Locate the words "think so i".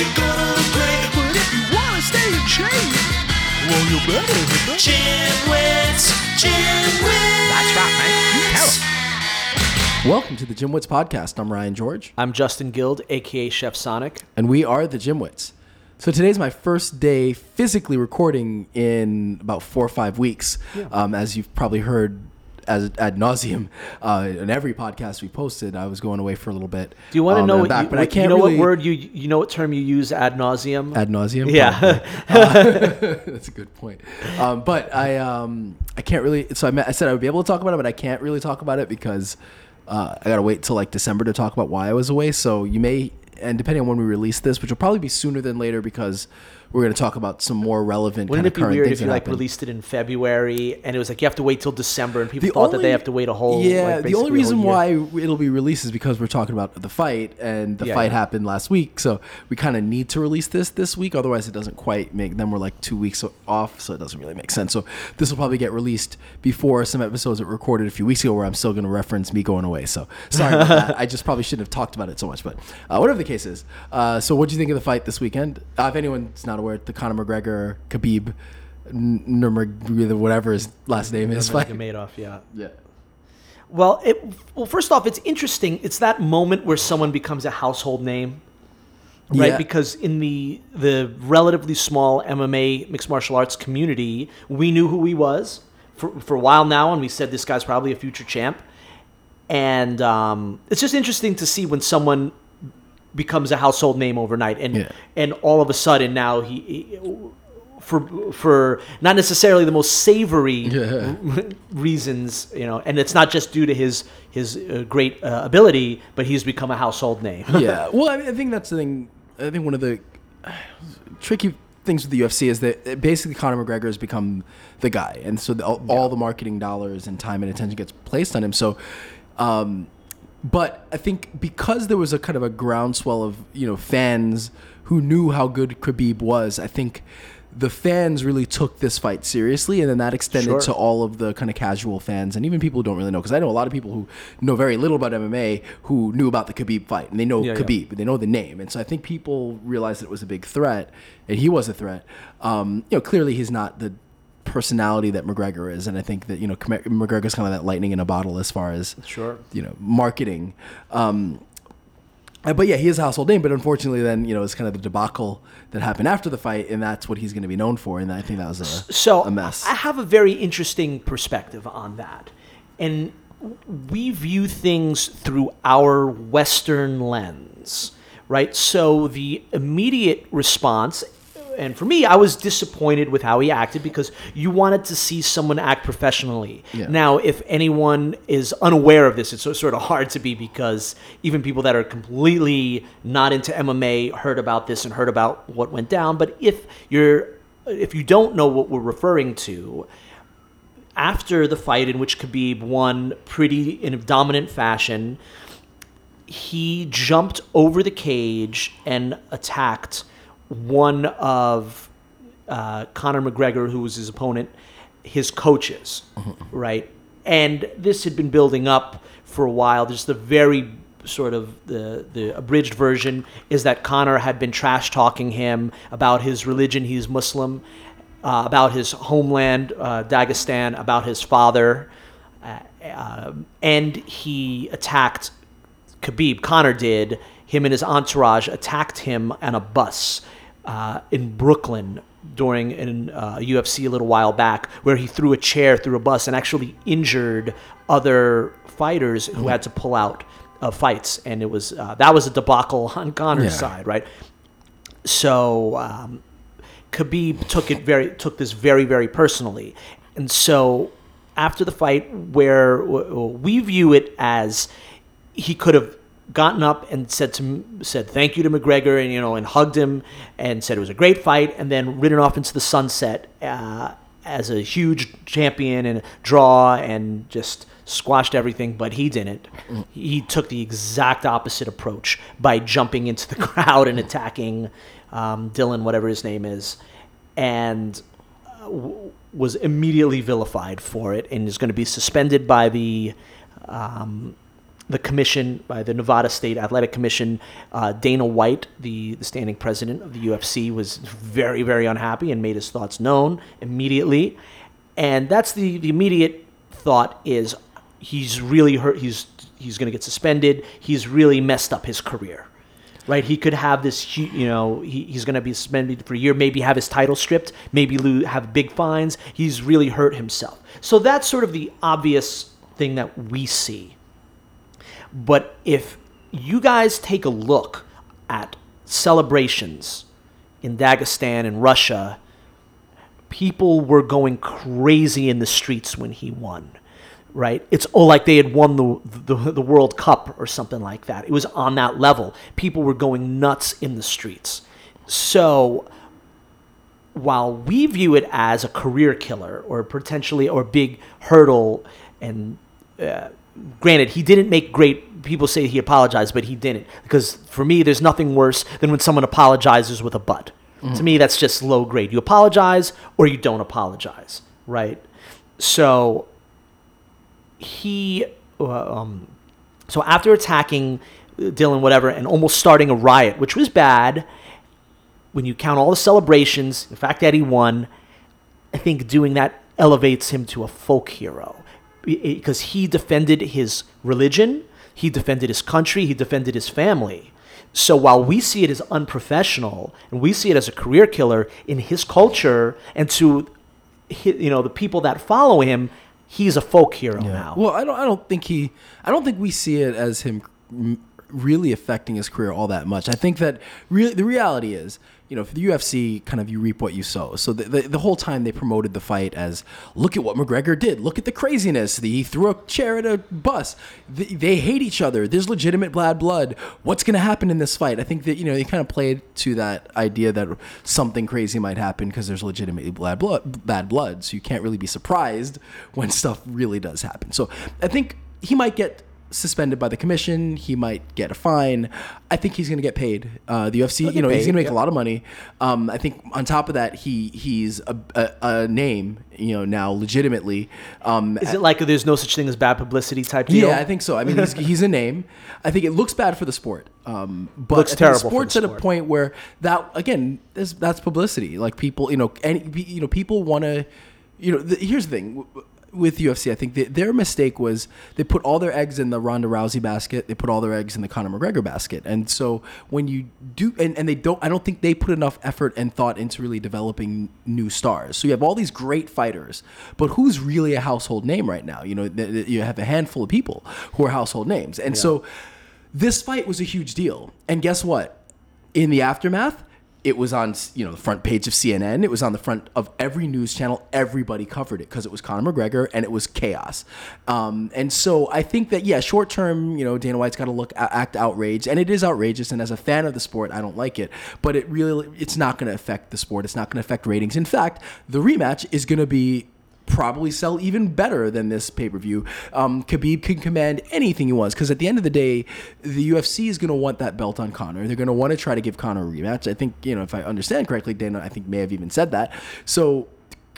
443.84-444.24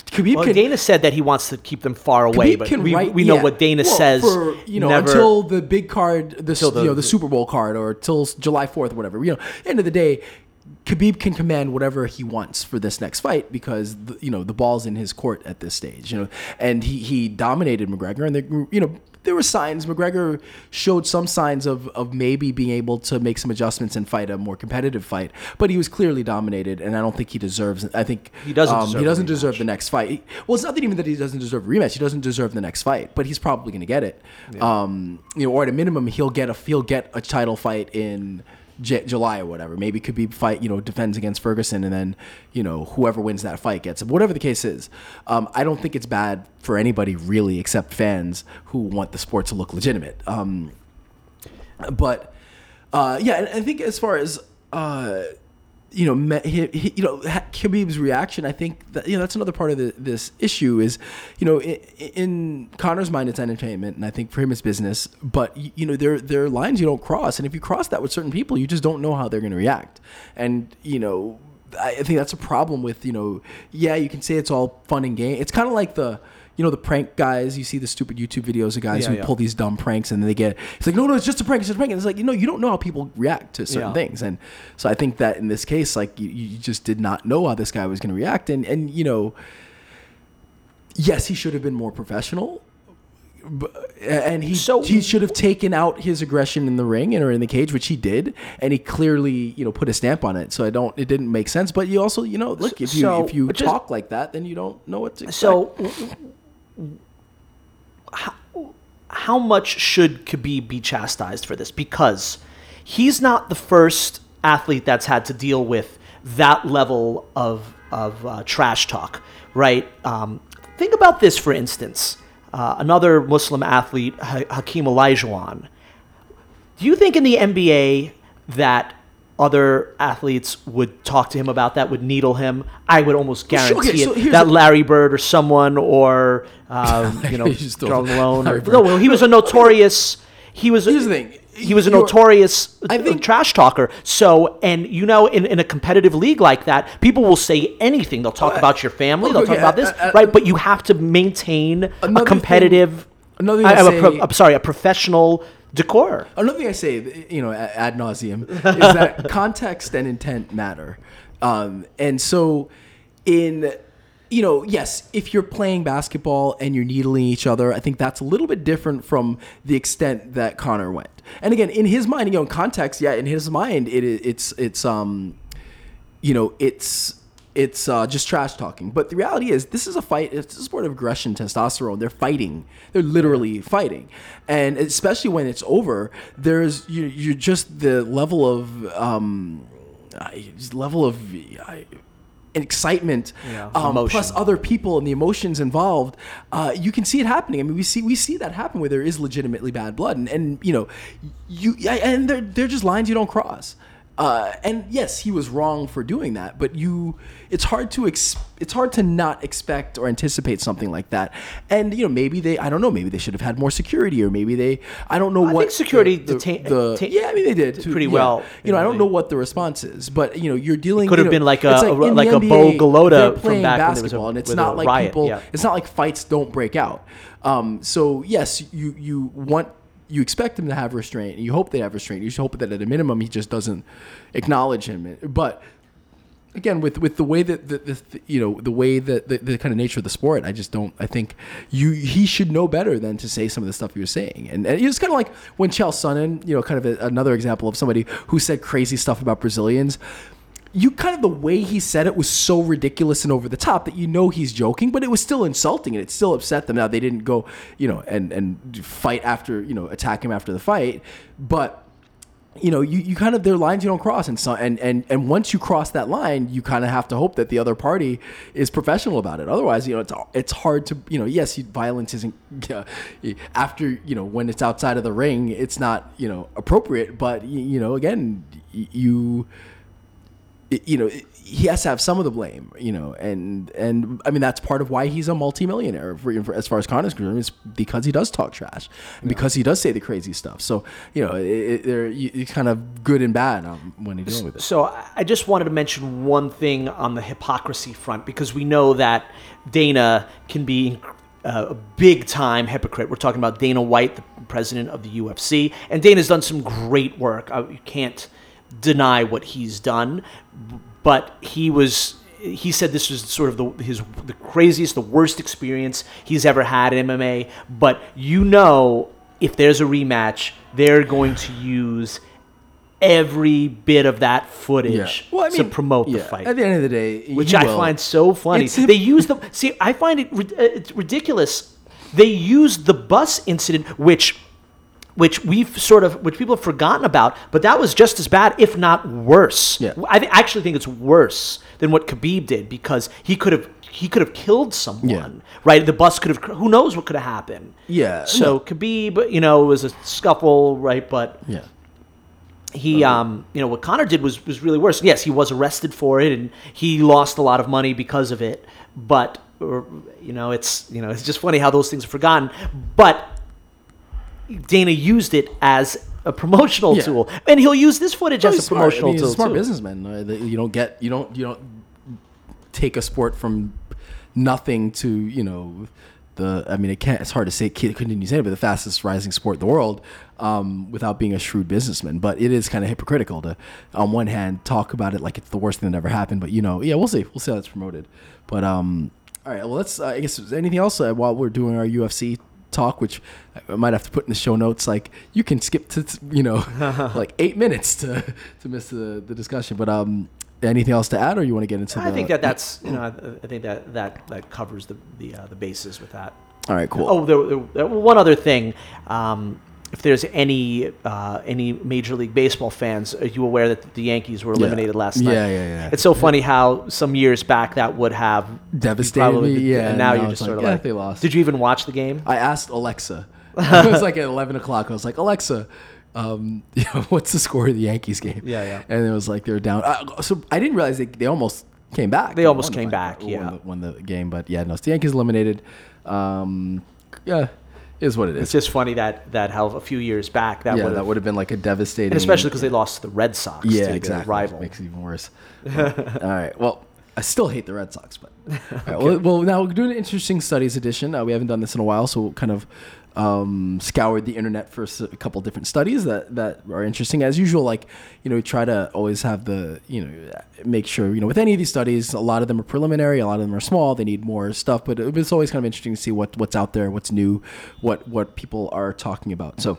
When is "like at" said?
424.00-424.24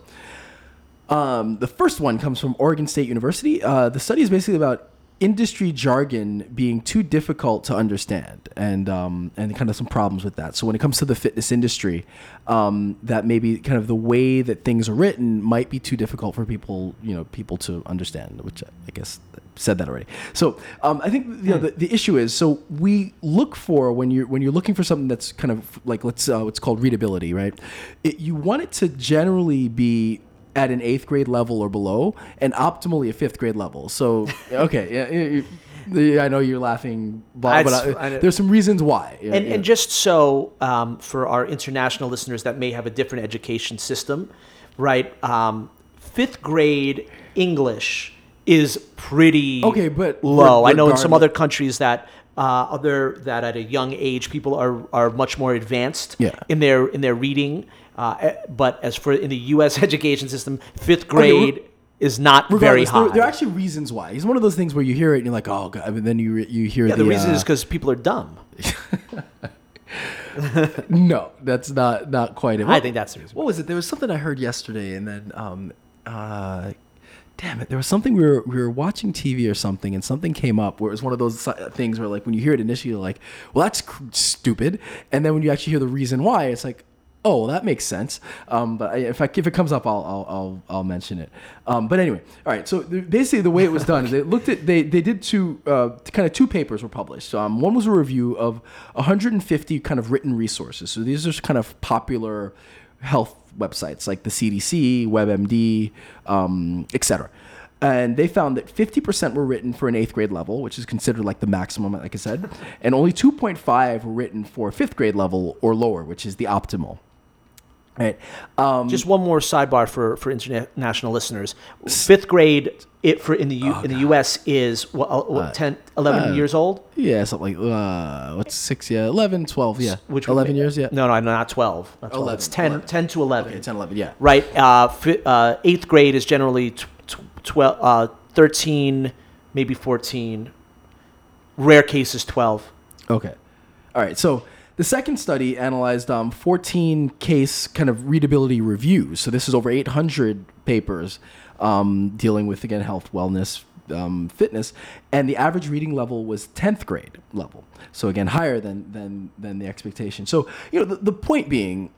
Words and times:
Um, 1.09 1.57
the 1.59 1.67
first 1.67 1.99
one 1.99 2.17
comes 2.17 2.39
from 2.39 2.55
Oregon 2.57 2.87
State 2.87 3.07
University. 3.07 3.61
Uh, 3.61 3.89
the 3.89 3.99
study 3.99 4.21
is 4.21 4.29
basically 4.29 4.55
about 4.55 4.89
industry 5.23 5.71
jargon 5.71 6.49
being 6.53 6.81
too 6.81 7.01
difficult 7.01 7.63
to 7.65 7.75
understand, 7.75 8.49
and 8.57 8.89
um, 8.89 9.31
and 9.37 9.55
kind 9.55 9.69
of 9.69 9.75
some 9.75 9.87
problems 9.87 10.23
with 10.23 10.35
that. 10.35 10.55
So 10.55 10.67
when 10.67 10.75
it 10.75 10.79
comes 10.79 10.97
to 10.97 11.05
the 11.05 11.15
fitness 11.15 11.51
industry, 11.51 12.05
um, 12.47 12.97
that 13.03 13.25
maybe 13.25 13.57
kind 13.57 13.77
of 13.77 13.87
the 13.87 13.95
way 13.95 14.41
that 14.41 14.65
things 14.65 14.89
are 14.89 14.93
written 14.93 15.41
might 15.41 15.69
be 15.69 15.79
too 15.79 15.95
difficult 15.95 16.35
for 16.35 16.45
people, 16.45 16.93
you 17.01 17.15
know, 17.15 17.23
people 17.25 17.57
to 17.57 17.81
understand. 17.85 18.41
Which 18.41 18.63
I 18.63 18.91
guess 18.93 19.19
said 19.55 19.77
that 19.77 19.87
already. 19.87 20.07
So 20.33 20.59
um, 20.81 20.99
I 21.03 21.09
think 21.09 21.27
you 21.43 21.51
know 21.51 21.57
the, 21.57 21.71
the 21.71 21.93
issue 21.93 22.17
is 22.17 22.33
so 22.33 22.61
we 22.69 23.13
look 23.21 23.55
for 23.55 23.93
when 23.93 24.11
you're 24.11 24.27
when 24.27 24.41
you're 24.41 24.51
looking 24.51 24.75
for 24.75 24.83
something 24.83 25.07
that's 25.07 25.31
kind 25.31 25.51
of 25.51 25.79
like 25.85 26.03
let's 26.03 26.27
uh, 26.27 26.41
what's 26.41 26.59
called 26.59 26.81
readability, 26.81 27.33
right? 27.33 27.57
It, 28.03 28.19
you 28.19 28.35
want 28.35 28.61
it 28.61 28.71
to 28.73 28.89
generally 28.89 29.67
be 29.69 30.21
at 30.55 30.69
an 30.71 30.81
eighth 30.81 31.05
grade 31.07 31.27
level 31.27 31.61
or 31.61 31.69
below, 31.69 32.15
and 32.37 32.53
optimally 32.53 33.09
a 33.09 33.13
fifth 33.13 33.37
grade 33.37 33.55
level. 33.55 33.89
So, 33.89 34.27
okay, 34.51 34.93
yeah, 34.93 35.09
you- 35.09 35.45
I 36.21 36.29
know 36.29 36.39
you're 36.39 36.59
laughing, 36.59 37.23
Bob, 37.35 37.65
but 37.65 37.73
I, 37.73 38.05
I 38.05 38.09
there's 38.19 38.37
some 38.37 38.47
reasons 38.49 38.81
why. 38.81 39.17
Yeah, 39.21 39.33
and, 39.33 39.45
yeah. 39.45 39.53
and 39.55 39.63
just 39.65 39.91
so 39.91 40.53
um, 40.61 40.97
for 40.99 41.27
our 41.27 41.45
international 41.45 42.09
listeners 42.09 42.43
that 42.43 42.57
may 42.57 42.71
have 42.71 42.85
a 42.85 42.89
different 42.89 43.25
education 43.25 43.77
system, 43.77 44.29
right? 44.77 45.13
Um, 45.23 45.69
fifth 45.97 46.41
grade 46.41 47.09
English 47.35 48.13
is 48.45 48.77
pretty 48.95 49.61
Okay, 49.65 49.89
but 49.89 50.23
low. 50.23 50.63
I 50.65 50.71
know 50.71 50.89
in 50.89 50.95
some 50.95 51.11
other 51.13 51.27
countries 51.29 51.79
that 51.79 52.07
uh, 52.37 52.41
other 52.69 53.17
that 53.23 53.43
at 53.43 53.55
a 53.57 53.61
young 53.63 53.91
age 53.93 54.29
people 54.29 54.55
are 54.55 54.87
are 54.93 55.09
much 55.09 55.37
more 55.37 55.53
advanced 55.53 56.15
Yeah. 56.17 56.31
in 56.47 56.59
their 56.59 56.87
in 56.87 57.01
their 57.01 57.13
reading. 57.15 57.65
Uh, 57.95 58.15
eh, 58.19 58.35
but 58.49 58.83
as 58.83 58.95
for 58.95 59.13
in 59.13 59.29
the 59.29 59.37
U.S. 59.37 59.77
education 59.83 60.29
system, 60.29 60.59
fifth 60.77 61.07
grade 61.07 61.63
is 61.99 62.19
not 62.19 62.49
very 62.49 62.85
high. 62.85 63.03
there, 63.03 63.13
there 63.13 63.23
are 63.23 63.27
actually 63.27 63.51
reasons 63.51 63.93
why. 63.93 64.11
It's 64.11 64.25
one 64.25 64.35
of 64.35 64.43
those 64.43 64.55
things 64.55 64.73
where 64.73 64.83
you 64.83 64.93
hear 64.93 65.13
it 65.13 65.17
and 65.19 65.25
you're 65.25 65.33
like, 65.33 65.47
oh, 65.47 65.69
God, 65.69 65.93
but 65.93 66.03
then 66.03 66.19
you 66.19 66.35
you 66.35 66.67
hear 66.67 66.87
yeah, 66.87 66.95
the, 66.95 67.03
the 67.03 67.09
reason 67.09 67.31
uh, 67.31 67.35
is 67.35 67.43
because 67.43 67.63
people 67.63 67.89
are 67.91 67.95
dumb. 67.95 68.37
no, 70.89 71.31
that's 71.41 71.69
not 71.69 72.09
not 72.09 72.35
quite 72.35 72.59
it. 72.59 72.67
I 72.67 72.79
think 72.79 72.95
that's 72.95 73.13
the 73.13 73.21
reason. 73.21 73.35
What 73.35 73.45
was 73.45 73.59
it? 73.59 73.67
There 73.67 73.75
was 73.75 73.87
something 73.87 74.09
I 74.09 74.17
heard 74.17 74.39
yesterday, 74.39 74.95
and 74.95 75.07
then, 75.07 75.31
um, 75.35 75.73
uh, 76.05 76.73
damn 77.37 77.61
it, 77.61 77.69
there 77.69 77.77
was 77.77 77.87
something 77.87 78.15
we 78.15 78.23
were 78.23 78.43
we 78.45 78.57
were 78.57 78.69
watching 78.69 79.13
TV 79.13 79.49
or 79.49 79.53
something, 79.53 79.93
and 79.93 80.03
something 80.03 80.33
came 80.33 80.59
up 80.59 80.79
where 80.81 80.89
it 80.89 80.93
was 80.93 81.03
one 81.03 81.13
of 81.13 81.19
those 81.19 81.47
things 81.71 81.99
where 81.99 82.07
like 82.07 82.25
when 82.25 82.33
you 82.33 82.41
hear 82.41 82.53
it 82.53 82.59
initially, 82.59 82.91
you're 82.91 82.99
like, 82.99 83.19
well, 83.53 83.63
that's 83.63 83.81
cr- 83.81 84.03
stupid, 84.11 84.79
and 85.11 85.23
then 85.23 85.33
when 85.33 85.43
you 85.43 85.51
actually 85.51 85.71
hear 85.71 85.79
the 85.79 85.87
reason 85.87 86.23
why, 86.23 86.45
it's 86.45 86.63
like. 86.63 86.83
Oh, 87.25 87.47
that 87.47 87.63
makes 87.63 87.85
sense. 87.85 88.19
Um, 88.49 88.77
but 88.77 88.99
if 88.99 89.21
I, 89.21 89.29
if 89.33 89.47
it 89.47 89.51
comes 89.51 89.71
up, 89.71 89.87
I'll 89.87 90.25
I'll 90.27 90.61
I'll, 90.69 90.83
mention 90.83 91.19
it. 91.19 91.29
Um, 91.65 91.87
but 91.87 91.99
anyway, 91.99 92.21
all 92.45 92.51
right. 92.51 92.67
So 92.67 92.83
basically, 92.83 93.41
the 93.41 93.51
way 93.51 93.63
it 93.63 93.71
was 93.71 93.85
done 93.85 94.05
is 94.05 94.11
they 94.11 94.23
looked 94.23 94.49
at 94.49 94.65
they 94.65 94.81
they 94.81 95.01
did 95.01 95.21
two 95.21 95.61
uh, 95.65 95.89
kind 96.11 96.25
of 96.25 96.33
two 96.33 96.47
papers 96.47 96.83
were 96.83 96.89
published. 96.89 97.33
Um, 97.33 97.61
one 97.61 97.75
was 97.75 97.85
a 97.85 97.91
review 97.91 98.37
of 98.37 98.61
150 98.93 99.79
kind 99.79 99.99
of 99.99 100.11
written 100.11 100.35
resources. 100.35 100.91
So 100.91 100.99
these 101.01 101.25
are 101.25 101.29
just 101.29 101.43
kind 101.43 101.57
of 101.57 101.79
popular 101.79 102.53
health 102.99 103.35
websites 103.57 104.07
like 104.07 104.23
the 104.23 104.29
CDC, 104.29 105.07
WebMD, 105.07 105.91
um, 106.25 106.87
etc. 106.93 107.29
And 107.81 108.15
they 108.15 108.29
found 108.29 108.55
that 108.55 108.73
50% 108.73 109.33
were 109.33 109.45
written 109.45 109.73
for 109.73 109.89
an 109.89 109.95
eighth 109.95 110.13
grade 110.13 110.31
level, 110.31 110.61
which 110.61 110.79
is 110.79 110.85
considered 110.85 111.25
like 111.25 111.41
the 111.41 111.47
maximum, 111.47 111.91
like 111.91 112.15
I 112.15 112.17
said, 112.17 112.49
and 112.81 112.95
only 112.95 113.11
2.5 113.11 114.05
were 114.05 114.11
written 114.13 114.45
for 114.45 114.71
fifth 114.71 114.95
grade 114.95 115.15
level 115.15 115.57
or 115.61 115.75
lower, 115.75 116.03
which 116.03 116.25
is 116.25 116.37
the 116.37 116.45
optimal. 116.45 116.99
Right. 117.97 118.17
Um, 118.57 118.89
Just 118.89 119.05
one 119.05 119.21
more 119.21 119.39
sidebar 119.39 119.87
for, 119.87 120.17
for 120.17 120.31
international 120.31 121.11
listeners. 121.11 121.53
Fifth 121.87 122.27
grade 122.27 122.71
it 123.03 123.21
for 123.21 123.35
in 123.35 123.49
the 123.49 123.55
U, 123.55 123.75
in 123.83 123.91
the 123.91 123.99
U.S. 123.99 124.39
is 124.47 124.91
what, 124.93 125.07
uh, 125.07 125.51
10, 125.51 125.77
11 125.97 126.23
uh, 126.31 126.33
years 126.33 126.53
old. 126.55 126.83
yeah, 126.95 127.23
something 127.25 127.55
like, 127.55 127.71
uh, 127.71 128.33
what's 128.35 128.55
six? 128.55 128.89
Yeah, 128.89 129.05
11, 129.07 129.45
12, 129.45 129.81
yeah. 129.81 129.95
Which 130.07 130.27
11 130.27 130.55
years, 130.55 130.75
yeah. 130.77 130.87
No, 130.91 131.07
no, 131.07 131.19
not 131.19 131.49
twelve. 131.49 131.95
Not 132.01 132.11
12. 132.13 132.23
11, 132.23 132.37
It's 132.37 132.47
10, 132.47 132.65
11. 132.71 132.87
10 132.87 133.07
to 133.09 133.21
eleven. 133.21 133.51
Okay, 133.53 133.61
10, 133.61 133.75
11, 133.75 133.97
yeah. 133.97 134.13
Right. 134.19 134.55
Uh, 134.57 134.87
fi- 134.87 135.21
uh, 135.25 135.57
eighth 135.63 135.87
grade 135.87 136.15
is 136.15 136.25
generally 136.25 136.71
tw- 136.71 136.87
tw- 137.05 137.19
12, 137.43 137.77
uh, 137.79 138.07
13, 138.33 139.11
maybe 139.53 139.73
14. 139.75 140.51
Rare 141.57 141.83
cases 141.83 142.25
12. 142.25 142.71
Okay. 143.09 143.35
All 143.93 144.01
right. 144.01 144.17
So 144.17 144.45
the 144.75 144.83
second 144.83 145.17
study 145.17 145.57
analyzed 145.57 146.09
um, 146.09 146.31
14 146.31 147.09
case 147.19 147.67
kind 147.67 147.89
of 147.89 148.07
readability 148.07 148.61
reviews. 148.61 149.19
So 149.19 149.29
this 149.31 149.47
is 149.47 149.53
over 149.53 149.69
800 149.69 150.45
papers 150.65 151.19
um, 151.59 152.09
dealing 152.15 152.47
with, 152.47 152.63
again, 152.63 152.81
health, 152.81 153.11
wellness, 153.11 153.63
um, 153.91 154.29
fitness. 154.29 154.73
And 155.11 155.29
the 155.29 155.37
average 155.37 155.69
reading 155.69 155.93
level 155.93 156.25
was 156.25 156.47
10th 156.47 156.85
grade 156.85 157.19
level. 157.33 157.65
So 157.91 158.07
again, 158.07 158.27
higher 158.27 158.59
than, 158.59 158.91
than, 158.91 159.31
than 159.37 159.59
the 159.59 159.67
expectation. 159.67 160.25
So, 160.25 160.49
you 160.71 160.79
know, 160.79 160.85
the, 160.85 160.95
the 160.95 161.13
point 161.13 161.49
being, 161.49 161.91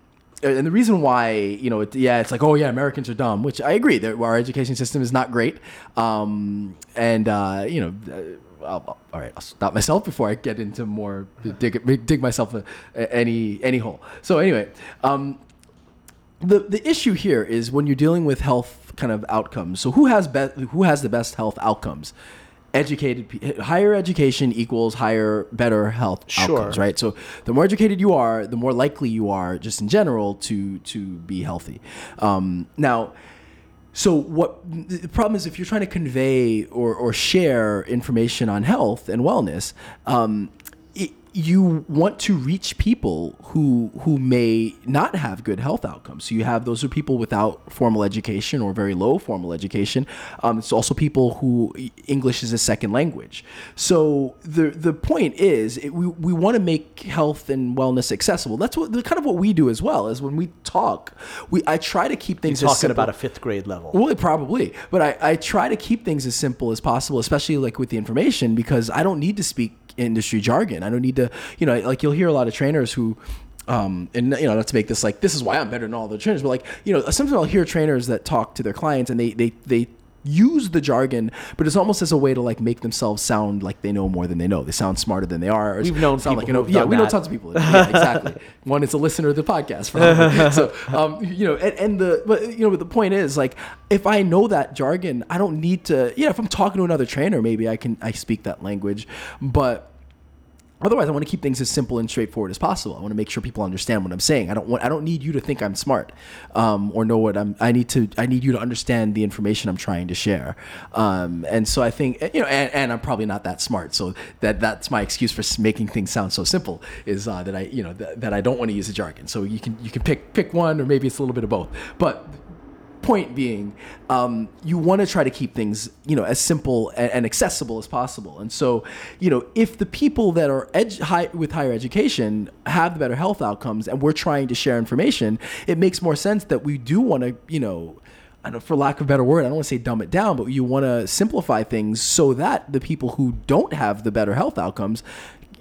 uh, 0.43 0.49
and 0.49 0.67
the 0.67 0.71
reason 0.71 1.01
why 1.01 1.31
you 1.31 1.69
know 1.69 1.79
it, 1.79 1.95
yeah 1.95 2.19
it's 2.19 2.29
like 2.29 2.43
oh 2.43 2.55
yeah 2.55 2.67
americans 2.67 3.09
are 3.09 3.13
dumb 3.13 3.41
which 3.41 3.61
i 3.61 3.71
agree 3.71 3.97
that 3.97 4.19
our 4.19 4.35
education 4.35 4.75
system 4.75 5.01
is 5.01 5.13
not 5.13 5.31
great 5.31 5.57
um, 5.95 6.75
and 6.97 7.29
uh, 7.29 7.65
you 7.65 7.79
know 7.79 8.13
uh, 8.13 8.21
I'll, 8.65 8.97
all 9.13 9.19
right 9.21 9.31
i'll 9.35 9.41
stop 9.41 9.73
myself 9.73 10.03
before 10.05 10.29
i 10.29 10.35
get 10.35 10.59
into 10.59 10.85
more 10.85 11.27
dig, 11.59 12.05
dig 12.05 12.21
myself 12.21 12.53
a, 12.53 12.63
a- 12.95 13.13
any 13.15 13.59
any 13.63 13.77
hole 13.77 14.01
so 14.21 14.39
anyway 14.39 14.67
um, 15.03 15.39
the 16.41 16.59
the 16.59 16.87
issue 16.87 17.13
here 17.13 17.43
is 17.43 17.71
when 17.71 17.87
you're 17.87 17.95
dealing 17.95 18.25
with 18.25 18.41
health 18.41 18.93
kind 18.97 19.11
of 19.11 19.25
outcomes. 19.29 19.79
So 19.79 19.91
who 19.91 20.05
has 20.07 20.27
be- 20.27 20.65
who 20.71 20.83
has 20.83 21.01
the 21.01 21.09
best 21.09 21.35
health 21.35 21.57
outcomes? 21.61 22.13
Educated, 22.73 23.57
higher 23.59 23.93
education 23.93 24.51
equals 24.51 24.95
higher, 24.95 25.47
better 25.53 25.91
health 25.91 26.25
Sure. 26.27 26.57
outcomes, 26.59 26.77
right? 26.77 26.99
So 26.99 27.15
the 27.45 27.53
more 27.53 27.63
educated 27.63 28.01
you 28.01 28.11
are, 28.13 28.45
the 28.45 28.57
more 28.57 28.73
likely 28.73 29.07
you 29.07 29.29
are, 29.29 29.57
just 29.57 29.79
in 29.79 29.87
general, 29.87 30.35
to 30.35 30.79
to 30.79 30.99
be 31.05 31.41
healthy. 31.43 31.79
Um, 32.19 32.67
now, 32.75 33.13
so 33.97 34.13
what 34.13 34.59
the 34.89 35.07
problem 35.07 35.35
is 35.37 35.45
if 35.45 35.57
you're 35.57 35.65
trying 35.65 35.79
to 35.79 35.87
convey 35.87 36.65
or, 36.65 36.93
or 36.93 37.13
share 37.13 37.83
information 37.83 38.49
on 38.49 38.63
health 38.63 39.07
and 39.07 39.21
wellness, 39.21 39.71
um, 40.05 40.49
you 41.37 41.83
want 41.89 42.17
to 42.17 42.33
reach 42.33 42.77
people 42.77 43.35
who 43.43 43.91
who 44.03 44.17
may 44.17 44.73
not 44.85 45.15
have 45.15 45.43
good 45.43 45.59
health 45.59 45.83
outcomes. 45.83 46.23
So 46.23 46.35
you 46.35 46.45
have 46.45 46.63
those 46.63 46.81
are 46.81 46.87
people 46.87 47.17
without 47.17 47.73
formal 47.73 48.05
education 48.05 48.61
or 48.61 48.71
very 48.71 48.93
low 48.93 49.17
formal 49.19 49.51
education. 49.51 50.07
Um, 50.43 50.59
it's 50.59 50.71
also 50.71 50.93
people 50.93 51.35
who 51.35 51.73
English 52.07 52.41
is 52.41 52.53
a 52.53 52.57
second 52.57 52.93
language. 52.93 53.43
So 53.75 54.35
the 54.43 54.69
the 54.69 54.93
point 54.93 55.35
is, 55.35 55.77
it, 55.77 55.89
we 55.89 56.07
we 56.07 56.31
want 56.31 56.55
to 56.55 56.61
make 56.61 57.01
health 57.01 57.49
and 57.49 57.75
wellness 57.75 58.13
accessible. 58.13 58.55
That's 58.55 58.77
what 58.77 58.91
kind 59.03 59.19
of 59.19 59.25
what 59.25 59.35
we 59.35 59.51
do 59.51 59.69
as 59.69 59.81
well. 59.81 60.07
Is 60.07 60.21
when 60.21 60.37
we 60.37 60.51
talk, 60.63 61.13
we 61.51 61.61
I 61.67 61.77
try 61.77 62.07
to 62.07 62.15
keep 62.15 62.41
things 62.41 62.63
as 62.63 62.67
Talking 62.69 62.75
simple- 62.79 62.91
about 62.93 63.09
a 63.09 63.13
fifth 63.13 63.41
grade 63.41 63.67
level. 63.67 63.91
well, 63.93 64.15
probably, 64.15 64.73
but 64.89 65.01
I, 65.01 65.17
I 65.31 65.35
try 65.35 65.67
to 65.67 65.75
keep 65.75 66.05
things 66.05 66.25
as 66.25 66.35
simple 66.35 66.71
as 66.71 66.79
possible, 66.79 67.19
especially 67.19 67.57
like 67.57 67.77
with 67.77 67.89
the 67.89 67.97
information, 67.97 68.55
because 68.55 68.89
I 68.89 69.03
don't 69.03 69.19
need 69.19 69.35
to 69.37 69.43
speak 69.43 69.73
industry 69.97 70.39
jargon. 70.39 70.83
I 70.83 70.89
don't 70.89 71.01
need 71.01 71.15
to, 71.17 71.29
you 71.57 71.65
know, 71.65 71.79
like 71.79 72.03
you'll 72.03 72.11
hear 72.11 72.27
a 72.27 72.33
lot 72.33 72.47
of 72.47 72.53
trainers 72.53 72.93
who, 72.93 73.17
um, 73.67 74.09
and 74.13 74.27
you 74.39 74.45
know, 74.45 74.55
not 74.55 74.67
to 74.67 74.75
make 74.75 74.87
this 74.87 75.03
like 75.03 75.21
this 75.21 75.33
is 75.33 75.43
why 75.43 75.57
I'm 75.57 75.69
better 75.69 75.85
than 75.85 75.93
all 75.93 76.07
the 76.07 76.17
trainers, 76.17 76.41
but 76.41 76.49
like 76.49 76.65
you 76.83 76.93
know, 76.93 77.01
sometimes 77.09 77.33
I'll 77.33 77.43
hear 77.45 77.65
trainers 77.65 78.07
that 78.07 78.25
talk 78.25 78.55
to 78.55 78.63
their 78.63 78.73
clients 78.73 79.09
and 79.09 79.19
they 79.19 79.31
they 79.31 79.53
they 79.65 79.87
use 80.25 80.71
the 80.71 80.81
jargon, 80.81 81.31
but 81.55 81.67
it's 81.67 81.75
almost 81.75 82.01
as 82.01 82.11
a 82.11 82.17
way 82.17 82.33
to 82.33 82.41
like 82.41 82.59
make 82.59 82.81
themselves 82.81 83.21
sound 83.21 83.63
like 83.63 83.81
they 83.81 83.91
know 83.91 84.09
more 84.09 84.27
than 84.27 84.37
they 84.37 84.47
know. 84.47 84.63
They 84.63 84.71
sound 84.71 84.99
smarter 84.99 85.25
than 85.25 85.39
they 85.39 85.49
are. 85.49 85.77
or 85.77 85.81
We've 85.81 85.95
known 85.95 86.19
sound 86.19 86.39
people 86.39 86.47
you 86.49 86.53
know, 86.53 86.67
yeah, 86.67 86.83
we 86.83 86.97
know 86.97 87.07
tons 87.07 87.27
of 87.27 87.31
people. 87.31 87.53
Yeah, 87.53 87.87
exactly. 87.87 88.35
One 88.63 88.83
is 88.83 88.93
a 88.93 88.97
listener 88.97 89.29
of 89.29 89.35
the 89.35 89.43
podcast, 89.43 89.91
probably. 89.91 90.51
so, 90.51 90.73
um, 90.97 91.23
you 91.23 91.45
know, 91.45 91.55
and, 91.55 91.73
and 91.77 91.99
the 91.99 92.23
but 92.25 92.41
you 92.51 92.59
know, 92.59 92.69
but 92.69 92.79
the 92.79 92.85
point 92.85 93.13
is, 93.13 93.37
like, 93.37 93.55
if 93.89 94.07
I 94.07 94.21
know 94.23 94.47
that 94.47 94.75
jargon, 94.75 95.23
I 95.29 95.37
don't 95.37 95.61
need 95.61 95.85
to. 95.85 96.13
Yeah, 96.17 96.29
if 96.29 96.39
I'm 96.39 96.47
talking 96.47 96.79
to 96.79 96.83
another 96.85 97.05
trainer, 97.05 97.41
maybe 97.41 97.69
I 97.69 97.77
can 97.77 97.97
I 98.01 98.11
speak 98.11 98.43
that 98.43 98.63
language, 98.63 99.07
but. 99.41 99.91
Otherwise, 100.85 101.07
I 101.07 101.11
want 101.11 101.25
to 101.25 101.29
keep 101.29 101.41
things 101.41 101.59
as 101.59 101.69
simple 101.69 101.97
and 101.97 102.07
straightforward 102.07 102.51
as 102.51 102.59
possible. 102.59 102.95
I 102.95 102.99
want 102.99 103.11
to 103.11 103.15
make 103.15 103.27
sure 103.27 103.41
people 103.41 103.63
understand 103.63 104.03
what 104.03 104.13
I'm 104.13 104.19
saying. 104.19 104.51
I 104.51 104.53
don't 104.53 104.67
want. 104.67 104.83
I 104.83 104.89
don't 104.89 105.03
need 105.03 105.23
you 105.23 105.31
to 105.31 105.41
think 105.41 105.63
I'm 105.63 105.73
smart, 105.73 106.11
um, 106.53 106.91
or 106.93 107.03
know 107.05 107.17
what 107.17 107.35
I'm. 107.35 107.55
I 107.59 107.71
need 107.71 107.89
to. 107.89 108.07
I 108.19 108.27
need 108.27 108.43
you 108.43 108.51
to 108.51 108.59
understand 108.59 109.15
the 109.15 109.23
information 109.23 109.67
I'm 109.67 109.77
trying 109.77 110.07
to 110.09 110.13
share. 110.13 110.55
Um, 110.93 111.43
and 111.49 111.67
so 111.67 111.81
I 111.81 111.89
think 111.89 112.21
you 112.35 112.41
know, 112.41 112.45
and, 112.45 112.71
and 112.71 112.93
I'm 112.93 112.99
probably 112.99 113.25
not 113.25 113.43
that 113.45 113.61
smart. 113.61 113.95
So 113.95 114.13
that 114.41 114.59
that's 114.59 114.91
my 114.91 115.01
excuse 115.01 115.31
for 115.31 115.41
making 115.59 115.87
things 115.87 116.11
sound 116.11 116.33
so 116.33 116.43
simple 116.43 116.83
is 117.07 117.27
uh, 117.27 117.41
that 117.41 117.55
I 117.55 117.61
you 117.61 117.81
know 117.81 117.93
that, 117.93 118.21
that 118.21 118.33
I 118.33 118.41
don't 118.41 118.59
want 118.59 118.69
to 118.69 118.77
use 118.77 118.87
a 118.87 118.93
jargon. 118.93 119.27
So 119.27 119.41
you 119.41 119.59
can 119.59 119.75
you 119.81 119.89
can 119.89 120.03
pick 120.03 120.33
pick 120.33 120.53
one, 120.53 120.79
or 120.79 120.85
maybe 120.85 121.07
it's 121.07 121.17
a 121.17 121.21
little 121.23 121.33
bit 121.33 121.43
of 121.43 121.49
both. 121.49 121.69
But 121.97 122.27
point 123.05 123.35
being 123.35 123.75
um, 124.09 124.49
you 124.63 124.77
want 124.77 124.99
to 125.01 125.07
try 125.07 125.23
to 125.23 125.29
keep 125.29 125.53
things 125.53 125.89
you 126.05 126.15
know 126.15 126.23
as 126.23 126.39
simple 126.39 126.89
and, 126.97 127.11
and 127.11 127.25
accessible 127.25 127.77
as 127.77 127.87
possible. 127.87 128.39
And 128.39 128.51
so 128.51 128.83
you 129.19 129.29
know 129.29 129.45
if 129.53 129.77
the 129.77 129.85
people 129.85 130.31
that 130.33 130.49
are 130.49 130.69
ed- 130.73 130.97
high, 130.99 131.29
with 131.33 131.51
higher 131.51 131.71
education 131.71 132.49
have 132.65 132.93
the 132.93 132.99
better 132.99 133.15
health 133.15 133.41
outcomes 133.41 133.87
and 133.87 134.01
we're 134.01 134.11
trying 134.11 134.47
to 134.47 134.55
share 134.55 134.77
information 134.77 135.39
it 135.67 135.77
makes 135.77 136.01
more 136.01 136.15
sense 136.15 136.45
that 136.45 136.63
we 136.63 136.77
do 136.77 136.99
want 136.99 137.23
to 137.23 137.37
you 137.47 137.59
know 137.59 138.01
don't, 138.49 138.61
for 138.61 138.75
lack 138.75 138.99
of 138.99 139.05
a 139.05 139.07
better 139.07 139.23
word, 139.23 139.41
I 139.41 139.43
don't 139.43 139.55
want 139.55 139.65
to 139.65 139.69
say 139.69 139.77
dumb 139.77 140.01
it 140.01 140.11
down, 140.11 140.37
but 140.37 140.45
you 140.45 140.63
want 140.63 140.83
to 140.83 141.07
simplify 141.07 141.63
things 141.63 142.01
so 142.01 142.33
that 142.33 142.71
the 142.71 142.79
people 142.79 143.09
who 143.09 143.37
don't 143.47 143.73
have 143.73 144.03
the 144.03 144.11
better 144.11 144.35
health 144.35 144.57
outcomes, 144.57 145.03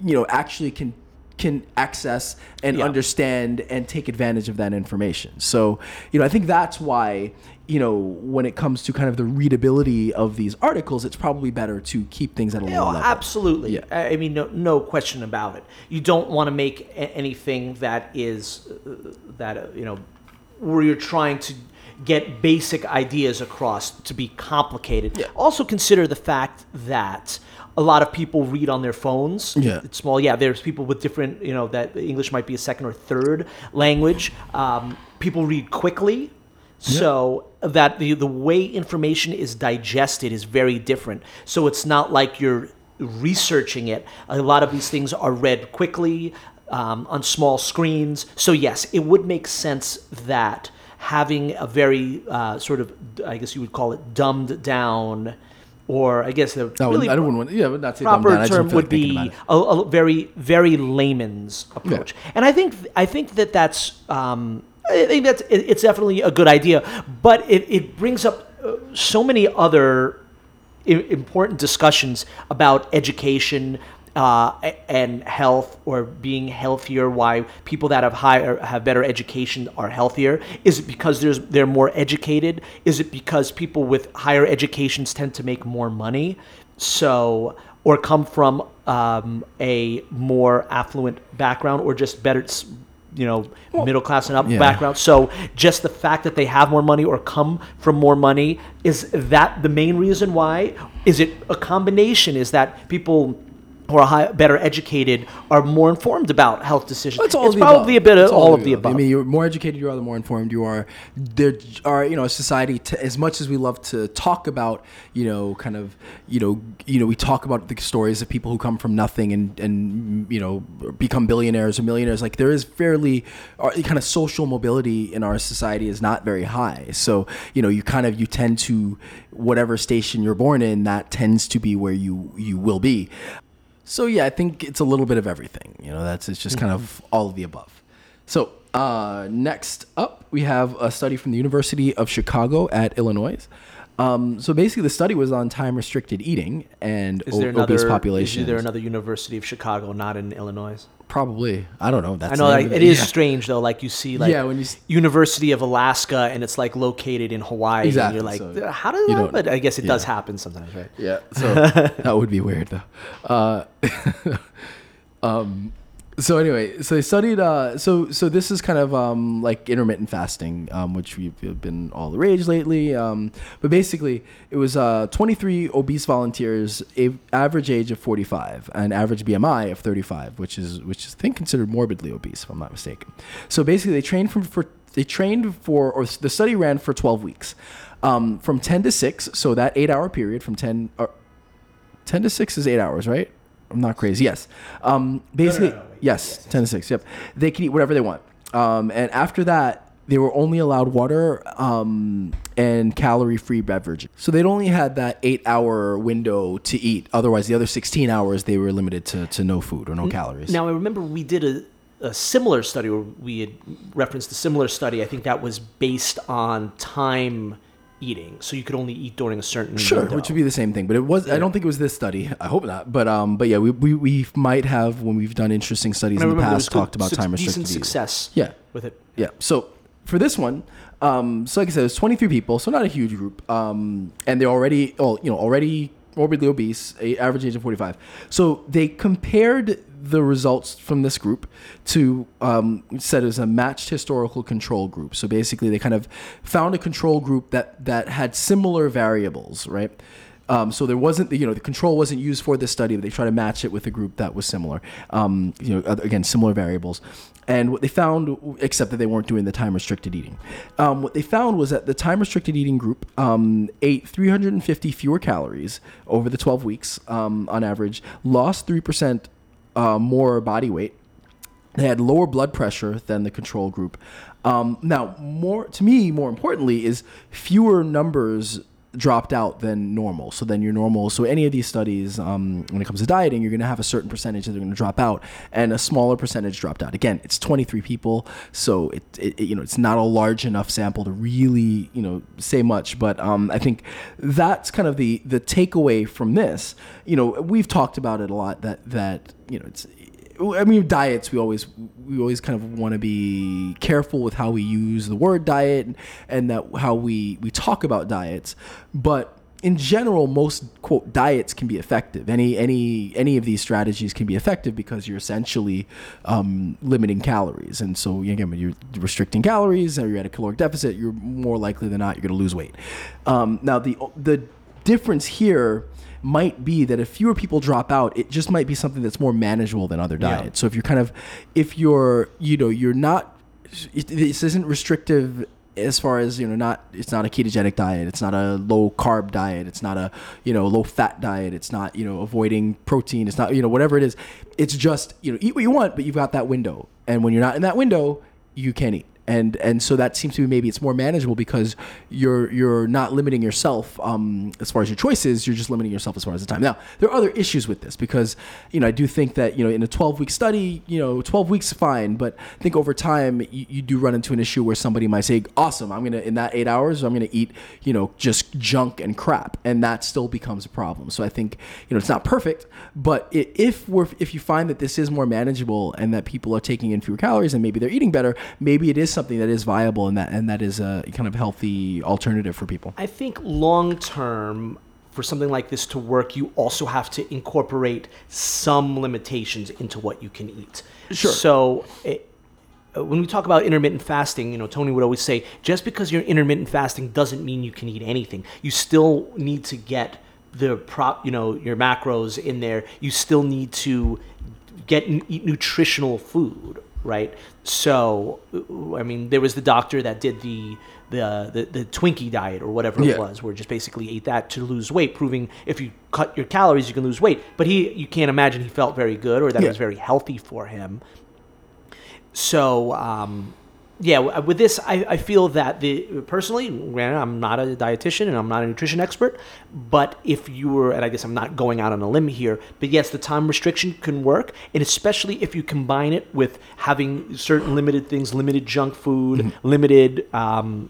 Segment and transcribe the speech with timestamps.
[0.03, 0.93] you know, actually can
[1.37, 2.85] can access and Yeah.
[2.85, 5.39] understand and take advantage of that information.
[5.39, 5.79] So,
[6.11, 7.33] you know, I think that's why,
[7.67, 11.51] you know, when it comes to kind of the readability of these articles, it's probably
[11.51, 13.01] better to keep things at a lower No, level.
[13.01, 13.73] absolutely.
[13.73, 13.81] Yeah.
[13.91, 15.63] I mean, no, no question about it.
[15.89, 19.97] You don't want to make anything that is uh, that uh, you know
[20.59, 21.53] where you're trying to
[22.05, 25.17] get basic ideas across to be complicated.
[25.17, 25.27] Yeah.
[25.35, 27.39] Also consider the fact that
[27.77, 29.55] a lot of people read on their phones.
[29.55, 29.81] Yeah.
[29.83, 30.19] It's small.
[30.19, 33.47] Yeah, there's people with different, you know, that English might be a second or third
[33.73, 34.31] language.
[34.53, 36.31] Um, people read quickly.
[36.77, 41.23] So that the the way information is digested is very different.
[41.43, 44.05] So it's not like you're researching it.
[44.27, 46.33] A lot of these things are read quickly
[46.69, 48.27] um, on small screens.
[48.35, 52.93] So yes, it would make sense that having a very uh, sort of,
[53.25, 55.35] I guess you would call it, dumbed down,
[55.87, 58.21] or I guess the I, really I don't want, yeah, I would not say dumb
[58.23, 58.43] proper down.
[58.43, 62.73] I just don't term would be a, a very very layman's approach and i think
[62.95, 66.81] i think that that's um, i think that's it, it's definitely a good idea
[67.21, 70.19] but it, it brings up uh, so many other
[70.87, 73.77] I- important discussions about education
[74.15, 74.53] uh,
[74.87, 80.39] and health or being healthier why people that have higher have better education are healthier.
[80.63, 82.61] Is it because there's they're more educated?
[82.85, 86.37] Is it because people with higher educations tend to make more money?
[86.77, 92.45] So or come from um, a more affluent background or just better
[93.15, 93.49] you know
[93.85, 94.59] middle class and up Yeah.
[94.59, 94.97] background?
[94.97, 99.09] So just the fact that they have more money or come from more money is
[99.11, 100.73] that the main reason why?
[101.05, 102.37] Is it a combination?
[102.37, 103.41] Is that people
[103.87, 107.95] who are high, better educated are more informed about health decisions It's all it's probably
[107.97, 108.03] above.
[108.03, 109.95] a bit of It's all of the above I mean, you're more educated you are,
[109.95, 110.87] the more informed you are.
[111.15, 112.79] There are, you know, society.
[112.79, 115.95] T- as much as we love to talk about, you know, kind of,
[116.27, 119.33] you know, you know, we talk about the stories of people who come from nothing
[119.33, 120.61] and and you know
[120.97, 122.21] become billionaires or millionaires.
[122.21, 123.23] Like there is fairly,
[123.59, 126.87] uh, kind of social mobility in our society is not very high.
[126.91, 128.97] So you know, you kind of you tend to
[129.31, 133.09] whatever station you're born in, that tends to be where you you will be.
[133.85, 135.75] So yeah, I think it's a little bit of everything.
[135.81, 137.81] You know, that's it's just kind of all of the above.
[138.25, 143.47] So uh, next up, we have a study from the University of Chicago at Illinois.
[143.97, 147.87] Um, so basically, the study was on time restricted eating and is there obese another
[147.87, 148.41] populations.
[148.41, 152.15] is there another university of chicago not in illinois Probably, I don't know.
[152.17, 153.05] That's I know like, it is Yeah.
[153.05, 153.59] strange though.
[153.59, 157.41] Like you see, like Yeah, when you University of Alaska, and it's like located in
[157.41, 159.31] Hawaii, Exactly, and you're like, so how does you that?
[159.31, 160.89] But I guess it does happen sometimes, right?
[160.97, 162.81] Yeah, so that would be weird though.
[163.23, 163.65] Uh,
[165.23, 165.73] um,
[166.17, 167.39] so anyway, so they studied.
[167.39, 171.91] Uh, so so this is kind of um, like intermittent fasting, um, which we've been
[171.91, 172.95] all the rage lately.
[172.95, 178.91] Um, but basically, it was uh, 23 obese volunteers, a- average age of 45, an
[178.93, 182.59] average BMI of 35, which is which is I think considered morbidly obese, if I'm
[182.59, 183.11] not mistaken.
[183.49, 187.23] So basically, they trained from for they trained for or the study ran for 12
[187.23, 187.55] weeks,
[188.01, 189.29] um, from 10 to 6.
[189.33, 190.89] So that eight hour period from 10.
[190.97, 191.09] Or,
[192.05, 193.31] 10 to 6 is eight hours, right?
[193.71, 194.23] I'm not crazy.
[194.25, 194.47] Yes.
[194.83, 195.94] Um, basically, no, no, wait.
[196.05, 196.89] Yes, ten to six.
[196.89, 197.03] Yep.
[197.35, 198.21] They can eat whatever they want.
[198.53, 204.09] Um, and after that, they were only allowed water um, and calorie-free beverages.
[204.15, 207.09] So they'd only had that eight-hour window to eat.
[207.11, 210.51] Otherwise, the other 16 hours they were limited to, to no food or no calories.
[210.51, 211.63] Now I remember we did a,
[212.01, 213.53] a similar study, or we had
[213.95, 215.01] referenced a similar study.
[215.01, 217.57] I think that was based on time
[218.01, 220.15] eating, so you could only eat during a certain Sure, window.
[220.15, 221.29] which would be the same thing, but it was.
[221.29, 222.29] I don't think it was this study.
[222.39, 222.91] I hope not.
[222.91, 226.29] But um, but yeah, we, we, we might have when we've done interesting studies in
[226.29, 228.29] the past good talked about time restricted success.
[228.33, 228.99] Yeah, with it.
[229.15, 229.29] yeah.
[229.39, 229.69] So
[230.05, 230.63] for this one,
[231.01, 233.47] um, so like I said, it's 23 people, so not a huge group.
[233.49, 237.97] Um, and they're already, oh, you know, already morbidly obese, a average age of 45.
[238.29, 241.49] So they compared the results from this group
[241.85, 245.15] to um, said as a matched historical control group.
[245.15, 246.07] So basically, they kind of
[246.43, 249.91] found a control group that that had similar variables, right?
[250.47, 253.01] Um, so there wasn't, the, you know, the control wasn't used for this study, but
[253.01, 254.81] they tried to match it with a group that was similar.
[255.09, 257.01] Um, you know, again, similar variables.
[257.47, 260.37] And what they found, except that they weren't doing the time restricted eating,
[260.79, 265.19] um, what they found was that the time restricted eating group um, ate 350 fewer
[265.19, 269.25] calories over the 12 weeks um, on average, lost 3%
[269.75, 270.93] uh, more body weight,
[271.75, 273.97] they had lower blood pressure than the control group.
[274.43, 278.61] Um, now, more to me, more importantly, is fewer numbers
[278.97, 280.31] dropped out than normal.
[280.31, 281.09] So then your normal.
[281.09, 283.79] So any of these studies, um, when it comes to dieting, you're going to have
[283.79, 286.93] a certain percentage that are going to drop out, and a smaller percentage dropped out.
[286.93, 291.03] Again, it's 23 people, so it, it, you know it's not a large enough sample
[291.03, 292.99] to really you know say much.
[292.99, 293.83] But um, I think
[294.17, 296.75] that's kind of the the takeaway from this.
[297.05, 298.61] You know, we've talked about it a lot.
[298.61, 299.87] That that you know it's
[300.39, 301.31] I mean, diets.
[301.31, 301.67] We always
[302.05, 305.87] we always kind of want to be careful with how we use the word diet
[306.27, 308.55] and, that how we we talk about diets.
[308.93, 312.29] But in general, most quote diets can be effective.
[312.29, 315.87] Any any any of these strategies can be effective because you're essentially
[316.25, 317.81] um, limiting calories.
[317.81, 321.57] And so again, when you're restricting calories or you're at a caloric deficit, you're more
[321.57, 322.75] likely than not you're going to lose weight.
[323.25, 324.43] Um, now the the
[324.83, 325.85] difference here
[326.25, 329.31] might be that if fewer people drop out, it just might be something that's more
[329.31, 330.37] manageable than other Yeah.
[330.41, 330.59] diets.
[330.59, 331.11] So if you're kind of,
[331.53, 333.37] if you're, you know, you're not,
[333.93, 335.45] it- this isn't restrictive
[335.77, 338.07] as far as you know not it's not a ketogenic diet.
[338.07, 339.67] It's not a low carb diet.
[339.67, 340.09] It's not a
[340.45, 341.53] you know low fat diet.
[341.53, 343.27] It's not you know avoiding protein.
[343.27, 344.15] It's not you know whatever it is.
[344.57, 346.87] It's just you know eat what you want but you've got that window.
[347.07, 348.21] And when you're not in that window
[348.53, 351.75] you can't eat and and so that seems to be maybe it's more manageable because
[352.09, 355.47] you're you're not limiting yourself um, as far as your choices.
[355.47, 356.61] You're just limiting yourself as far as the time.
[356.61, 358.35] Now there are other issues with this because
[358.71, 361.21] you know I do think that you know in a 12 week study, you know
[361.21, 364.63] 12 weeks fine, but I think over time you, you do run into an issue
[364.63, 367.93] where somebody might say, "Awesome, I'm gonna in that eight hours I'm gonna eat you
[367.93, 371.09] know just junk and crap," and that still becomes a problem.
[371.09, 371.57] So I think
[371.89, 375.09] you know it's not perfect, but i if we're if you find that this is
[375.09, 378.35] more manageable and that people are taking in fewer calories and maybe they're eating better,
[378.59, 381.33] maybe it is something that is viable and that and that is a kind of
[381.33, 382.93] healthy alternative for people.
[382.97, 384.77] I think long term,
[385.09, 390.21] for something like this to work, you also have to incorporate some limitations into what
[390.21, 390.83] you can eat.
[391.11, 391.31] Sure.
[391.31, 391.85] So.
[392.03, 392.29] It,
[392.97, 396.13] uh, when we talk about intermittent fasting, you know, Tony would always say, just because
[396.13, 398.45] you're intermittent fasting doesn't mean you can eat anything.
[398.61, 400.23] You still need to get
[400.53, 402.85] the prop, you know, your macros in there.
[403.01, 404.19] You still need to
[404.87, 407.33] get eat nutritional food, right?
[407.63, 410.75] So, I mean, there was the doctor that did the
[411.11, 413.13] the the, the Twinkie diet or whatever Yeah.
[413.13, 416.45] it was, where just basically ate that to lose weight, proving if you cut your
[416.47, 417.41] calories, you can lose weight.
[417.57, 420.37] But he, you can't imagine he felt very good or that it was very healthy
[420.37, 421.01] for him.
[422.33, 423.53] So, um,
[423.99, 428.35] yeah, with this, I, I feel that the personally, granted, I'm not a dietitian and
[428.35, 429.39] I'm not a nutrition expert,
[429.73, 432.59] but if you were, and I guess I'm not going out on a limb here,
[432.81, 437.37] but yes, the time restriction can work, and especially if you combine it with having
[437.37, 440.89] certain limited things, limited junk food, limited um,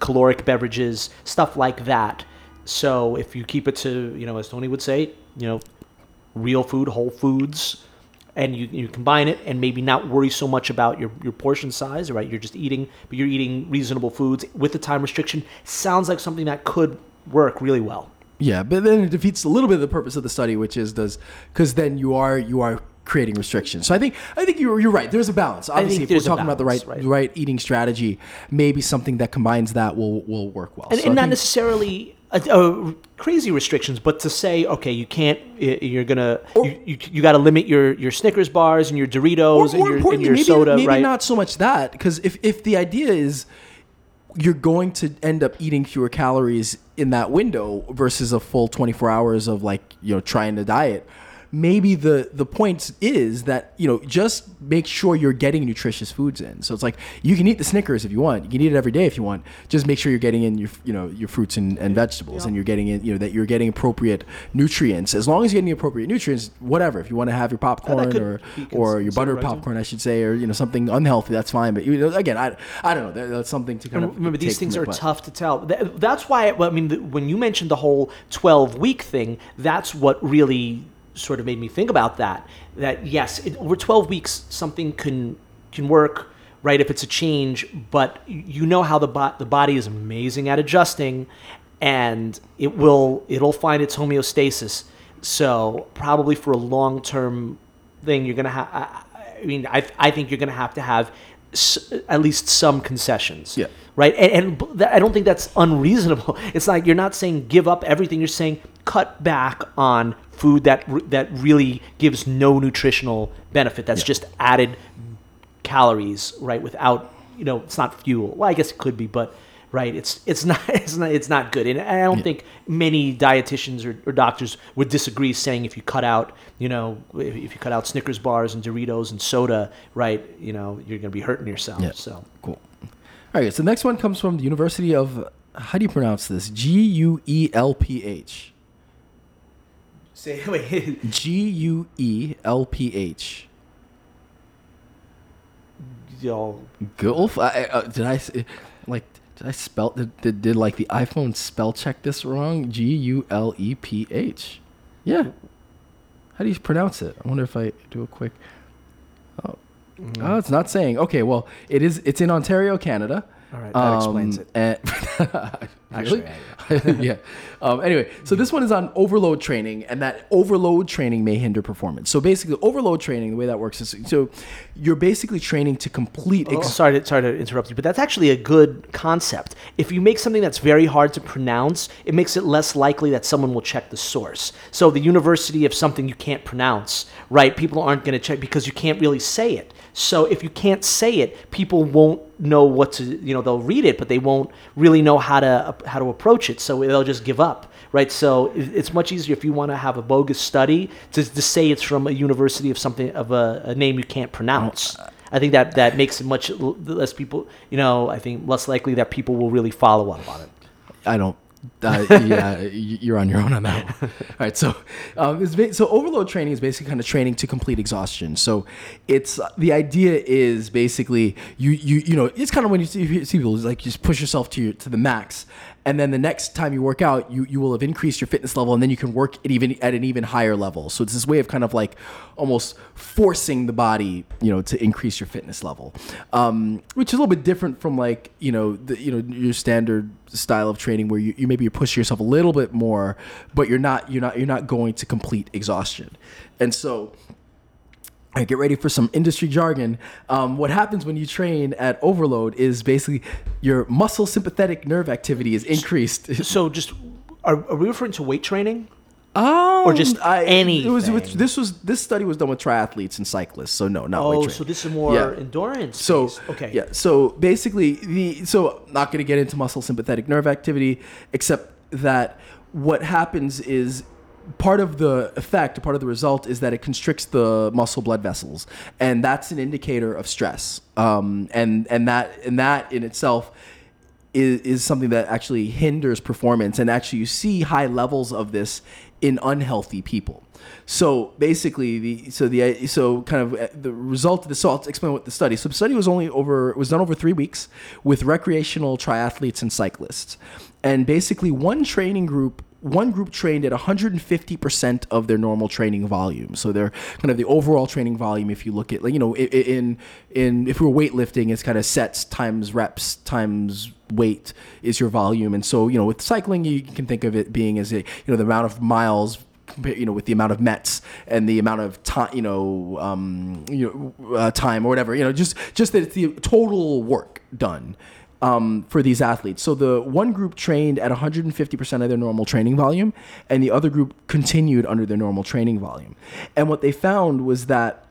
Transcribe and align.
caloric 0.00 0.44
beverages, 0.44 1.10
stuff 1.24 1.56
like 1.56 1.86
that. 1.86 2.26
So 2.66 3.16
if 3.16 3.34
you 3.34 3.44
keep 3.44 3.68
it 3.68 3.76
to, 3.76 4.14
you 4.16 4.26
know, 4.26 4.36
as 4.36 4.50
Tony 4.50 4.68
would 4.68 4.82
say, 4.82 5.12
you 5.36 5.46
know, 5.46 5.60
real 6.34 6.62
food, 6.62 6.88
whole 6.88 7.10
foods, 7.10 7.84
and 8.36 8.56
you, 8.56 8.68
you 8.72 8.88
combine 8.88 9.28
it 9.28 9.38
and 9.46 9.60
maybe 9.60 9.80
not 9.80 10.08
worry 10.08 10.30
so 10.30 10.48
much 10.48 10.70
about 10.70 10.98
your, 10.98 11.10
your 11.22 11.32
portion 11.32 11.70
size, 11.70 12.10
right? 12.10 12.28
You're 12.28 12.40
just 12.40 12.56
eating, 12.56 12.88
but 13.08 13.16
you're 13.18 13.28
eating 13.28 13.70
reasonable 13.70 14.10
foods 14.10 14.44
with 14.54 14.72
the 14.72 14.78
time 14.78 15.02
restriction. 15.02 15.44
Sounds 15.64 16.08
like 16.08 16.20
something 16.20 16.46
that 16.46 16.64
could 16.64 16.98
work 17.30 17.60
really 17.60 17.80
well. 17.80 18.10
Yeah, 18.38 18.62
but 18.64 18.82
then 18.82 19.04
it 19.04 19.10
defeats 19.10 19.44
a 19.44 19.48
little 19.48 19.68
bit 19.68 19.76
of 19.76 19.80
the 19.80 19.88
purpose 19.88 20.16
of 20.16 20.22
the 20.24 20.28
study, 20.28 20.56
which 20.56 20.76
is 20.76 20.92
does 20.92 21.18
because 21.52 21.74
then 21.74 21.98
you 21.98 22.14
are 22.14 22.36
you 22.36 22.60
are 22.60 22.80
creating 23.04 23.36
restrictions. 23.36 23.86
So 23.86 23.94
I 23.94 23.98
think 23.98 24.14
I 24.36 24.44
think 24.44 24.58
you're 24.58 24.80
you're 24.80 24.90
right. 24.90 25.08
There's 25.10 25.28
a 25.28 25.32
balance. 25.32 25.68
Obviously, 25.68 26.02
if 26.02 26.10
we're 26.10 26.18
talking 26.20 26.44
about 26.44 26.58
the 26.58 26.64
right, 26.64 26.84
right. 26.84 27.04
right 27.04 27.32
eating 27.36 27.60
strategy, 27.60 28.18
maybe 28.50 28.80
something 28.80 29.18
that 29.18 29.30
combines 29.30 29.74
that 29.74 29.96
will 29.96 30.22
will 30.24 30.50
work 30.50 30.76
well. 30.76 30.88
And, 30.90 30.98
So 30.98 31.06
and 31.06 31.14
not 31.14 31.22
think- 31.22 31.30
necessarily 31.30 32.13
uh, 32.34 32.38
uh, 32.50 32.92
crazy 33.16 33.50
restrictions, 33.50 34.00
but 34.00 34.20
to 34.20 34.30
say, 34.30 34.66
okay, 34.66 34.90
you 34.90 35.06
can't, 35.06 35.38
you're 35.58 36.04
gonna, 36.04 36.40
you, 36.56 36.82
you, 36.84 36.98
you 37.12 37.22
got 37.22 37.32
to 37.32 37.38
limit 37.38 37.66
your, 37.66 37.94
your 37.94 38.10
Snickers 38.10 38.48
bars 38.48 38.90
and 38.90 38.98
your 38.98 39.06
Doritos 39.06 39.72
and 39.72 39.84
your, 39.84 40.12
and 40.12 40.22
your 40.22 40.32
maybe, 40.32 40.42
soda, 40.42 40.76
maybe 40.76 40.88
right? 40.88 41.02
not 41.02 41.22
so 41.22 41.36
much 41.36 41.58
that 41.58 41.92
because 41.92 42.18
if 42.18 42.36
if 42.42 42.64
the 42.64 42.76
idea 42.76 43.12
is 43.12 43.46
you're 44.36 44.52
going 44.52 44.92
to 44.92 45.14
end 45.22 45.44
up 45.44 45.54
eating 45.60 45.84
fewer 45.84 46.08
calories 46.08 46.78
in 46.96 47.10
that 47.10 47.30
window 47.30 47.84
versus 47.90 48.32
a 48.32 48.40
full 48.40 48.68
24 48.68 49.08
hours 49.10 49.48
of 49.48 49.62
like 49.62 49.94
you 50.02 50.14
know 50.14 50.20
trying 50.20 50.56
to 50.56 50.64
diet 50.64 51.08
maybe 51.54 51.94
the 51.94 52.28
the 52.32 52.44
point 52.44 52.92
is 53.00 53.44
that 53.44 53.72
you 53.76 53.86
know 53.86 54.00
just 54.06 54.48
make 54.60 54.86
sure 54.86 55.14
you're 55.14 55.32
getting 55.32 55.64
nutritious 55.64 56.10
foods 56.10 56.40
in. 56.40 56.62
So 56.62 56.74
it's 56.74 56.82
like 56.82 56.96
you 57.22 57.36
can 57.36 57.46
eat 57.46 57.58
the 57.58 57.64
Snickers 57.64 58.04
if 58.04 58.10
you 58.12 58.20
want, 58.20 58.44
you 58.44 58.50
can 58.50 58.60
eat 58.60 58.72
it 58.72 58.76
every 58.76 58.92
day 58.92 59.06
if 59.06 59.16
you 59.16 59.22
want. 59.22 59.44
Just 59.68 59.86
make 59.86 59.98
sure 59.98 60.10
you're 60.10 60.18
getting 60.18 60.42
in 60.42 60.58
your 60.58 60.70
you 60.84 60.92
know 60.92 61.06
your 61.08 61.28
fruits 61.28 61.56
and, 61.56 61.78
and 61.78 61.94
vegetables, 61.94 62.44
and 62.44 62.54
you're 62.54 62.64
getting 62.64 62.88
in 62.88 63.04
you 63.04 63.12
know 63.12 63.18
that 63.18 63.32
you're 63.32 63.46
getting 63.46 63.68
appropriate 63.68 64.24
nutrients. 64.52 65.14
As 65.14 65.28
long 65.28 65.44
as 65.44 65.52
you're 65.52 65.58
getting 65.58 65.66
the 65.66 65.72
appropriate 65.72 66.08
nutrients, 66.08 66.50
whatever. 66.60 67.00
If 67.00 67.10
you 67.10 67.16
want 67.16 67.30
to 67.30 67.36
have 67.36 67.50
your 67.50 67.58
popcorn 67.58 68.16
or 68.16 68.40
or 68.72 69.00
your 69.00 69.12
buttered 69.12 69.40
popcorn, 69.40 69.76
I 69.76 69.82
should 69.82 70.00
say, 70.00 70.22
or 70.22 70.34
you 70.34 70.46
know 70.46 70.52
something 70.52 70.88
unhealthy, 70.88 71.32
that's 71.32 71.50
fine. 71.50 71.74
But 71.74 71.84
you 71.84 71.96
know, 71.98 72.08
again, 72.14 72.36
I 72.36 72.56
I 72.82 72.94
don't 72.94 73.04
know. 73.04 73.12
That, 73.12 73.28
that's 73.30 73.48
something 73.50 73.78
to 73.78 73.88
kind 73.88 74.04
of 74.04 74.16
Remember, 74.16 74.38
these 74.38 74.58
things 74.58 74.76
are 74.76 74.84
but- 74.86 74.96
tough 74.96 75.22
to 75.22 75.30
tell. 75.30 75.66
Th- 75.66 75.80
That's 75.96 76.28
why, 76.28 76.50
I 76.50 76.70
mean, 76.70 77.10
when 77.10 77.28
you 77.28 77.36
mentioned 77.36 77.70
the 77.70 77.76
whole 77.76 78.10
12 78.30 78.76
week 78.78 79.02
thing, 79.02 79.38
that's 79.58 79.94
what 79.94 80.22
really 80.22 80.84
sort 81.14 81.40
of 81.40 81.46
made 81.46 81.58
me 81.60 81.68
think 81.68 81.90
about 81.90 82.16
that. 82.18 82.46
That, 82.76 83.06
yes, 83.06 83.44
it, 83.46 83.56
over 83.56 83.76
12 83.76 84.08
weeks, 84.08 84.44
something 84.50 84.92
can, 84.92 85.36
can 85.72 85.88
work, 85.88 86.28
right, 86.62 86.80
if 86.80 86.90
it's 86.90 87.02
a 87.02 87.06
change, 87.06 87.66
but 87.90 88.20
you 88.26 88.66
know 88.66 88.82
how 88.82 88.98
the, 88.98 89.08
bo- 89.08 89.34
the 89.38 89.46
body 89.46 89.76
is 89.76 89.86
amazing 89.86 90.48
at 90.48 90.58
adjusting 90.58 91.26
and 91.80 92.38
it 92.58 92.76
will 92.76 93.24
it'll 93.28 93.52
find 93.52 93.82
its 93.82 93.96
homeostasis. 93.96 94.84
So, 95.22 95.86
probably 95.94 96.34
for 96.34 96.52
a 96.52 96.56
long 96.56 97.02
term 97.02 97.58
thing, 98.04 98.24
you're 98.24 98.34
going 98.36 98.44
to 98.44 98.50
have, 98.50 98.68
I 98.72 99.02
I 99.42 99.44
mean, 99.46 99.66
I, 99.66 99.86
I 99.98 100.10
think 100.10 100.30
you're 100.30 100.38
going 100.38 100.48
to 100.48 100.54
have 100.54 100.74
to 100.74 100.80
have 100.82 101.10
s- 101.52 101.92
at 102.08 102.22
least 102.22 102.48
some 102.48 102.80
concessions 102.80 103.58
Yeah. 103.58 103.66
right? 103.96 104.14
And, 104.14 104.62
and 104.62 104.82
I 104.84 104.98
don't 104.98 105.12
think 105.12 105.26
that's 105.26 105.50
unreasonable. 105.56 106.38
It's 106.54 106.66
like 106.68 106.86
you're 106.86 106.94
not 106.94 107.14
saying 107.14 107.48
give 107.48 107.68
up 107.68 107.84
everything. 107.84 108.20
You're 108.20 108.28
saying 108.28 108.60
cut 108.86 109.22
back 109.22 109.62
on 109.76 110.14
food 110.34 110.64
that 110.64 110.84
that 111.10 111.28
really 111.32 111.82
gives 111.98 112.26
no 112.26 112.58
nutritional 112.58 113.32
benefit. 113.52 113.86
That's 113.86 114.02
just 114.02 114.24
added 114.38 114.76
calories, 115.62 116.34
right? 116.40 116.62
Without 116.62 117.12
you 117.36 117.44
know, 117.44 117.60
it's 117.60 117.78
not 117.78 118.00
fuel. 118.02 118.28
Well, 118.36 118.48
I 118.48 118.54
guess 118.54 118.70
it 118.70 118.78
could 118.78 118.96
be, 118.96 119.06
but 119.06 119.34
right, 119.72 119.94
it's 119.94 120.20
it's 120.26 120.44
not 120.50 120.60
it's 120.68 120.96
not 120.96 121.10
it's 121.10 121.28
not 121.28 121.52
good. 121.52 121.66
And 121.66 121.80
I 121.80 122.02
don't 122.02 122.22
think 122.22 122.44
many 122.66 123.16
dietitians 123.16 123.84
or, 123.84 123.96
or 124.08 124.12
doctors 124.12 124.56
would 124.76 124.88
disagree, 124.88 125.32
saying 125.32 125.64
if 125.64 125.76
you 125.76 125.82
cut 125.82 126.04
out 126.04 126.32
you 126.58 126.68
know 126.68 126.98
if, 127.14 127.34
if 127.34 127.52
you 127.52 127.58
cut 127.58 127.72
out 127.72 127.86
Snickers 127.86 128.18
bars 128.18 128.54
and 128.54 128.62
Doritos 128.62 129.10
and 129.10 129.20
soda, 129.20 129.72
right, 129.94 130.24
you 130.38 130.52
know, 130.52 130.80
you're 130.86 130.98
going 130.98 131.10
to 131.10 131.10
be 131.10 131.20
hurting 131.20 131.46
yourself. 131.46 131.82
Yeah. 131.82 131.92
So. 131.92 132.24
Cool. 132.42 132.58
All 133.34 133.40
right, 133.40 133.52
so 133.52 133.64
the 133.64 133.66
next 133.66 133.82
one 133.82 133.96
comes 133.96 134.20
from 134.20 134.36
the 134.36 134.44
University 134.44 134.94
of 134.94 135.28
how 135.56 135.76
do 135.78 135.84
you 135.84 135.88
pronounce 135.88 136.28
this? 136.28 136.48
G 136.50 136.80
U 136.80 137.20
E 137.26 137.50
L 137.52 137.74
P 137.74 138.04
H. 138.04 138.53
Say 140.14 140.40
wait. 140.48 141.10
G 141.10 141.48
U 141.48 141.86
E 141.98 142.34
L 142.44 142.64
P 142.66 142.94
H. 142.94 143.48
Yo, 146.20 146.60
Gulf? 146.96 147.36
I, 147.38 147.64
uh, 147.64 147.82
did 147.82 148.06
I 148.06 148.14
s- 148.14 148.30
like? 148.86 149.04
Did 149.36 149.48
I 149.48 149.50
spell? 149.50 149.90
Did, 149.90 150.16
did 150.20 150.40
did 150.42 150.56
like 150.56 150.76
the 150.76 150.86
iPhone 150.88 151.34
spell 151.36 151.72
check 151.72 152.02
this 152.02 152.24
wrong? 152.24 152.70
G 152.70 152.84
U 152.84 153.26
L 153.30 153.54
E 153.58 153.74
P 153.74 154.06
H. 154.10 154.60
Yeah. 155.02 155.32
How 156.34 156.44
do 156.44 156.50
you 156.50 156.58
pronounce 156.58 157.02
it? 157.02 157.16
I 157.24 157.28
wonder 157.28 157.44
if 157.44 157.56
I 157.56 157.72
do 157.90 158.02
a 158.02 158.06
quick. 158.06 158.32
Oh, 159.44 159.56
oh 160.20 160.36
it's 160.36 160.50
not 160.50 160.70
saying. 160.70 160.98
Okay, 160.98 161.22
well, 161.22 161.46
it 161.68 161.82
is. 161.82 161.98
It's 162.04 162.20
in 162.20 162.30
Ontario, 162.30 162.78
Canada. 162.78 163.24
All 163.54 163.60
right, 163.60 163.72
that 163.72 163.96
explains 163.96 164.38
it. 164.38 164.48
and- 164.54 165.68
Actually, 165.94 166.24
yeah. 167.06 167.16
Um, 167.62 167.80
anyway, 167.80 168.10
so 168.24 168.34
this 168.34 168.52
one 168.52 168.64
is 168.64 168.72
on 168.72 168.90
overload 168.96 169.40
training, 169.40 169.84
and 169.84 170.02
that 170.02 170.26
overload 170.32 170.88
training 170.88 171.22
may 171.22 171.36
hinder 171.36 171.62
performance. 171.62 172.10
So 172.10 172.20
basically, 172.20 172.56
overload 172.62 173.00
training, 173.00 173.30
the 173.30 173.36
way 173.36 173.46
that 173.46 173.60
works 173.60 173.80
is 173.80 173.94
so 174.06 174.28
you're 174.74 174.96
basically 174.96 175.38
training 175.38 175.76
to 175.76 175.88
complete. 175.88 176.48
Oh, 176.50 176.62
sorry, 176.62 176.98
to, 176.98 177.06
sorry 177.06 177.22
to 177.22 177.36
interrupt 177.38 177.70
you, 177.70 177.76
but 177.76 177.84
that's 177.84 178.00
actually 178.00 178.30
a 178.30 178.36
good 178.36 178.88
concept. 178.92 179.54
If 179.78 179.92
you 179.92 180.00
make 180.00 180.18
something 180.18 180.42
that's 180.42 180.58
very 180.58 180.86
hard 180.86 181.12
to 181.12 181.20
pronounce, 181.20 181.88
it 182.04 182.12
makes 182.14 182.36
it 182.36 182.42
less 182.42 182.74
likely 182.74 183.10
that 183.10 183.24
someone 183.24 183.54
will 183.54 183.62
check 183.62 183.90
the 183.90 183.96
source. 183.96 184.52
So 184.72 184.90
the 184.90 184.98
university 184.98 185.64
of 185.64 185.72
something 185.72 186.08
you 186.08 186.16
can't 186.16 186.44
pronounce, 186.44 187.06
right? 187.30 187.56
People 187.56 187.80
aren't 187.80 188.02
going 188.04 188.14
to 188.14 188.18
check 188.18 188.40
because 188.40 188.66
you 188.66 188.72
can't 188.72 189.00
really 189.00 189.20
say 189.20 189.56
it. 189.56 189.72
So 189.96 190.24
if 190.24 190.42
you 190.42 190.50
can't 190.50 190.84
say 190.84 191.20
it, 191.20 191.50
people 191.52 191.84
won't 191.84 192.20
know 192.40 192.64
what 192.64 192.92
to, 192.94 193.04
you 193.04 193.32
know, 193.32 193.42
they'll 193.42 193.60
read 193.60 193.84
it, 193.84 193.96
but 193.96 194.08
they 194.08 194.18
won't 194.18 194.50
really 194.74 195.00
know 195.02 195.18
how 195.18 195.38
to 195.38 195.74
how 195.86 196.00
to 196.00 196.08
approach 196.10 196.50
it. 196.50 196.60
So 196.60 196.80
they'll 196.80 197.04
just 197.04 197.24
give 197.24 197.38
up, 197.38 197.72
right? 197.92 198.10
So 198.10 198.52
it's 198.56 198.92
much 198.92 199.12
easier 199.12 199.34
if 199.34 199.44
you 199.44 199.52
want 199.52 199.70
to 199.70 199.76
have 199.76 199.96
a 199.96 200.02
bogus 200.02 200.40
study 200.40 200.90
to, 201.12 201.24
to 201.24 201.40
say 201.40 201.70
it's 201.70 201.80
from 201.82 202.08
a 202.08 202.10
university 202.10 202.70
of 202.70 202.76
something 202.76 203.10
of 203.12 203.30
a, 203.30 203.62
a 203.66 203.74
name 203.76 203.96
you 203.96 204.04
can't 204.04 204.32
pronounce. 204.32 204.96
I 205.30 205.38
think 205.38 205.52
that 205.52 205.76
that 205.76 205.96
makes 205.96 206.20
it 206.20 206.24
much 206.24 206.50
less 206.50 207.12
people, 207.12 207.46
you 207.70 207.76
know, 207.76 208.08
I 208.08 208.18
think 208.18 208.48
less 208.48 208.66
likely 208.66 208.94
that 208.94 209.12
people 209.12 209.36
will 209.36 209.50
really 209.50 209.70
follow 209.70 210.10
up 210.10 210.28
on 210.28 210.40
it. 210.40 210.48
I 211.06 211.16
don't. 211.16 211.36
Uh, 211.82 212.06
yeah, 212.10 212.60
you're 212.60 213.18
on 213.18 213.28
your 213.28 213.40
own 213.40 213.52
on 213.52 213.62
that 213.62 214.00
one. 214.00 214.10
All 214.20 214.36
right, 214.38 214.56
so 214.56 214.76
um, 215.16 215.46
so 215.72 215.88
overload 215.88 216.28
training 216.28 216.52
is 216.52 216.60
basically 216.60 216.88
kind 216.88 217.00
of 217.00 217.06
training 217.06 217.34
to 217.36 217.46
complete 217.46 217.78
exhaustion. 217.78 218.36
So 218.36 218.66
it's 219.08 219.40
the 219.56 219.72
idea 219.72 220.22
is 220.26 220.70
basically 220.70 221.36
you 221.56 221.70
you 221.70 221.96
you 222.00 222.16
know 222.16 222.26
it's 222.36 222.50
kind 222.50 222.64
of 222.64 222.70
when 222.70 222.80
you 222.80 222.86
see, 222.86 223.02
you 223.02 223.24
see 223.24 223.38
people 223.38 223.54
it's 223.54 223.64
like 223.64 223.84
you 223.84 223.90
just 223.90 224.02
push 224.02 224.20
yourself 224.20 224.50
to 224.50 224.62
your 224.62 224.72
to 224.74 224.88
the 224.88 224.98
max, 224.98 225.46
and 225.86 226.00
then 226.00 226.10
the 226.10 226.18
next 226.18 226.54
time 226.54 226.72
you 226.72 226.80
work 226.80 227.02
out, 227.02 227.30
you 227.30 227.46
you 227.48 227.60
will 227.60 227.72
have 227.72 227.82
increased 227.82 228.20
your 228.20 228.28
fitness 228.28 228.56
level, 228.56 228.72
and 228.72 228.82
then 228.82 228.90
you 228.90 228.96
can 228.96 229.12
work 229.12 229.36
it 229.44 229.50
even 229.50 229.76
at 229.82 229.92
an 229.94 230.02
even 230.04 230.24
higher 230.24 230.56
level. 230.56 230.88
So 230.88 231.04
it's 231.04 231.12
this 231.12 231.26
way 231.26 231.38
of 231.38 231.48
kind 231.48 231.62
of 231.62 231.74
like 231.74 231.96
almost 232.36 232.76
forcing 232.94 233.66
the 233.66 233.72
body, 233.72 234.24
you 234.40 234.50
know, 234.50 234.62
to 234.62 234.82
increase 234.82 235.20
your 235.20 235.26
fitness 235.26 235.62
level, 235.62 235.92
um, 236.32 236.82
which 236.94 237.10
is 237.10 237.14
a 237.14 237.16
little 237.16 237.26
bit 237.26 237.44
different 237.44 237.80
from 237.80 237.98
like 237.98 238.30
you 238.38 238.50
know 238.50 238.76
the, 238.76 238.98
you 238.98 239.12
know 239.12 239.34
your 239.34 239.52
standard 239.52 240.10
style 240.28 240.70
of 240.70 240.78
training 240.78 241.08
where 241.08 241.20
you, 241.20 241.34
you 241.36 241.46
maybe 241.46 241.64
you're 241.64 241.70
pushing 241.70 242.00
yourself 242.00 242.20
a 242.20 242.24
little 242.24 242.52
bit 242.52 242.72
more, 242.72 243.16
but 243.54 243.68
you're 243.68 243.78
not 243.78 244.10
you're 244.10 244.22
not 244.22 244.38
you're 244.38 244.46
not 244.46 244.66
going 244.66 244.94
to 244.94 245.06
complete 245.06 245.50
exhaustion, 245.52 246.16
and 246.58 246.74
so. 246.74 247.12
Right, 248.36 248.48
get 248.48 248.58
ready 248.58 248.74
for 248.74 248.88
some 248.88 249.10
industry 249.12 249.46
jargon. 249.46 249.96
Um, 250.28 250.56
what 250.56 250.70
happens 250.70 251.06
when 251.06 251.16
you 251.16 251.24
train 251.24 251.72
at 251.74 251.98
overload 252.02 252.54
is 252.56 252.82
basically 252.82 253.22
your 253.60 253.86
muscle 253.88 254.26
sympathetic 254.26 254.88
nerve 254.88 255.08
activity 255.08 255.54
is 255.54 255.62
increased. 255.64 256.44
So 256.44 256.68
just 256.68 256.92
are, 257.44 257.64
are 257.70 257.76
we 257.76 257.86
referring 257.86 258.12
to 258.12 258.22
weight 258.24 258.42
training? 258.42 258.88
Um, 259.36 259.86
or 259.86 259.94
just 259.94 260.16
was, 260.92 261.08
it 261.08 261.12
was 261.12 261.34
this 261.34 261.56
was 261.56 261.80
this 261.80 262.00
study 262.00 262.24
was 262.24 262.36
done 262.36 262.48
with 262.48 262.60
triathletes 262.60 263.18
and 263.18 263.26
cyclists, 263.26 263.72
so 263.72 263.88
no, 263.88 264.06
not 264.06 264.22
Oh, 264.24 264.46
so 264.48 264.62
this 264.62 264.84
is 264.84 264.92
more 264.92 265.12
Yeah. 265.14 265.34
endurance. 265.36 266.00
So 266.00 266.24
based. 266.26 266.40
okay, 266.50 266.70
yeah. 266.72 266.84
So 266.92 267.30
basically, 267.30 267.94
the 267.94 268.44
so 268.44 268.82
not 268.92 269.10
going 269.10 269.18
to 269.18 269.24
get 269.24 269.38
into 269.38 269.56
muscle 269.56 269.82
sympathetic 269.82 270.28
nerve 270.28 270.46
activity, 270.46 271.00
except 271.32 271.72
that 271.90 272.38
what 272.72 273.02
happens 273.02 273.60
is 273.60 274.04
part 274.58 274.80
of 274.80 274.98
the 274.98 275.32
effect, 275.36 275.80
part 275.82 275.94
of 275.94 276.00
the 276.00 276.06
result 276.06 276.46
is 276.46 276.60
that 276.60 276.72
it 276.72 276.82
constricts 276.82 277.24
the 277.24 277.70
muscle 277.74 278.02
blood 278.02 278.22
vessels, 278.22 278.66
and 279.00 279.24
that's 279.24 279.50
an 279.50 279.58
indicator 279.58 280.14
of 280.14 280.26
stress. 280.26 280.80
Um, 280.96 281.48
and 281.52 281.86
and 281.88 282.08
that 282.08 282.30
and 282.44 282.58
that 282.58 282.92
in 282.92 283.02
itself 283.02 283.50
is, 284.34 284.60
is 284.62 284.84
something 284.84 285.10
that 285.10 285.28
actually 285.28 285.66
hinders 285.66 286.20
performance 286.20 286.78
and 286.78 286.90
actually 286.90 287.20
you 287.20 287.26
see 287.26 287.62
high 287.62 287.86
levels 287.86 288.32
of 288.32 288.52
this 288.52 288.82
in 289.22 289.38
unhealthy 289.42 290.02
people. 290.02 290.42
So 290.86 291.32
basically 291.38 291.98
the 291.98 292.30
so 292.30 292.48
the 292.48 292.86
so 292.86 293.22
kind 293.22 293.42
of 293.42 293.54
uh, 293.58 293.68
the 293.72 293.92
result 293.92 294.42
of 294.42 294.48
this 294.48 294.60
so 294.60 294.70
i'll 294.70 294.82
explain 294.82 295.12
what 295.12 295.24
the 295.24 295.30
study 295.30 295.56
so 295.56 295.68
the 295.68 295.74
study 295.74 295.94
was 295.94 296.08
only 296.08 296.28
over 296.28 296.72
was 296.74 296.90
done 296.90 297.00
over 297.00 297.14
three 297.14 297.32
weeks 297.32 297.68
with 298.02 298.22
recreational 298.22 298.98
triathletes 298.98 299.62
and 299.62 299.72
cyclists. 299.72 300.36
And 300.82 301.06
basically 301.06 301.50
one 301.50 301.84
training 301.84 302.26
group 302.26 302.62
one 302.84 303.10
group 303.10 303.30
trained 303.30 303.64
at 303.64 303.72
150% 303.72 305.06
of 305.10 305.26
their 305.26 305.38
normal 305.38 305.68
training 305.68 306.06
volume. 306.06 306.54
So 306.54 306.70
they're 306.70 306.90
kind 307.18 307.30
of 307.30 307.38
the 307.38 307.44
overall 307.44 307.86
training 307.86 308.18
volume. 308.18 308.50
If 308.50 308.66
you 308.66 308.72
look 308.72 308.92
at, 308.92 309.02
like, 309.02 309.14
you 309.14 309.18
know, 309.18 309.34
in, 309.34 309.96
in, 310.30 310.68
if 310.68 310.82
we're 310.82 310.88
weightlifting, 310.88 311.50
it's 311.50 311.62
kind 311.62 311.78
of 311.78 311.86
sets 311.86 312.26
times 312.26 312.74
reps 312.74 313.16
times 313.16 313.90
weight 314.12 314.52
is 314.82 315.00
your 315.00 315.08
volume. 315.08 315.54
And 315.54 315.64
so, 315.64 315.88
you 315.88 315.96
know, 315.96 316.04
with 316.04 316.20
cycling, 316.20 316.66
you 316.66 316.82
can 316.82 317.06
think 317.06 317.24
of 317.24 317.34
it 317.34 317.54
being 317.54 317.78
as 317.78 317.90
a, 317.90 317.96
you 317.96 318.04
know, 318.26 318.36
the 318.36 318.44
amount 318.44 318.66
of 318.66 318.82
miles 318.82 319.38
you 319.82 320.04
know, 320.04 320.12
with 320.12 320.26
the 320.26 320.32
amount 320.32 320.52
of 320.52 320.60
Mets 320.60 321.00
and 321.26 321.48
the 321.48 321.58
amount 321.58 321.80
of 321.80 322.00
time, 322.02 322.28
you 322.34 322.42
know, 322.42 322.98
um, 323.00 323.64
you 323.70 324.14
know, 324.20 324.36
uh, 324.36 324.50
time 324.50 324.84
or 324.84 324.90
whatever, 324.90 325.14
you 325.14 325.24
know, 325.24 325.32
just, 325.32 325.56
just 325.72 325.92
that 325.92 326.02
it's 326.02 326.14
the 326.14 326.28
total 326.42 327.02
work 327.02 327.40
done 327.56 327.96
um, 328.44 328.84
for 328.90 329.02
these 329.02 329.22
athletes. 329.22 329.62
So 329.62 329.74
the 329.74 330.02
one 330.02 330.32
group 330.32 330.54
trained 330.54 330.98
at 330.98 331.10
150% 331.10 332.02
of 332.02 332.08
their 332.10 332.18
normal 332.18 332.44
training 332.44 332.76
volume, 332.76 333.14
and 333.48 333.62
the 333.62 333.70
other 333.70 333.88
group 333.88 334.14
continued 334.26 334.84
under 334.84 335.06
their 335.06 335.16
normal 335.16 335.42
training 335.42 335.78
volume. 335.78 336.14
And 336.54 336.68
what 336.68 336.82
they 336.82 336.92
found 336.92 337.46
was 337.46 337.66
that 337.66 338.04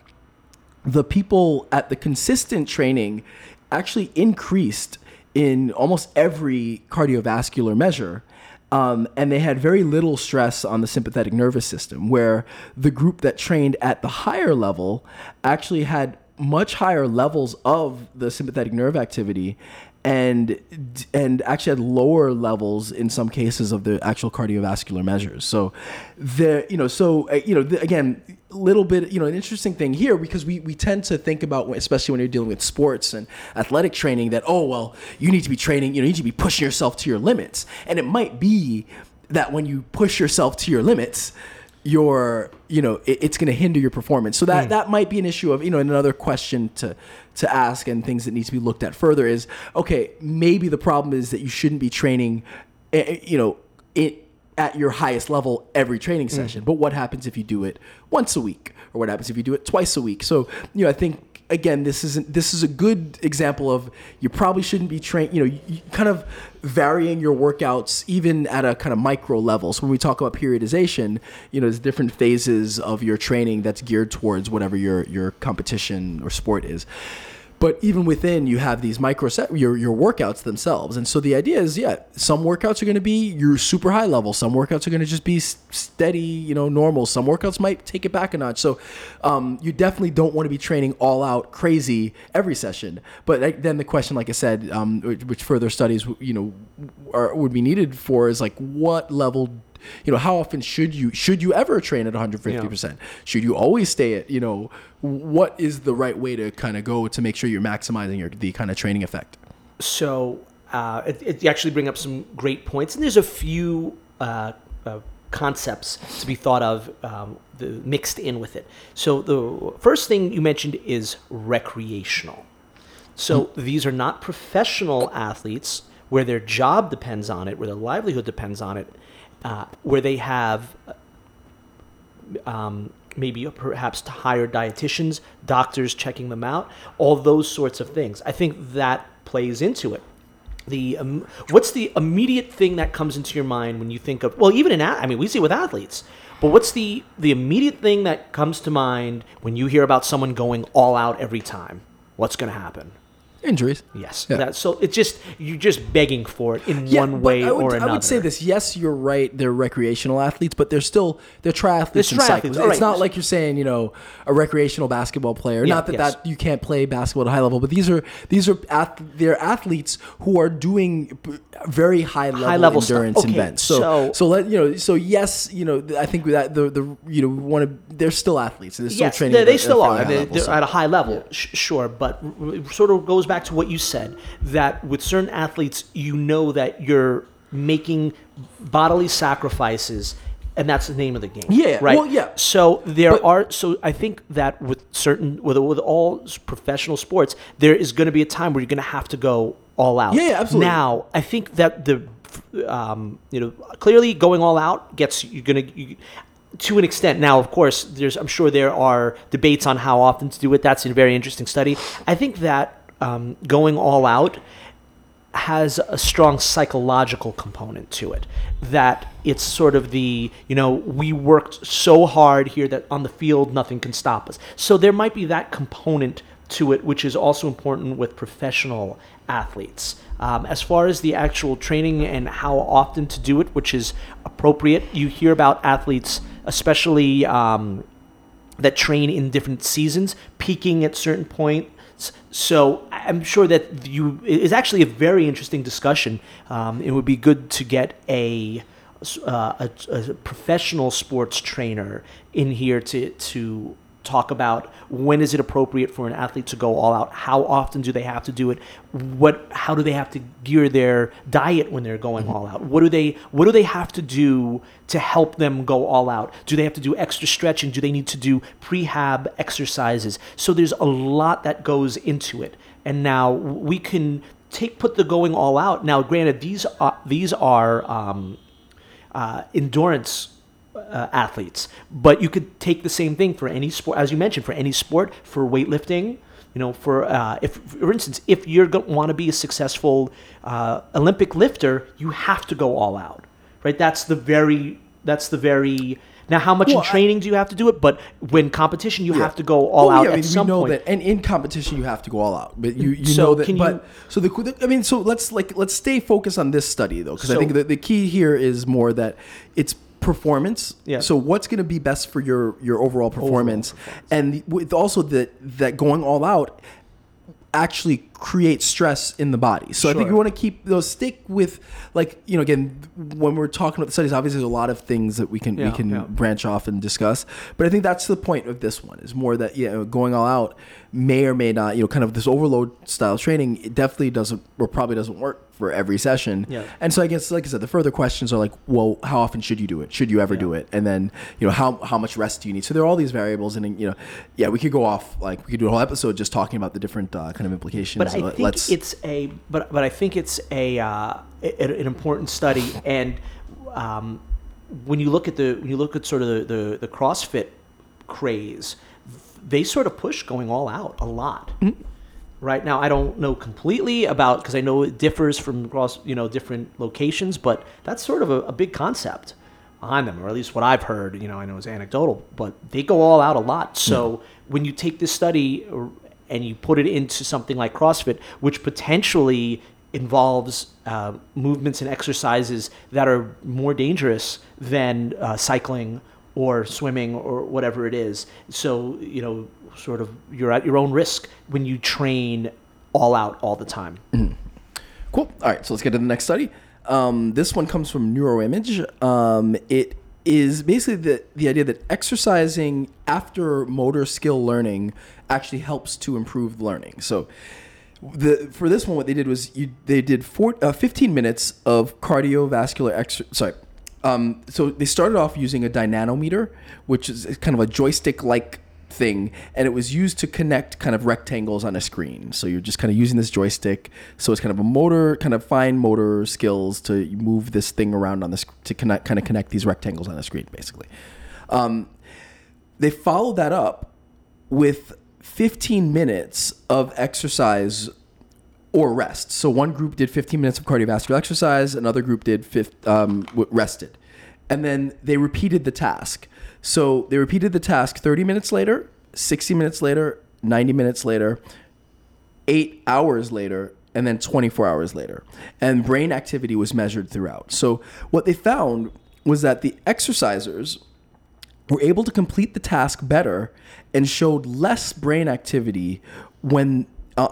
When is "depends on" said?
126.89-127.49, 128.23-128.77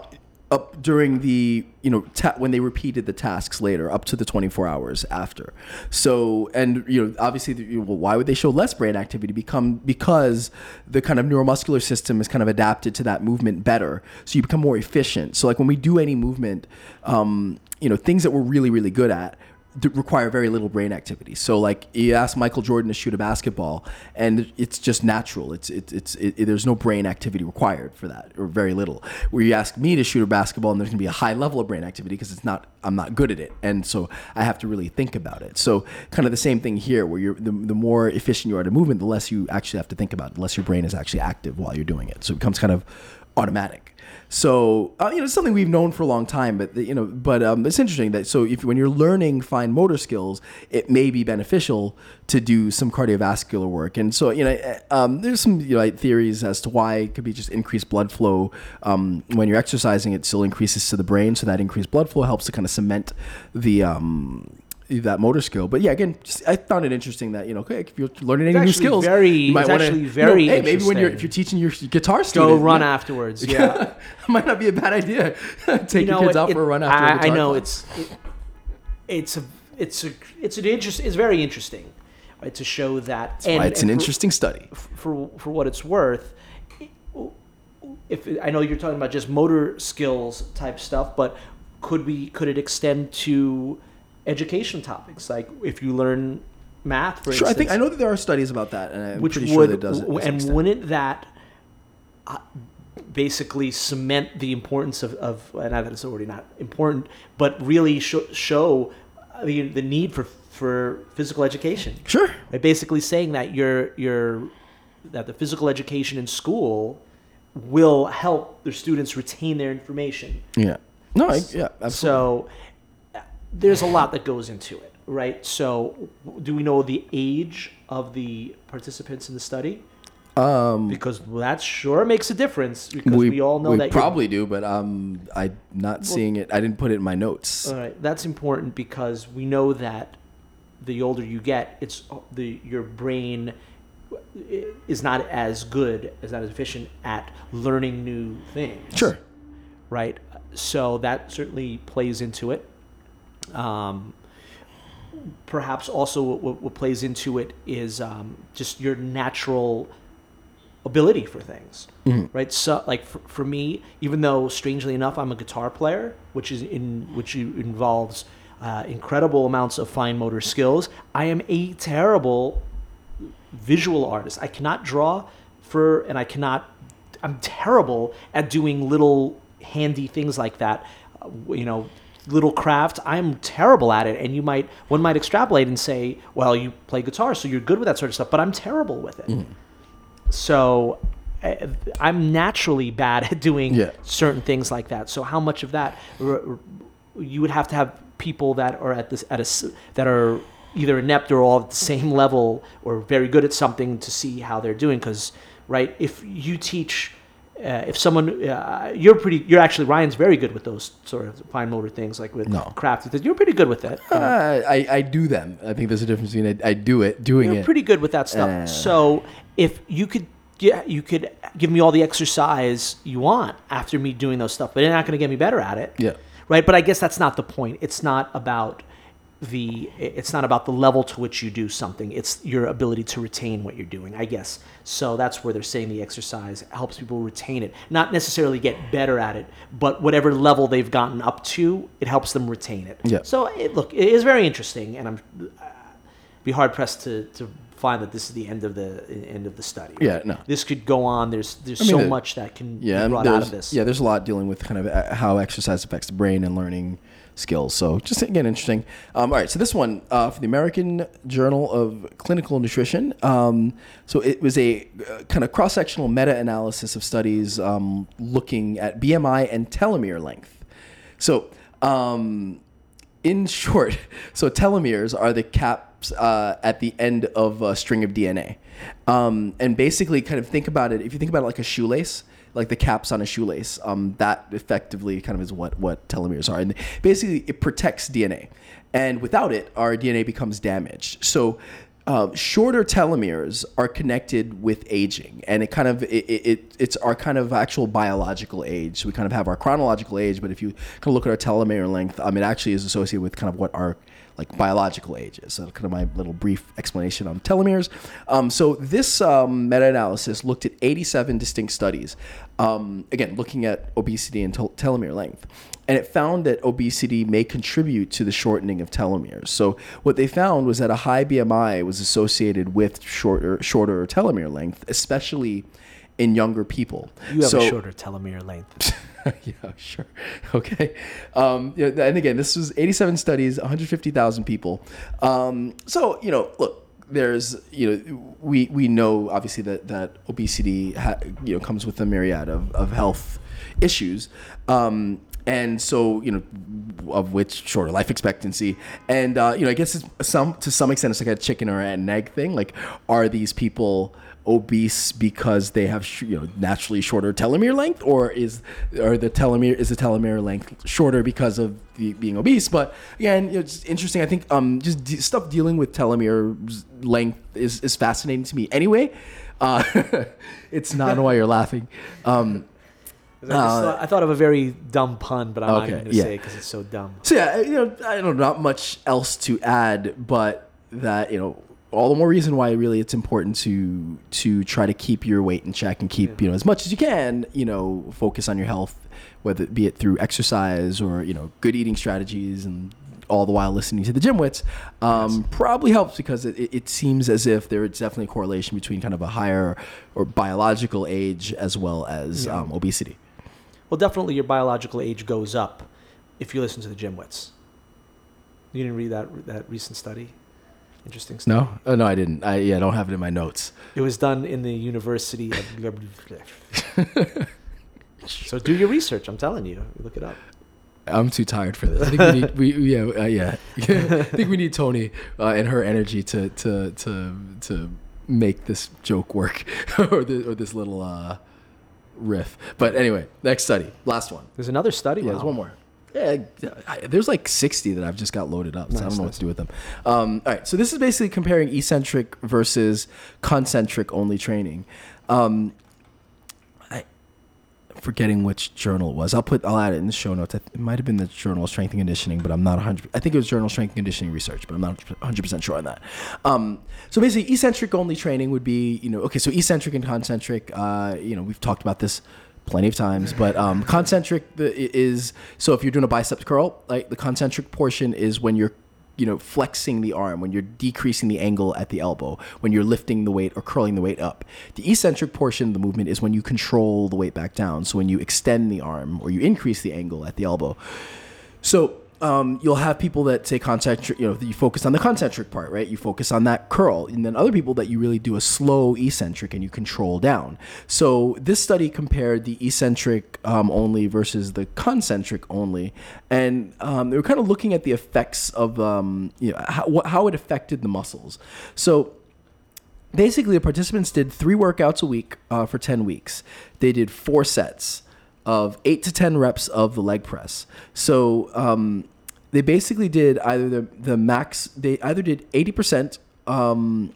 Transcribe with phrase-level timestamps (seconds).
[0.52, 4.24] up during the you know ta- when they repeated the tasks later up to the
[4.24, 5.54] 24 hours after.
[5.88, 9.76] So and you know obviously the, well, why would they show less brain activity become
[9.76, 10.50] because
[10.86, 14.02] the kind of neuromuscular system is kind of adapted to that movement better.
[14.26, 15.36] So you become more efficient.
[15.36, 16.66] So like when we do any movement
[17.04, 19.38] um, you know things that we're really really good at
[19.80, 21.34] require very little brain activity.
[21.34, 25.52] So like you ask Michael Jordan to shoot a basketball, and it's just natural.
[25.52, 29.02] It's it's it's it, there's no brain activity required for that, or very little.
[29.30, 31.60] Where you ask me to shoot a basketball, and there's gonna be a high level
[31.60, 34.58] of brain activity because it's not I'm not good at it, and so I have
[34.60, 35.56] to really think about it.
[35.56, 38.60] So kind of the same thing here, where you're the, the more efficient you are
[38.60, 40.64] at a movement, the less you actually have to think about it, the less your
[40.64, 42.24] brain is actually active while you're doing it.
[42.24, 42.84] So it becomes kind of
[43.36, 43.81] automatic.
[44.32, 47.04] So uh, you know, it's something we've known for a long time, but you know,
[47.04, 51.10] but um, it's interesting that so if when you're learning fine motor skills, it may
[51.10, 53.98] be beneficial to do some cardiovascular work.
[53.98, 57.14] And so you know, uh, um, there's some you know theories as to why it
[57.14, 58.50] could be just increased blood flow
[58.84, 60.14] um, when you're exercising.
[60.14, 62.70] It still increases to the brain, so that increased blood flow helps to kind of
[62.70, 63.12] cement
[63.54, 64.61] the um,
[65.00, 65.68] that motor skill.
[65.68, 68.54] But yeah, again, just, I found it interesting that you know, okay, if you're learning
[68.54, 71.10] any new skills, very- you might wanna- actually you know, very hey, maybe when you're
[71.10, 73.44] if you're teaching your guitar student, Go run yeah, afterwards.
[73.52, 73.94] Yeah.
[74.28, 75.34] might not be a bad idea.
[75.66, 77.26] Take You know, your kids it- out it- for a run after.
[77.26, 77.84] I, I know class.
[77.96, 78.18] it's it,
[79.08, 79.42] it's a
[79.78, 81.92] it's a it's an interest it's very interesting
[82.42, 84.68] right, to show that That's why it's an for- interesting study.
[84.72, 86.34] for for what it's worth.
[88.08, 91.36] If I know you're talking about just motor skills type stuff, but
[91.80, 93.80] could we could it extend to
[94.26, 96.42] education topics like if you learn
[96.84, 99.20] math, for Sure, I think I know that there are studies about that, and I'm
[99.20, 100.08] which pretty would sure that does it.
[100.08, 100.54] and extent.
[100.54, 101.26] wouldn't that
[102.26, 102.38] uh,
[103.12, 107.06] basically cement the importance of, of and not that it's already not important,
[107.38, 108.92] but really show, show
[109.44, 111.96] the the need for for physical education?
[112.06, 112.34] Sure.
[112.50, 114.48] By basically saying that your your
[115.10, 117.02] that the physical education in school
[117.54, 120.42] will help their students retain their information.
[120.56, 120.76] Yeah.
[121.14, 121.28] No.
[121.28, 121.68] I, yeah.
[121.80, 121.90] Absolutely.
[121.90, 122.71] So uh,
[123.52, 125.44] there's a lot that goes into it, right?
[125.44, 126.08] So,
[126.42, 129.82] do we know the age of the participants in the study?
[130.36, 132.88] Um, Because that sure makes a difference.
[132.88, 136.52] Because we, all know we that probably do, but um, I'm not seeing it.
[136.52, 137.68] I didn't put it in my notes.
[137.70, 140.16] All right, that's important because we know that
[140.84, 143.52] the older you get, it's the your brain
[144.88, 148.96] is not as good, is not as efficient at learning new things.
[148.96, 149.18] sure.
[149.90, 150.18] Right.
[150.54, 152.66] So that certainly plays into it.
[153.52, 154.14] Um,
[155.46, 159.88] perhaps also what, what plays into it is um, just your natural
[160.84, 161.86] ability for things
[162.32, 162.52] right?
[162.52, 166.62] So like for, for me even though strangely enough i'm a guitar player which is
[166.62, 168.24] in which involves
[168.60, 172.62] uh, incredible amounts of fine motor skills i am a terrible
[173.52, 174.38] visual artist.
[174.42, 175.28] I cannot draw
[175.60, 176.68] for and i cannot
[177.22, 180.84] i'm terrible at doing little handy things like that
[181.20, 181.88] uh, you know
[182.28, 186.54] little craft i'm terrible at it and you might one might extrapolate and say well
[186.54, 189.18] you play guitar so you're good with that sort of stuff but i'm terrible with
[189.20, 189.46] it
[190.30, 190.98] so
[191.42, 191.54] uh,
[192.00, 193.90] I'm naturally bad at doing Yeah.
[194.02, 195.10] certain things like that.
[195.10, 196.58] So how much of that r- r-
[197.16, 200.38] you would have to have people that are at this at a that are
[200.76, 204.38] either inept or all at the same level or very good at something to see
[204.40, 204.98] how they're doing.
[205.00, 205.32] Because
[205.68, 207.12] right, if you teach.
[207.58, 211.40] Uh, if someone, uh, you're pretty, you're actually Ryan's very good with those sort of
[211.52, 212.60] fine motor things, like with No.
[212.74, 213.12] craft.
[213.24, 214.00] You're pretty good with that.
[214.10, 215.58] Uh, I, I do them.
[215.64, 217.64] I think there's a difference between I, I do it, doing You're it.
[217.64, 218.48] pretty good with that stuff.
[218.48, 218.66] Uh.
[218.66, 219.22] so
[219.56, 220.26] if you could,
[220.58, 224.72] yeah, you could give me all the exercise you want after me doing those stuff,
[224.74, 225.94] but you're not going to get me better at it.
[225.98, 226.14] Yeah.
[226.48, 226.66] Right.
[226.66, 227.78] But I guess that's not the point.
[227.80, 228.82] It's not about
[229.42, 229.90] the.
[229.98, 232.12] It's not about the level to which you do something.
[232.12, 234.14] It's your ability to retain what you're doing.
[234.14, 234.60] I guess.
[234.84, 239.18] So that's where they're saying the exercise helps people retain it, not necessarily get better
[239.18, 243.00] at it, but whatever level they've gotten up to, it helps them retain it.
[243.04, 243.20] Yeah.
[243.22, 245.20] So it, look, it is very interesting, and I'm
[246.44, 249.56] be hard pressed to, to find that this is the end of the end of
[249.56, 249.94] the study.
[250.00, 250.38] Yeah, no.
[250.46, 251.30] This could go on.
[251.30, 253.72] There's there's I mean, so the- much that can yeah, be brought out of this.
[253.72, 256.54] Yeah, there's a lot dealing with kind of uh, how exercise affects the brain and
[256.54, 256.98] learning
[257.34, 257.74] skills.
[257.74, 258.84] So just again, interesting.
[259.14, 263.14] Um, all right, so this one uh, for the American Journal of Clinical Nutrition.
[263.22, 263.74] Um,
[264.06, 269.48] so it was a uh, kind of cross-sectional meta-analysis of studies um, looking at BMI
[269.50, 270.58] and telomere length.
[271.18, 272.60] So um,
[273.24, 273.98] in short,
[274.34, 278.56] so telomeres are the caps uh, at the end of a string of DNA.
[279.06, 281.00] Um, and basically, kind of think about it.
[281.00, 282.24] If you think about it like a shoelace,
[282.54, 286.52] like the caps on a shoelace, um, that effectively kind of is what what telomeres
[286.52, 286.60] are.
[286.60, 288.48] And basically, it protects DNA.
[288.92, 291.24] And without it, our DNA becomes damaged.
[291.24, 291.58] So
[292.06, 296.96] uh, shorter telomeres are connected with aging, and it kind of it, it, it it's
[296.96, 299.02] our kind of actual biological age.
[299.02, 301.30] So we kind of have our chronological age, but if you kind of look at
[301.30, 303.96] our telomere length, um, it actually is associated with kind of what our
[304.38, 305.54] like biological age is.
[305.54, 307.88] So kind of my little brief explanation on telomeres.
[308.28, 312.16] Um, so this um, meta-analysis looked at 87 distinct studies,
[312.58, 315.46] um, again looking at obesity and tel- telomere length
[315.88, 319.48] and it found that obesity may contribute to the shortening of telomeres.
[319.48, 324.50] So what they found was that a high BMI was associated with shorter shorter telomere
[324.50, 325.64] length, especially
[326.18, 327.10] in younger people.
[327.32, 328.94] you have so, a shorter telomere length.
[329.44, 330.06] yeah, sure.
[330.54, 330.94] Okay.
[331.34, 334.84] Um, and again, this was 87 studies, 150,000 people.
[335.20, 340.92] Um, so, you know, look, there's, you know, we, we know obviously that, that obesity,
[340.92, 343.38] ha, you know, comes with a myriad of, of health
[343.80, 344.28] issues.
[344.68, 346.42] Um, and so, you know,
[347.12, 348.76] of which shorter life expectancy,
[349.08, 351.80] and uh, you know, I guess some to some extent it's like a chicken or
[351.80, 352.54] an egg thing.
[352.54, 352.74] Like,
[353.08, 354.14] are these people
[354.46, 358.62] obese because they have you know naturally shorter telomere length, or is
[358.98, 362.68] or the telomere is the telomere length shorter because of the, being obese?
[362.68, 364.22] But again, it's interesting.
[364.22, 366.56] I think um, just stuff dealing with telomere
[367.04, 368.68] length is is fascinating to me.
[368.70, 369.12] Anyway,
[369.60, 369.82] uh,
[370.70, 371.88] it's not why you're laughing.
[372.24, 372.66] Um,
[373.42, 376.14] I, just thought, I thought of a very dumb pun, but I'm not going to
[376.14, 376.22] yeah.
[376.22, 377.14] say because it's so dumb.
[377.22, 381.38] So yeah, you know, I don't know, not much else to add, but that you
[381.38, 385.42] know, all the more reason why really it's important to to try to keep your
[385.42, 388.48] weight in check and keep you know as much as you can, you know, focus
[388.48, 389.08] on your health,
[389.42, 392.94] whether it be it through exercise or you know good eating strategies and
[393.28, 394.62] all the while listening to the gym wits
[395.00, 398.76] um, probably helps because it, it- it seems as if there is definitely a correlation
[398.76, 399.74] between kind of a higher
[400.14, 403.16] or biological age as well as um, obesity.
[403.92, 405.82] Well, definitely your biological age goes up
[406.40, 407.50] if you listen to the gym wits.
[408.72, 410.30] You didn't read that that recent study?
[411.04, 411.60] Interesting study.
[411.60, 412.42] No, oh, no, I didn't.
[412.42, 413.72] I yeah, I don't have it in my notes.
[413.94, 417.46] It was done in the University of.
[418.26, 419.28] so do your research.
[419.28, 419.84] I'm telling you.
[419.98, 420.36] Look it up.
[421.06, 422.08] I'm too tired for this.
[422.08, 423.56] I think we need, we, yeah, uh, yeah.
[423.76, 427.90] I think we need Tony uh, and her energy to to to to
[428.26, 429.66] make this joke work,
[429.98, 431.36] or, the, or this little uh,
[432.22, 432.56] riff.
[432.78, 434.44] But anyway, next study, last one.
[434.56, 435.22] There's another study.
[435.22, 435.72] Yeah, there's one more.
[436.14, 436.38] Yeah,
[436.86, 439.32] I, there's like 60 that I've just got loaded up, so I don't know what
[439.32, 439.68] to do with them.
[440.04, 443.08] Um, all right, so this is basically comparing eccentric versus
[443.40, 444.84] concentric only training.
[445.30, 445.72] Um,
[448.00, 449.34] forgetting which journal it was.
[449.34, 450.54] I'll put I'll add it in the show notes.
[450.54, 453.10] It might have been the Journal of Strength and Conditioning, but I'm not 100.
[453.14, 455.62] I think it was Journal of Strength and Conditioning Research, but I'm not 100 percent
[455.62, 456.02] sure on that.
[456.44, 456.80] Um,
[457.10, 459.38] so basically, eccentric only training would be you know okay.
[459.38, 460.70] So eccentric and concentric.
[460.74, 462.22] Uh, you know we've talked about this
[462.66, 467.08] plenty of times, but um, concentric is so if you're doing a biceps curl, like
[467.10, 468.72] the concentric portion is when you're
[469.22, 472.82] you know flexing the arm when you're decreasing the angle at the elbow when you're
[472.82, 474.44] lifting the weight or curling the weight up.
[474.74, 477.84] The eccentric portion of the movement is when you control the weight back down.
[477.84, 480.76] So when you extend the arm or you increase the angle at the elbow.
[481.60, 485.50] So um, you'll have people that say concentric, you know, you focus on the concentric
[485.50, 485.86] part, right?
[485.88, 488.94] You focus on that curl, and then other people that you really do a slow
[488.96, 490.56] eccentric and you control down.
[490.86, 495.92] So this study compared the eccentric um, only versus the concentric only,
[496.30, 500.02] and um, they were kind of looking at the effects of, um, you know, how,
[500.04, 501.40] how it affected the muscles.
[501.74, 502.14] So
[503.12, 506.42] basically the participants did three workouts a week uh, for 10 weeks
[506.78, 508.02] they did four sets
[508.46, 512.08] of 8 to 10 reps of the leg press so um,
[512.52, 517.14] they basically did either the, the max they either did 80% um,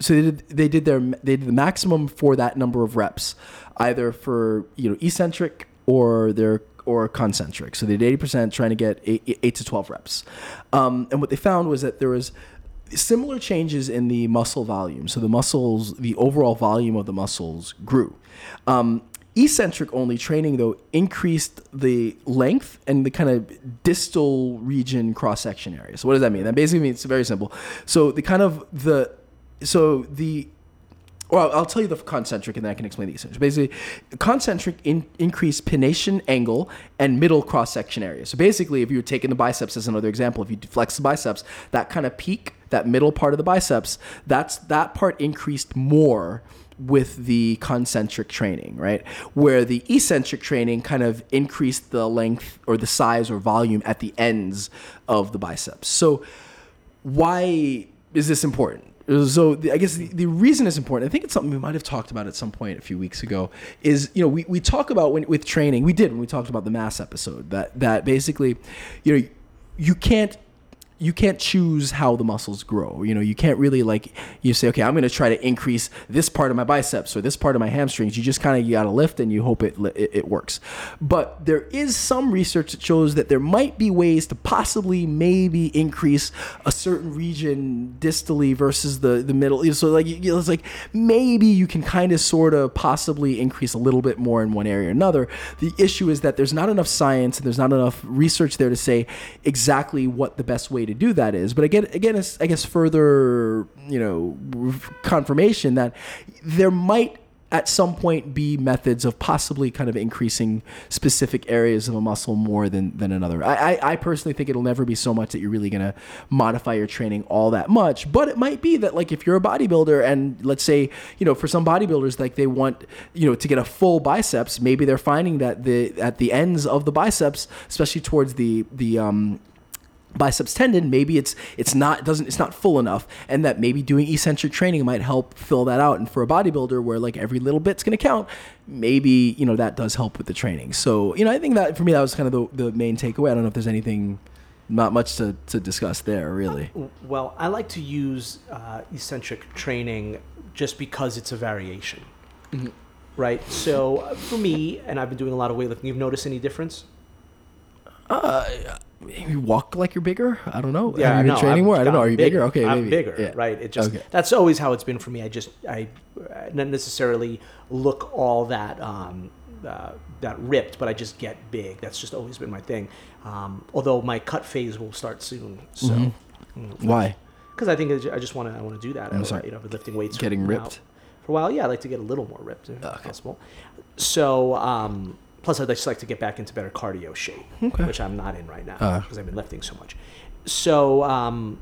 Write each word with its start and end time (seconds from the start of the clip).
so 0.00 0.14
they 0.14 0.22
did, 0.22 0.48
they 0.48 0.68
did 0.68 0.84
their 0.86 1.00
they 1.00 1.36
did 1.36 1.46
the 1.46 1.52
maximum 1.52 2.08
for 2.08 2.34
that 2.36 2.56
number 2.56 2.82
of 2.82 2.96
reps 2.96 3.34
either 3.76 4.12
for 4.12 4.66
you 4.76 4.90
know 4.90 4.96
eccentric 5.00 5.68
or 5.86 6.32
their 6.32 6.62
or 6.86 7.08
concentric. 7.08 7.74
So 7.74 7.86
they 7.86 7.96
did 7.96 8.18
80% 8.18 8.52
trying 8.52 8.70
to 8.70 8.74
get 8.74 9.00
8, 9.04 9.38
8 9.42 9.54
to 9.54 9.64
12 9.64 9.90
reps. 9.90 10.24
Um, 10.72 11.08
and 11.10 11.20
what 11.20 11.30
they 11.30 11.36
found 11.36 11.68
was 11.68 11.82
that 11.82 11.98
there 11.98 12.08
was 12.08 12.32
similar 12.90 13.38
changes 13.38 13.88
in 13.88 14.08
the 14.08 14.26
muscle 14.26 14.64
volume. 14.64 15.06
So 15.06 15.20
the 15.20 15.28
muscles 15.28 15.94
the 15.94 16.14
overall 16.16 16.54
volume 16.54 16.96
of 16.96 17.06
the 17.06 17.12
muscles 17.12 17.74
grew. 17.84 18.16
Um, 18.66 19.02
eccentric 19.44 19.92
only 19.92 20.18
training 20.18 20.56
though 20.56 20.76
increased 20.92 21.60
the 21.78 22.16
length 22.24 22.78
and 22.86 23.04
the 23.06 23.10
kind 23.10 23.30
of 23.30 23.82
distal 23.82 24.58
region 24.58 25.14
cross 25.14 25.40
section 25.40 25.78
area 25.78 25.96
so 25.96 26.06
what 26.08 26.14
does 26.14 26.20
that 26.20 26.32
mean 26.32 26.44
that 26.44 26.54
basically 26.54 26.80
means 26.80 26.96
it's 26.96 27.04
very 27.04 27.24
simple 27.24 27.52
so 27.86 28.10
the 28.10 28.22
kind 28.22 28.42
of 28.42 28.64
the 28.72 29.10
so 29.62 30.02
the 30.10 30.48
well, 31.30 31.50
I'll 31.52 31.66
tell 31.66 31.80
you 31.82 31.88
the 31.88 31.96
concentric 31.96 32.56
and 32.56 32.64
then 32.64 32.70
I 32.70 32.74
can 32.74 32.84
explain 32.84 33.06
the 33.06 33.14
eccentric. 33.14 33.40
Basically, 33.40 33.76
concentric 34.18 34.76
in, 34.84 35.06
increase 35.18 35.60
pennation 35.60 36.22
angle 36.26 36.68
and 36.98 37.20
middle 37.20 37.42
cross 37.42 37.72
section 37.72 38.02
area. 38.02 38.26
So 38.26 38.36
basically, 38.36 38.82
if 38.82 38.90
you 38.90 38.98
were 38.98 39.02
taking 39.02 39.30
the 39.30 39.36
biceps 39.36 39.76
as 39.76 39.86
another 39.86 40.08
example, 40.08 40.42
if 40.42 40.50
you 40.50 40.58
flex 40.68 40.96
the 40.96 41.02
biceps, 41.02 41.44
that 41.70 41.88
kind 41.88 42.04
of 42.04 42.16
peak, 42.16 42.54
that 42.70 42.86
middle 42.86 43.12
part 43.12 43.32
of 43.32 43.38
the 43.38 43.44
biceps, 43.44 43.98
that's 44.26 44.58
that 44.58 44.94
part 44.94 45.20
increased 45.20 45.76
more 45.76 46.42
with 46.86 47.26
the 47.26 47.56
concentric 47.56 48.28
training, 48.28 48.76
right? 48.76 49.06
Where 49.34 49.64
the 49.64 49.84
eccentric 49.88 50.40
training 50.40 50.82
kind 50.82 51.02
of 51.02 51.22
increased 51.30 51.90
the 51.90 52.08
length 52.08 52.58
or 52.66 52.76
the 52.76 52.86
size 52.86 53.30
or 53.30 53.38
volume 53.38 53.82
at 53.84 54.00
the 54.00 54.14
ends 54.16 54.70
of 55.08 55.32
the 55.32 55.38
biceps. 55.38 55.88
So 55.88 56.24
why 57.02 57.86
is 58.14 58.28
this 58.28 58.44
important? 58.44 58.86
So 59.06 59.56
the, 59.56 59.72
I 59.72 59.76
guess 59.76 59.94
the, 59.94 60.06
the 60.06 60.26
reason 60.26 60.66
it's 60.66 60.78
important, 60.78 61.10
I 61.10 61.12
think 61.12 61.24
it's 61.24 61.34
something 61.34 61.50
we 61.50 61.58
might 61.58 61.74
have 61.74 61.82
talked 61.82 62.10
about 62.12 62.26
at 62.26 62.34
some 62.36 62.52
point 62.52 62.78
a 62.78 62.80
few 62.80 62.96
weeks 62.96 63.22
ago, 63.22 63.50
is 63.82 64.08
you 64.14 64.22
know 64.22 64.28
we, 64.28 64.44
we 64.46 64.60
talk 64.60 64.90
about 64.90 65.12
when 65.12 65.24
with 65.26 65.44
training 65.44 65.82
we 65.82 65.92
did 65.92 66.12
when 66.12 66.20
we 66.20 66.28
talked 66.28 66.48
about 66.48 66.64
the 66.64 66.70
mass 66.70 67.00
episode 67.00 67.50
that 67.50 67.78
that 67.78 68.04
basically, 68.04 68.56
you 69.02 69.18
know, 69.18 69.28
you 69.76 69.96
can't 69.96 70.36
you 71.00 71.14
can't 71.14 71.38
choose 71.38 71.92
how 71.92 72.14
the 72.14 72.24
muscles 72.24 72.62
grow. 72.62 73.02
You 73.02 73.14
know, 73.14 73.22
you 73.22 73.34
can't 73.34 73.58
really 73.58 73.82
like 73.82 74.12
you 74.42 74.52
say, 74.52 74.68
okay, 74.68 74.82
I'm 74.82 74.92
going 74.92 75.02
to 75.02 75.08
try 75.08 75.30
to 75.30 75.46
increase 75.46 75.88
this 76.10 76.28
part 76.28 76.50
of 76.50 76.58
my 76.58 76.64
biceps 76.64 77.16
or 77.16 77.22
this 77.22 77.38
part 77.38 77.56
of 77.56 77.60
my 77.60 77.68
hamstrings. 77.68 78.18
You 78.18 78.22
just 78.22 78.42
kind 78.42 78.60
of 78.60 78.66
you 78.66 78.72
got 78.72 78.82
to 78.82 78.90
lift 78.90 79.18
and 79.18 79.32
you 79.32 79.42
hope 79.42 79.62
it, 79.62 79.76
it 79.96 80.10
it 80.12 80.28
works. 80.28 80.60
But 81.00 81.46
there 81.46 81.62
is 81.70 81.96
some 81.96 82.30
research 82.30 82.72
that 82.72 82.82
shows 82.82 83.14
that 83.14 83.30
there 83.30 83.40
might 83.40 83.78
be 83.78 83.90
ways 83.90 84.26
to 84.26 84.34
possibly 84.34 85.06
maybe 85.06 85.68
increase 85.68 86.32
a 86.66 86.70
certain 86.70 87.14
region 87.14 87.96
distally 87.98 88.54
versus 88.54 89.00
the 89.00 89.22
the 89.22 89.32
middle. 89.32 89.64
So 89.72 89.88
like 89.88 90.06
you 90.06 90.20
know, 90.20 90.38
it's 90.38 90.48
like 90.48 90.66
maybe 90.92 91.46
you 91.46 91.66
can 91.66 91.82
kind 91.82 92.12
of 92.12 92.20
sort 92.20 92.52
of 92.52 92.74
possibly 92.74 93.40
increase 93.40 93.72
a 93.72 93.78
little 93.78 94.02
bit 94.02 94.18
more 94.18 94.42
in 94.42 94.52
one 94.52 94.66
area 94.66 94.88
or 94.88 94.90
another. 94.90 95.28
The 95.60 95.72
issue 95.78 96.10
is 96.10 96.20
that 96.20 96.36
there's 96.36 96.52
not 96.52 96.68
enough 96.68 96.88
science 96.88 97.38
and 97.38 97.46
there's 97.46 97.58
not 97.58 97.72
enough 97.72 98.02
research 98.04 98.58
there 98.58 98.68
to 98.68 98.76
say 98.76 99.06
exactly 99.44 100.06
what 100.06 100.36
the 100.36 100.44
best 100.44 100.70
way 100.70 100.84
to 100.84 100.89
do 100.94 101.12
that 101.14 101.34
is. 101.34 101.54
But 101.54 101.64
again, 101.64 101.86
again, 101.92 102.22
I 102.40 102.46
guess 102.46 102.64
further, 102.64 103.66
you 103.88 103.98
know, 103.98 104.38
confirmation 105.02 105.74
that 105.74 105.96
there 106.42 106.70
might 106.70 107.18
at 107.52 107.68
some 107.68 107.96
point 107.96 108.32
be 108.32 108.56
methods 108.56 109.04
of 109.04 109.18
possibly 109.18 109.70
kind 109.70 109.90
of 109.90 109.96
increasing 109.96 110.62
specific 110.88 111.50
areas 111.50 111.88
of 111.88 111.94
a 111.94 112.00
muscle 112.00 112.36
more 112.36 112.68
than, 112.68 112.96
than 112.96 113.10
another. 113.10 113.42
I, 113.42 113.54
I, 113.54 113.92
I 113.92 113.96
personally 113.96 114.34
think 114.34 114.48
it'll 114.48 114.62
never 114.62 114.84
be 114.84 114.94
so 114.94 115.12
much 115.12 115.30
that 115.30 115.40
you're 115.40 115.50
really 115.50 115.70
to 115.70 115.94
modify 116.28 116.74
your 116.74 116.86
training 116.86 117.24
all 117.24 117.50
that 117.50 117.68
much. 117.68 118.10
But 118.10 118.28
it 118.28 118.36
might 118.36 118.62
be 118.62 118.76
that 118.78 118.94
like 118.94 119.10
if 119.10 119.26
you're 119.26 119.36
a 119.36 119.40
bodybuilder 119.40 120.04
and 120.04 120.44
let's 120.44 120.62
say, 120.62 120.90
you 121.18 121.26
know, 121.26 121.34
for 121.34 121.48
some 121.48 121.64
bodybuilders, 121.64 122.20
like 122.20 122.36
they 122.36 122.46
want, 122.46 122.84
you 123.14 123.28
know, 123.28 123.34
to 123.34 123.48
get 123.48 123.58
a 123.58 123.64
full 123.64 123.98
biceps, 123.98 124.60
maybe 124.60 124.84
they're 124.84 124.98
finding 124.98 125.38
that 125.38 125.64
the, 125.64 126.00
at 126.00 126.18
the 126.18 126.32
ends 126.32 126.66
of 126.66 126.84
the 126.84 126.92
biceps, 126.92 127.48
especially 127.68 128.00
towards 128.00 128.34
the, 128.34 128.64
the, 128.70 128.98
um, 128.98 129.40
biceps 130.16 130.52
tendon 130.52 130.90
maybe 130.90 131.18
it's 131.18 131.34
it's 131.56 131.74
not 131.74 132.04
doesn't 132.04 132.26
it's 132.26 132.38
not 132.38 132.52
full 132.52 132.78
enough 132.78 133.06
and 133.28 133.44
that 133.44 133.60
maybe 133.60 133.82
doing 133.82 134.08
eccentric 134.12 134.52
training 134.52 134.84
might 134.84 135.00
help 135.02 135.34
fill 135.34 135.64
that 135.64 135.80
out 135.80 135.98
and 135.98 136.10
for 136.10 136.22
a 136.22 136.26
bodybuilder 136.26 136.82
where 136.82 136.98
like 136.98 137.16
every 137.16 137.38
little 137.38 137.60
bit's 137.60 137.82
going 137.82 137.96
to 137.96 138.02
count 138.02 138.28
maybe 138.66 139.34
you 139.38 139.46
know 139.46 139.56
that 139.56 139.76
does 139.76 139.94
help 139.94 140.18
with 140.18 140.26
the 140.26 140.34
training 140.34 140.72
so 140.72 141.14
you 141.14 141.24
know 141.24 141.30
i 141.30 141.38
think 141.38 141.54
that 141.54 141.76
for 141.76 141.84
me 141.84 141.92
that 141.92 142.00
was 142.00 142.14
kind 142.14 142.26
of 142.26 142.50
the, 142.56 142.64
the 142.64 142.72
main 142.72 142.96
takeaway 142.96 143.30
i 143.30 143.34
don't 143.34 143.42
know 143.42 143.48
if 143.48 143.54
there's 143.54 143.66
anything 143.66 144.18
not 144.68 144.92
much 144.92 145.16
to, 145.16 145.34
to 145.46 145.58
discuss 145.58 146.00
there 146.02 146.32
really 146.32 146.70
Well, 147.02 147.34
I 147.36 147.48
like 147.48 147.68
to 147.70 147.80
use 147.80 148.38
uh, 148.50 148.82
eccentric 148.94 149.52
training 149.54 150.20
just 150.54 150.78
because 150.78 151.16
it's 151.16 151.32
a 151.32 151.36
variation, 151.36 152.04
right? 153.16 153.42
So 153.50 153.98
uh, 153.98 154.14
for 154.14 154.38
me, 154.38 154.80
and 154.86 155.00
I've 155.00 155.08
been 155.08 155.18
doing 155.18 155.32
a 155.32 155.36
lot 155.36 155.50
of 155.50 155.56
weightlifting. 155.56 155.84
You've 155.84 155.96
noticed 155.96 156.26
any 156.26 156.38
difference? 156.38 156.84
Maybe 159.00 159.34
walk 159.36 159.74
like 159.76 159.94
you're 159.94 160.02
bigger 160.02 160.38
i 160.46 160.60
don't 160.60 160.72
know 160.74 160.94
Yeah, 160.96 161.16
have 161.16 161.24
you 161.24 161.32
no, 161.32 161.34
been 161.34 161.40
training 161.40 161.58
I've 161.62 161.64
more 161.64 161.76
i 161.76 161.84
don't 161.84 161.94
know 161.94 162.00
are 162.00 162.08
you 162.08 162.16
bigger, 162.16 162.42
okay 162.44 162.64
I'm 162.66 162.78
maybe 162.84 162.90
bigger, 162.90 163.14
Yeah. 163.18 163.32
right? 163.34 163.60
It 163.60 163.72
just 163.72 163.90
Okay. 163.90 164.02
that's 164.10 164.32
always 164.32 164.58
how 164.58 164.72
it's 164.74 164.84
been 164.84 164.98
for 164.98 165.10
me. 165.10 165.22
I 165.22 165.28
just 165.28 165.48
I 165.68 165.88
uh, 166.18 166.50
not 166.52 166.66
necessarily 166.66 167.40
look 167.70 168.10
all 168.12 168.44
that 168.46 168.80
um, 168.80 169.30
uh, 169.66 169.92
that 170.20 170.38
ripped, 170.38 170.78
but 170.78 170.88
I 170.88 170.92
just 170.92 171.18
get 171.18 171.36
big. 171.50 171.80
That's 171.80 171.98
just 171.98 172.12
always 172.14 172.36
been 172.38 172.50
my 172.50 172.60
thing. 172.60 172.88
Um, 173.24 173.64
although 173.72 174.00
my 174.02 174.18
cut 174.18 174.44
phase 174.44 174.78
will 174.78 174.92
start 174.92 175.22
soon, 175.22 175.60
so 175.74 175.94
Mm-hmm. 175.94 176.86
why 176.86 177.16
because 177.54 177.68
I 177.68 177.76
think 177.76 177.92
I 178.12 178.18
just 178.18 178.34
want 178.34 178.52
to 178.52 178.58
I 178.58 178.62
want 178.62 178.80
to 178.80 178.86
do 178.88 178.92
that. 178.94 179.12
I'm 179.14 179.24
sorry. 179.24 179.46
You 179.46 179.52
know, 179.52 179.60
lifting 179.70 179.94
weights, 179.94 180.18
Getting 180.18 180.46
ripped? 180.46 180.80
for 181.24 181.32
a 181.32 181.34
while. 181.34 181.50
Yeah, 181.50 181.64
I 181.64 181.66
like 181.68 181.80
to 181.82 181.88
get 181.88 182.00
a 182.00 182.02
little 182.02 182.26
more 182.28 182.40
ripped 182.42 182.68
if 182.68 182.84
Okay. 182.84 183.08
possible. 183.08 183.38
So. 183.96 184.54
Um, 184.56 185.16
Plus, 185.42 185.58
I'd 185.60 185.68
just 185.68 185.86
like 185.86 185.98
to 186.00 186.06
get 186.06 186.20
back 186.20 186.38
into 186.38 186.52
better 186.52 186.70
cardio 186.70 187.14
shape, 187.16 187.44
Okay. 187.62 187.84
which 187.84 188.00
I'm 188.00 188.16
not 188.16 188.36
in 188.36 188.46
right 188.46 188.66
now 188.66 188.76
Uh. 188.80 189.00
because 189.00 189.18
I've 189.18 189.26
been 189.26 189.34
lifting 189.36 189.62
so 189.62 189.74
much. 189.80 189.96
So 190.46 191.02
um, 191.04 191.58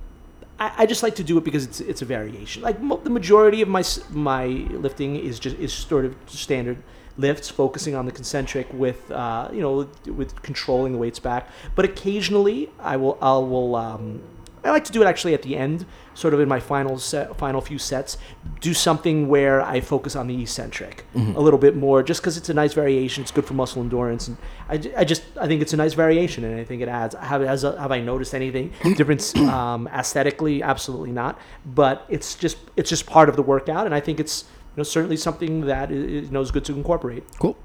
I, 0.58 0.72
I 0.78 0.86
just 0.86 1.02
like 1.02 1.14
to 1.16 1.24
do 1.24 1.38
it 1.38 1.44
because 1.44 1.64
it's 1.64 1.80
it's 1.80 2.02
a 2.02 2.04
variation. 2.04 2.62
Like 2.62 2.80
mo- 2.80 3.00
the 3.02 3.10
majority 3.10 3.62
of 3.62 3.68
my 3.68 3.84
my 4.10 4.46
lifting 4.46 5.16
is 5.16 5.38
just 5.38 5.56
is 5.58 5.72
sort 5.72 6.04
of 6.04 6.14
standard 6.26 6.82
lifts, 7.16 7.48
focusing 7.50 7.94
on 7.96 8.06
the 8.06 8.12
concentric 8.12 8.66
with 8.72 9.10
uh, 9.10 9.48
you 9.52 9.60
know 9.60 9.88
with 10.12 10.40
controlling 10.42 10.92
the 10.92 10.98
weights 10.98 11.18
back. 11.18 11.48
But 11.74 11.84
occasionally, 11.84 12.70
I 12.80 12.96
will 12.96 13.18
I 13.20 13.36
will 13.38 13.74
um, 13.76 14.20
I 14.68 14.72
like 14.72 14.84
to 14.84 14.92
do 14.92 15.02
it 15.02 15.06
actually 15.06 15.34
at 15.34 15.42
the 15.42 15.56
end, 15.56 15.86
sort 16.14 16.34
of 16.34 16.40
in 16.40 16.48
my 16.48 16.60
final 16.60 16.98
set, 16.98 17.36
final 17.38 17.60
few 17.60 17.78
sets. 17.78 18.18
Do 18.60 18.72
something 18.74 19.28
where 19.28 19.60
I 19.60 19.80
focus 19.80 20.14
on 20.14 20.26
the 20.26 20.40
eccentric 20.42 21.04
a 21.14 21.40
little 21.40 21.58
bit 21.58 21.74
more, 21.76 22.02
just 22.02 22.20
because 22.20 22.36
it's 22.36 22.48
a 22.48 22.54
nice 22.54 22.74
variation. 22.74 23.22
It's 23.22 23.30
good 23.32 23.44
for 23.46 23.54
muscle 23.54 23.82
endurance, 23.82 24.28
and 24.28 24.36
I, 24.68 24.74
I 25.00 25.04
just 25.04 25.22
I 25.40 25.46
think 25.48 25.62
it's 25.62 25.72
a 25.72 25.76
nice 25.76 25.94
variation, 25.94 26.44
and 26.44 26.60
I 26.60 26.64
think 26.64 26.82
it 26.82 26.88
adds. 26.88 27.14
Have 27.16 27.42
has 27.42 27.62
have 27.62 27.90
I 27.92 28.00
noticed 28.00 28.34
anything 28.34 28.72
difference 28.96 29.34
um, 29.36 29.88
aesthetically? 29.88 30.62
Absolutely 30.62 31.12
not. 31.12 31.38
But 31.66 32.04
it's 32.08 32.34
just 32.34 32.58
it's 32.76 32.90
just 32.90 33.06
part 33.06 33.28
of 33.28 33.36
the 33.36 33.42
workout, 33.42 33.86
and 33.86 33.94
I 33.94 34.00
think 34.00 34.20
it's 34.20 34.44
you 34.74 34.76
know 34.80 34.82
certainly 34.84 35.16
something 35.16 35.62
that 35.66 35.88
i- 35.90 35.92
i- 35.92 35.96
you 35.96 36.30
know 36.30 36.40
is 36.40 36.50
good 36.50 36.64
to 36.66 36.74
incorporate. 36.74 37.24
Cool. 37.38 37.56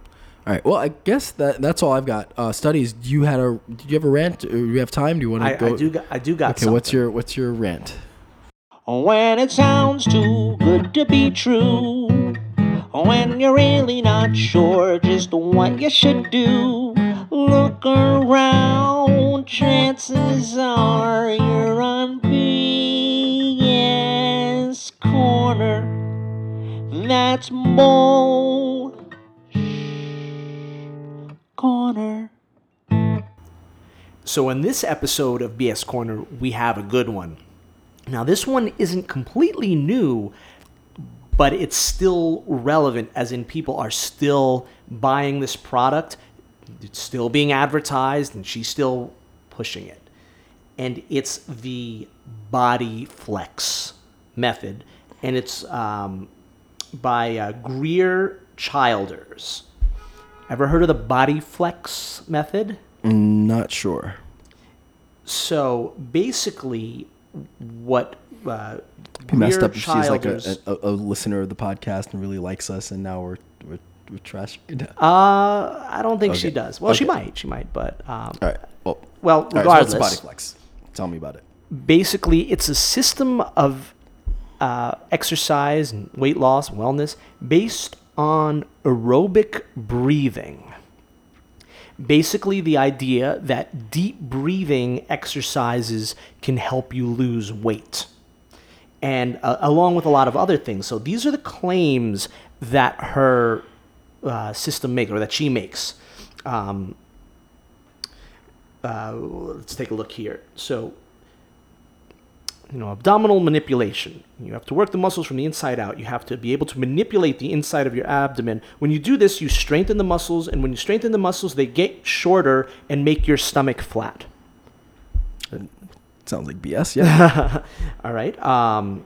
All 0.46 0.52
right. 0.52 0.66
Well, 0.66 0.76
I 0.76 0.90
guess 0.90 1.32
that 1.32 1.62
that's 1.62 1.82
all 1.82 1.94
I've 1.94 2.06
got. 2.06 2.34
Uh, 2.36 2.52
studies. 2.52 2.96
You 3.02 3.24
had 3.24 3.40
a. 3.40 3.62
Did 3.70 3.90
you 3.90 3.96
have 3.96 4.04
a 4.04 4.10
rant? 4.10 4.40
Do 4.40 4.68
you 4.68 4.80
have 4.80 4.92
time? 4.92 5.20
Do 5.20 5.22
you 5.22 5.30
want 5.30 5.44
to 5.44 5.56
I, 5.56 5.56
go? 5.56 5.74
I 5.74 5.78
do 5.78 5.90
got 5.90 6.06
I 6.12 6.20
do 6.20 6.36
got. 6.36 6.62
okay. 6.62 6.70
What's 6.70 6.92
your 6.92 7.10
What's 7.10 7.38
your 7.38 7.54
rant? 7.54 7.96
When 8.86 9.40
it 9.40 9.52
sounds 9.52 10.04
too 10.04 10.58
good 10.60 10.94
to 10.96 11.06
be 11.06 11.32
true. 11.32 12.34
When 12.92 13.40
you're 13.40 13.54
really 13.54 14.02
not 14.02 14.36
sure 14.36 15.00
just 15.00 15.32
what 15.32 15.80
you 15.80 15.90
should 15.90 16.30
do. 16.30 16.94
Look 17.32 17.86
around, 17.86 19.46
chances 19.48 20.58
are 20.58 21.32
you're 21.32 21.82
on 21.82 22.20
BS 22.20 23.62
Corner. 25.00 25.88
That's 27.08 27.50
Bull 27.50 28.83
Corner. 31.64 32.30
So, 34.26 34.50
in 34.50 34.60
this 34.60 34.84
episode 34.84 35.42
of 35.42 35.52
BS 35.52 35.86
Corner, 35.86 36.24
we 36.42 36.52
have 36.52 36.78
a 36.78 36.84
good 36.84 37.08
one. 37.08 37.38
Now, 38.06 38.26
this 38.26 38.46
one 38.46 38.74
isn't 38.78 39.08
completely 39.08 39.74
new, 39.74 40.34
but 41.38 41.54
it's 41.54 41.78
still 41.78 42.44
relevant, 42.48 43.12
as 43.16 43.32
in 43.32 43.46
people 43.46 43.78
are 43.78 43.92
still 43.92 44.68
buying 44.92 45.40
this 45.40 45.56
product, 45.56 46.18
it's 46.82 47.00
still 47.00 47.30
being 47.30 47.54
advertised, 47.54 48.36
and 48.36 48.46
she's 48.46 48.68
still 48.68 49.14
pushing 49.50 49.88
it. 49.88 50.10
And 50.78 51.02
it's 51.10 51.38
the 51.48 52.10
body 52.52 53.06
flex 53.06 53.94
method, 54.36 54.84
and 55.22 55.38
it's 55.38 55.64
um, 55.72 56.28
by 56.94 57.38
uh, 57.38 57.54
Greer 57.54 58.42
Childers. 58.58 59.64
Ever 60.50 60.68
heard 60.68 60.82
of 60.82 60.88
the 60.88 60.94
body 60.94 61.40
flex 61.40 62.22
method? 62.28 62.78
Not 63.04 63.72
sure. 63.72 64.16
So 65.26 65.96
basically, 66.12 67.08
what 67.60 68.16
uh, 68.46 68.78
Be 69.28 69.38
messed 69.38 69.62
up 69.62 69.72
if 69.76 69.82
she's 69.82 70.10
like 70.10 70.26
a, 70.26 70.40
a, 70.66 70.78
a 70.84 70.92
listener 70.92 71.42
of 71.42 71.50
the 71.50 71.56
podcast 71.56 72.12
and 72.14 72.22
really 72.22 72.40
likes 72.40 72.70
us, 72.70 72.92
and 72.92 73.02
now 73.02 73.22
we're 73.22 73.38
we're, 73.66 73.80
we're 74.12 74.18
trash. 74.20 74.60
uh, 74.98 75.86
I 75.90 76.02
don't 76.04 76.20
think 76.20 76.36
she 76.36 76.52
does. 76.52 76.82
Well, 76.82 76.94
she 76.94 77.06
might. 77.06 77.38
She 77.38 77.48
might, 77.48 77.72
but 77.74 78.02
um, 78.08 78.34
All 78.42 78.50
right. 78.50 78.58
Well. 78.84 79.00
well, 79.22 79.38
All 79.38 79.44
right, 79.44 79.54
so 79.54 79.60
regardless, 79.60 79.94
body 79.96 80.16
flex? 80.18 80.56
Tell 80.94 81.08
me 81.08 81.18
about 81.18 81.36
it. 81.36 81.44
basically, 81.88 82.52
it's 82.52 82.68
a 82.70 82.76
system 82.76 83.42
of 83.42 83.94
uh, 84.60 84.96
exercise 85.12 85.92
and 85.94 86.10
weight 86.16 86.38
loss, 86.38 86.70
and 86.70 86.78
wellness, 86.78 87.16
based 87.46 87.96
on 88.18 88.66
aerobic 88.84 89.64
breathing. 89.76 90.72
Basically, 92.04 92.60
the 92.60 92.78
idea 92.78 93.40
that 93.40 93.92
deep 93.92 94.20
breathing 94.20 95.06
exercises 95.10 96.16
can 96.42 96.58
help 96.58 96.94
you 96.94 97.08
lose 97.08 97.54
weight. 97.54 98.08
And 99.02 99.40
uh, 99.44 99.58
along 99.60 99.96
with 99.96 100.06
a 100.06 100.10
lot 100.10 100.28
of 100.28 100.36
other 100.36 100.58
things. 100.58 100.88
So, 100.88 100.98
these 100.98 101.26
are 101.26 101.32
the 101.32 101.38
claims 101.38 102.30
that 102.62 102.96
her 103.00 103.64
uh, 104.24 104.54
system 104.54 104.96
makes, 104.96 105.12
or 105.12 105.20
that 105.20 105.32
she 105.32 105.50
makes. 105.50 105.96
Um, 106.46 106.96
uh, 108.84 109.14
let's 109.14 109.76
take 109.76 109.92
a 109.92 109.94
look 109.94 110.12
here. 110.12 110.42
So, 110.56 110.94
you 112.74 112.80
know, 112.80 112.92
abdominal 112.92 113.40
manipulation. 113.40 114.24
You 114.40 114.54
have 114.54 114.66
to 114.66 114.74
work 114.74 114.92
the 114.92 114.98
muscles 114.98 115.28
from 115.28 115.38
the 115.38 115.46
inside 115.46 115.80
out. 115.80 116.00
You 116.00 116.06
have 116.06 116.26
to 116.26 116.36
be 116.36 116.54
able 116.54 116.66
to 116.66 116.80
manipulate 116.80 117.38
the 117.38 117.52
inside 117.54 117.86
of 117.86 117.96
your 117.96 118.08
abdomen. 118.08 118.64
When 118.80 118.90
you 118.90 118.98
do 118.98 119.16
this, 119.16 119.40
you 119.40 119.48
strengthen 119.48 119.98
the 119.98 120.04
muscles, 120.04 120.48
and 120.48 120.64
when 120.64 120.72
you 120.72 120.78
strengthen 120.78 121.12
the 121.12 121.20
muscles, 121.20 121.54
they 121.54 121.68
get 121.68 122.06
shorter 122.06 122.68
and 122.90 123.06
make 123.06 123.28
your 123.28 123.38
stomach 123.38 123.80
flat. 123.80 124.26
Sounds 126.26 126.48
like 126.48 126.64
BS. 126.64 126.96
Yeah. 126.96 127.64
All 128.04 128.12
right. 128.12 128.42
Um, 128.44 129.06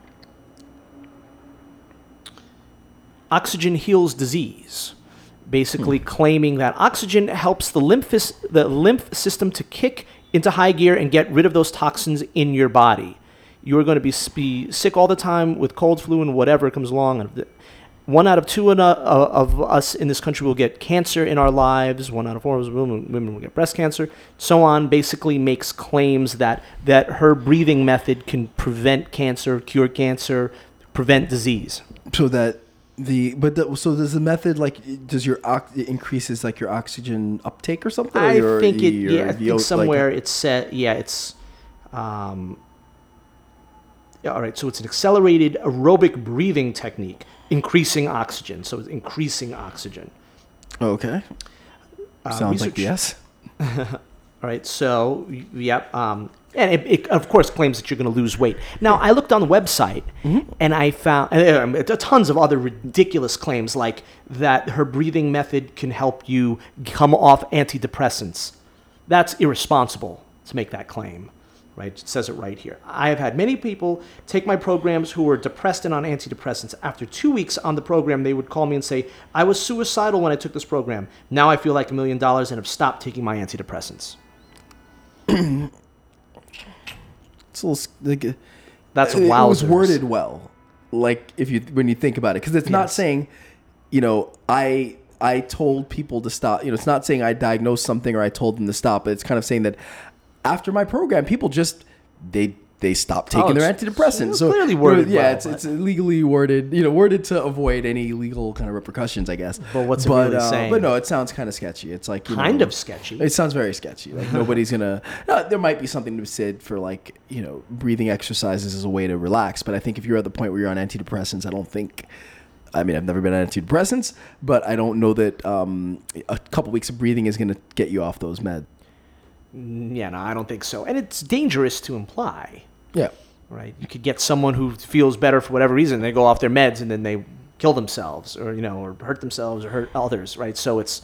oxygen 3.30 3.76
heals 3.76 4.14
disease. 4.14 4.94
Basically, 5.50 6.00
claiming 6.00 6.56
that 6.56 6.74
oxygen 6.78 7.28
helps 7.28 7.70
the 7.72 7.80
lymph 7.82 8.10
the 8.10 8.68
lymph 8.68 9.14
system 9.14 9.52
to 9.52 9.64
kick 9.64 10.06
into 10.32 10.52
high 10.52 10.74
gear 10.74 10.96
and 10.96 11.10
get 11.10 11.30
rid 11.32 11.46
of 11.46 11.54
those 11.54 11.72
toxins 11.72 12.24
in 12.34 12.54
your 12.54 12.70
body. 12.70 13.18
You 13.68 13.78
are 13.80 13.84
going 13.84 14.00
to 14.02 14.02
be, 14.02 14.14
be 14.34 14.72
sick 14.72 14.96
all 14.96 15.08
the 15.08 15.16
time 15.18 15.58
with 15.60 15.76
cold, 15.76 16.02
flu, 16.02 16.22
and 16.22 16.34
whatever 16.34 16.72
comes 16.72 16.90
along. 16.90 17.16
One 18.06 18.26
out 18.26 18.38
of 18.38 18.46
two 18.46 18.72
in, 18.72 18.80
uh, 18.80 18.94
of 18.96 19.62
us 19.62 19.94
in 19.94 20.08
this 20.08 20.22
country 20.22 20.48
will 20.48 20.56
get 20.56 20.80
cancer 20.80 21.26
in 21.26 21.38
our 21.38 21.52
lives. 21.52 22.10
One 22.10 22.26
out 22.28 22.38
of 22.38 22.44
four 22.44 22.58
of 22.58 22.68
women, 22.74 23.12
women 23.12 23.34
will 23.34 23.42
get 23.42 23.54
breast 23.54 23.76
cancer. 23.76 24.10
So 24.38 24.64
on. 24.64 24.88
Basically, 24.88 25.38
makes 25.38 25.74
claims 25.74 26.38
that 26.38 26.64
that 26.86 27.06
her 27.20 27.36
breathing 27.36 27.84
method 27.84 28.26
can 28.26 28.48
prevent 28.56 29.12
cancer, 29.12 29.60
cure 29.60 29.90
cancer, 29.90 30.54
prevent 30.94 31.28
disease. 31.30 31.82
so 32.14 32.30
that 32.30 32.60
the 32.98 33.34
but 33.34 33.56
the, 33.56 33.76
so 33.76 33.98
does 33.98 34.14
the 34.14 34.22
method 34.22 34.58
like 34.58 34.78
does 35.06 35.26
your 35.26 35.40
ox, 35.44 35.76
it 35.76 35.90
increases 35.90 36.46
like 36.46 36.62
your 36.62 36.70
oxygen 36.70 37.42
uptake 37.44 37.86
or 37.86 37.90
something? 37.90 38.22
Or 38.22 38.26
I 38.26 38.34
your- 38.36 38.62
think 38.62 38.82
it. 38.82 38.94
your 38.94 39.12
Yeah, 39.12 39.24
I 39.24 39.32
VO 39.34 39.38
think 39.38 39.52
like- 39.52 39.60
somewhere 39.66 40.10
it's 40.10 40.32
set. 40.32 40.72
Yeah, 40.72 40.94
it's. 40.94 41.36
Um, 41.92 42.58
yeah, 44.24 44.32
all 44.32 44.42
right, 44.42 44.58
so 44.58 44.68
it's 44.68 44.80
an 44.80 44.86
accelerated 44.86 45.58
aerobic 45.64 46.24
breathing 46.24 46.74
technique, 46.74 47.24
increasing 47.50 48.08
oxygen. 48.08 48.64
So 48.64 48.80
it's 48.80 48.88
increasing 48.88 49.54
oxygen. 49.54 50.12
okay. 50.82 51.22
Uh, 52.26 52.32
Sounds 52.32 52.62
like 52.62 52.78
yes. 52.78 53.16
All 53.60 54.48
right, 54.50 54.66
so 54.66 55.28
yep, 55.54 55.94
um, 55.96 56.30
and 56.54 56.72
it, 56.74 56.86
it 56.86 57.08
of 57.08 57.30
course 57.30 57.50
claims 57.50 57.80
that 57.80 57.90
you're 57.90 57.98
going 57.98 58.12
to 58.12 58.20
lose 58.20 58.38
weight. 58.38 58.58
Now 58.82 58.96
I 58.96 59.12
looked 59.12 59.32
on 59.32 59.42
the 59.42 59.48
website 59.48 60.04
and 60.60 60.74
I 60.76 60.92
found 60.92 61.34
are 61.34 61.84
tons 61.98 62.30
of 62.30 62.38
other 62.38 62.58
ridiculous 62.58 63.38
claims 63.38 63.76
like 63.76 64.04
that 64.30 64.70
her 64.72 64.86
breathing 64.86 65.32
method 65.32 65.76
can 65.76 65.92
help 65.92 66.28
you 66.28 66.60
come 66.86 67.16
off 67.16 67.50
antidepressants. 67.52 68.54
That's 69.08 69.34
irresponsible 69.36 70.24
to 70.46 70.56
make 70.56 70.72
that 70.72 70.88
claim. 70.88 71.32
Right, 71.78 71.98
it 71.98 72.10
says 72.10 72.28
it 72.28 72.34
right 72.34 72.58
here. 72.58 72.80
I 72.86 73.10
have 73.10 73.20
had 73.20 73.38
many 73.38 73.56
people 73.56 74.02
take 74.26 74.48
my 74.48 74.56
programs 74.56 75.12
who 75.12 75.22
were 75.22 75.38
depressed 75.38 75.86
and 75.86 75.94
on 75.94 76.04
antidepressants. 76.04 76.74
After 76.82 77.06
two 77.06 77.30
weeks 77.30 77.60
on 77.60 77.76
the 77.76 77.84
program, 77.84 78.24
they 78.24 78.34
would 78.34 78.50
call 78.50 78.66
me 78.66 78.76
and 78.76 78.84
say, 78.84 79.06
I 79.36 79.44
was 79.44 79.62
suicidal 79.62 80.20
when 80.20 80.32
I 80.32 80.36
took 80.36 80.54
this 80.54 80.66
program. 80.66 81.08
Now 81.30 81.52
I 81.52 81.56
feel 81.56 81.74
like 81.74 81.92
a 81.92 81.94
million 81.94 82.18
dollars 82.18 82.50
and 82.50 82.58
have 82.58 82.68
stopped 82.68 83.04
taking 83.04 83.24
my 83.24 83.38
antidepressants. 83.38 84.16
It's 87.58 87.64
a 87.64 87.68
little 87.68 87.94
like 88.04 88.26
uh, 88.26 88.34
That's 88.94 89.16
it, 89.16 89.24
it 89.24 89.30
was 89.30 89.64
worded 89.64 90.04
well. 90.04 90.52
Like 90.92 91.34
if 91.38 91.50
you 91.50 91.60
when 91.74 91.88
you 91.88 91.96
think 91.96 92.18
about 92.18 92.36
it, 92.36 92.42
because 92.42 92.56
it's 92.56 92.70
not 92.70 92.92
saying, 92.92 93.28
you 93.90 94.00
know, 94.00 94.32
I 94.48 94.98
I 95.20 95.40
told 95.40 95.90
people 95.90 96.22
to 96.22 96.30
stop. 96.30 96.64
You 96.64 96.70
know, 96.70 96.76
it's 96.76 96.86
not 96.86 97.04
saying 97.04 97.24
I 97.24 97.34
diagnosed 97.34 97.84
something 97.84 98.16
or 98.16 98.22
I 98.22 98.30
told 98.30 98.58
them 98.58 98.68
to 98.68 98.74
stop. 98.74 99.06
But 99.06 99.14
it's 99.14 99.24
kind 99.24 99.40
of 99.40 99.46
saying 99.46 99.64
that 99.64 99.76
after 100.48 100.72
my 100.72 100.86
program, 100.86 101.26
people 101.26 101.50
just 101.50 101.86
they 102.32 102.56
they 102.80 102.94
stopped 102.94 103.32
taking 103.32 103.50
Oh, 103.50 103.54
their 103.54 103.68
it's- 103.72 103.84
antidepressants. 103.84 104.30
it's 104.30 104.40
So 104.40 104.52
clearly 104.52 104.76
worded 104.76 105.10
yeah, 105.10 105.22
well, 105.24 105.34
it's 105.34 105.46
it's 105.48 105.66
legally 105.66 106.24
worded. 106.24 106.72
You 106.72 106.84
know, 106.84 106.92
worded 106.92 107.24
to 107.26 107.44
avoid 107.44 107.86
any 107.88 108.14
legal 108.14 108.54
kind 108.54 108.70
of 108.70 108.76
repercussions, 108.76 109.32
I 109.32 109.36
guess. 109.36 109.60
But 109.74 109.88
what's 109.88 110.06
it 110.06 110.10
really 110.10 110.40
saying? 110.40 110.72
But 110.72 110.84
no, 110.84 110.94
it 110.94 111.08
sounds 111.08 111.32
kind 111.32 111.50
of 111.50 111.56
sketchy. 111.56 111.92
It's 111.92 112.08
like 112.08 112.30
you 112.30 112.36
Kind 112.36 112.60
know, 112.60 112.66
of 112.66 112.74
sketchy. 112.76 113.20
It 113.20 113.34
sounds 113.34 113.54
very 113.54 113.74
sketchy. 113.74 114.12
Like 114.14 114.32
nobody's 114.32 114.70
gonna. 114.70 115.02
No, 115.28 115.44
there 115.50 115.58
might 115.58 115.80
be 115.80 115.88
something 115.88 116.16
to 116.18 116.22
be 116.22 116.28
said 116.28 116.62
for 116.62 116.78
like 116.78 117.16
you 117.30 117.42
know 117.42 117.64
breathing 117.72 118.12
exercises 118.12 118.76
as 118.76 118.84
a 118.84 118.90
way 118.90 119.08
to 119.08 119.18
relax. 119.18 119.64
But 119.64 119.74
I 119.74 119.80
think 119.80 119.98
if 119.98 120.06
you're 120.06 120.18
at 120.18 120.24
the 120.24 120.30
point 120.30 120.52
where 120.52 120.62
you're 120.62 120.70
on 120.70 120.78
antidepressants, 120.78 121.46
I 121.48 121.50
don't 121.50 121.68
think. 121.68 122.06
I 122.76 122.84
mean, 122.84 122.96
I've 122.96 123.06
never 123.06 123.22
been 123.22 123.34
on 123.34 123.48
antidepressants, 123.48 124.14
but 124.44 124.68
I 124.68 124.76
don't 124.76 125.00
know 125.00 125.14
that 125.14 125.44
um, 125.46 126.04
a 126.30 126.38
couple 126.38 126.72
weeks 126.72 126.90
of 126.90 127.00
breathing 127.00 127.26
is 127.26 127.38
gonna 127.38 127.56
get 127.74 127.90
you 127.90 128.04
off 128.04 128.20
those 128.20 128.40
meds. 128.42 128.66
Yeah, 129.58 130.10
no, 130.10 130.20
I 130.20 130.34
don't 130.34 130.48
think 130.48 130.64
so. 130.64 130.86
And 130.86 130.98
it's 130.98 131.22
dangerous 131.22 131.82
to 131.82 131.96
imply, 131.96 132.64
Yeah. 132.94 133.10
right? 133.50 133.74
You 133.80 133.88
could 133.88 134.04
get 134.04 134.20
someone 134.20 134.54
who 134.54 134.76
feels 134.76 135.18
better 135.18 135.42
for 135.42 135.54
whatever 135.54 135.74
reason. 135.74 136.02
They 136.02 136.12
go 136.12 136.26
off 136.26 136.40
their 136.40 136.50
meds 136.50 136.82
and 136.82 136.92
then 136.92 137.04
they 137.04 137.26
kill 137.58 137.74
themselves 137.74 138.38
or 138.38 138.54
you 138.54 138.62
know 138.62 138.78
or 138.78 138.96
hurt 139.02 139.20
themselves 139.20 139.66
or 139.66 139.70
hurt 139.70 139.90
others, 139.96 140.38
right? 140.38 140.56
So 140.56 140.78
it's 140.80 141.02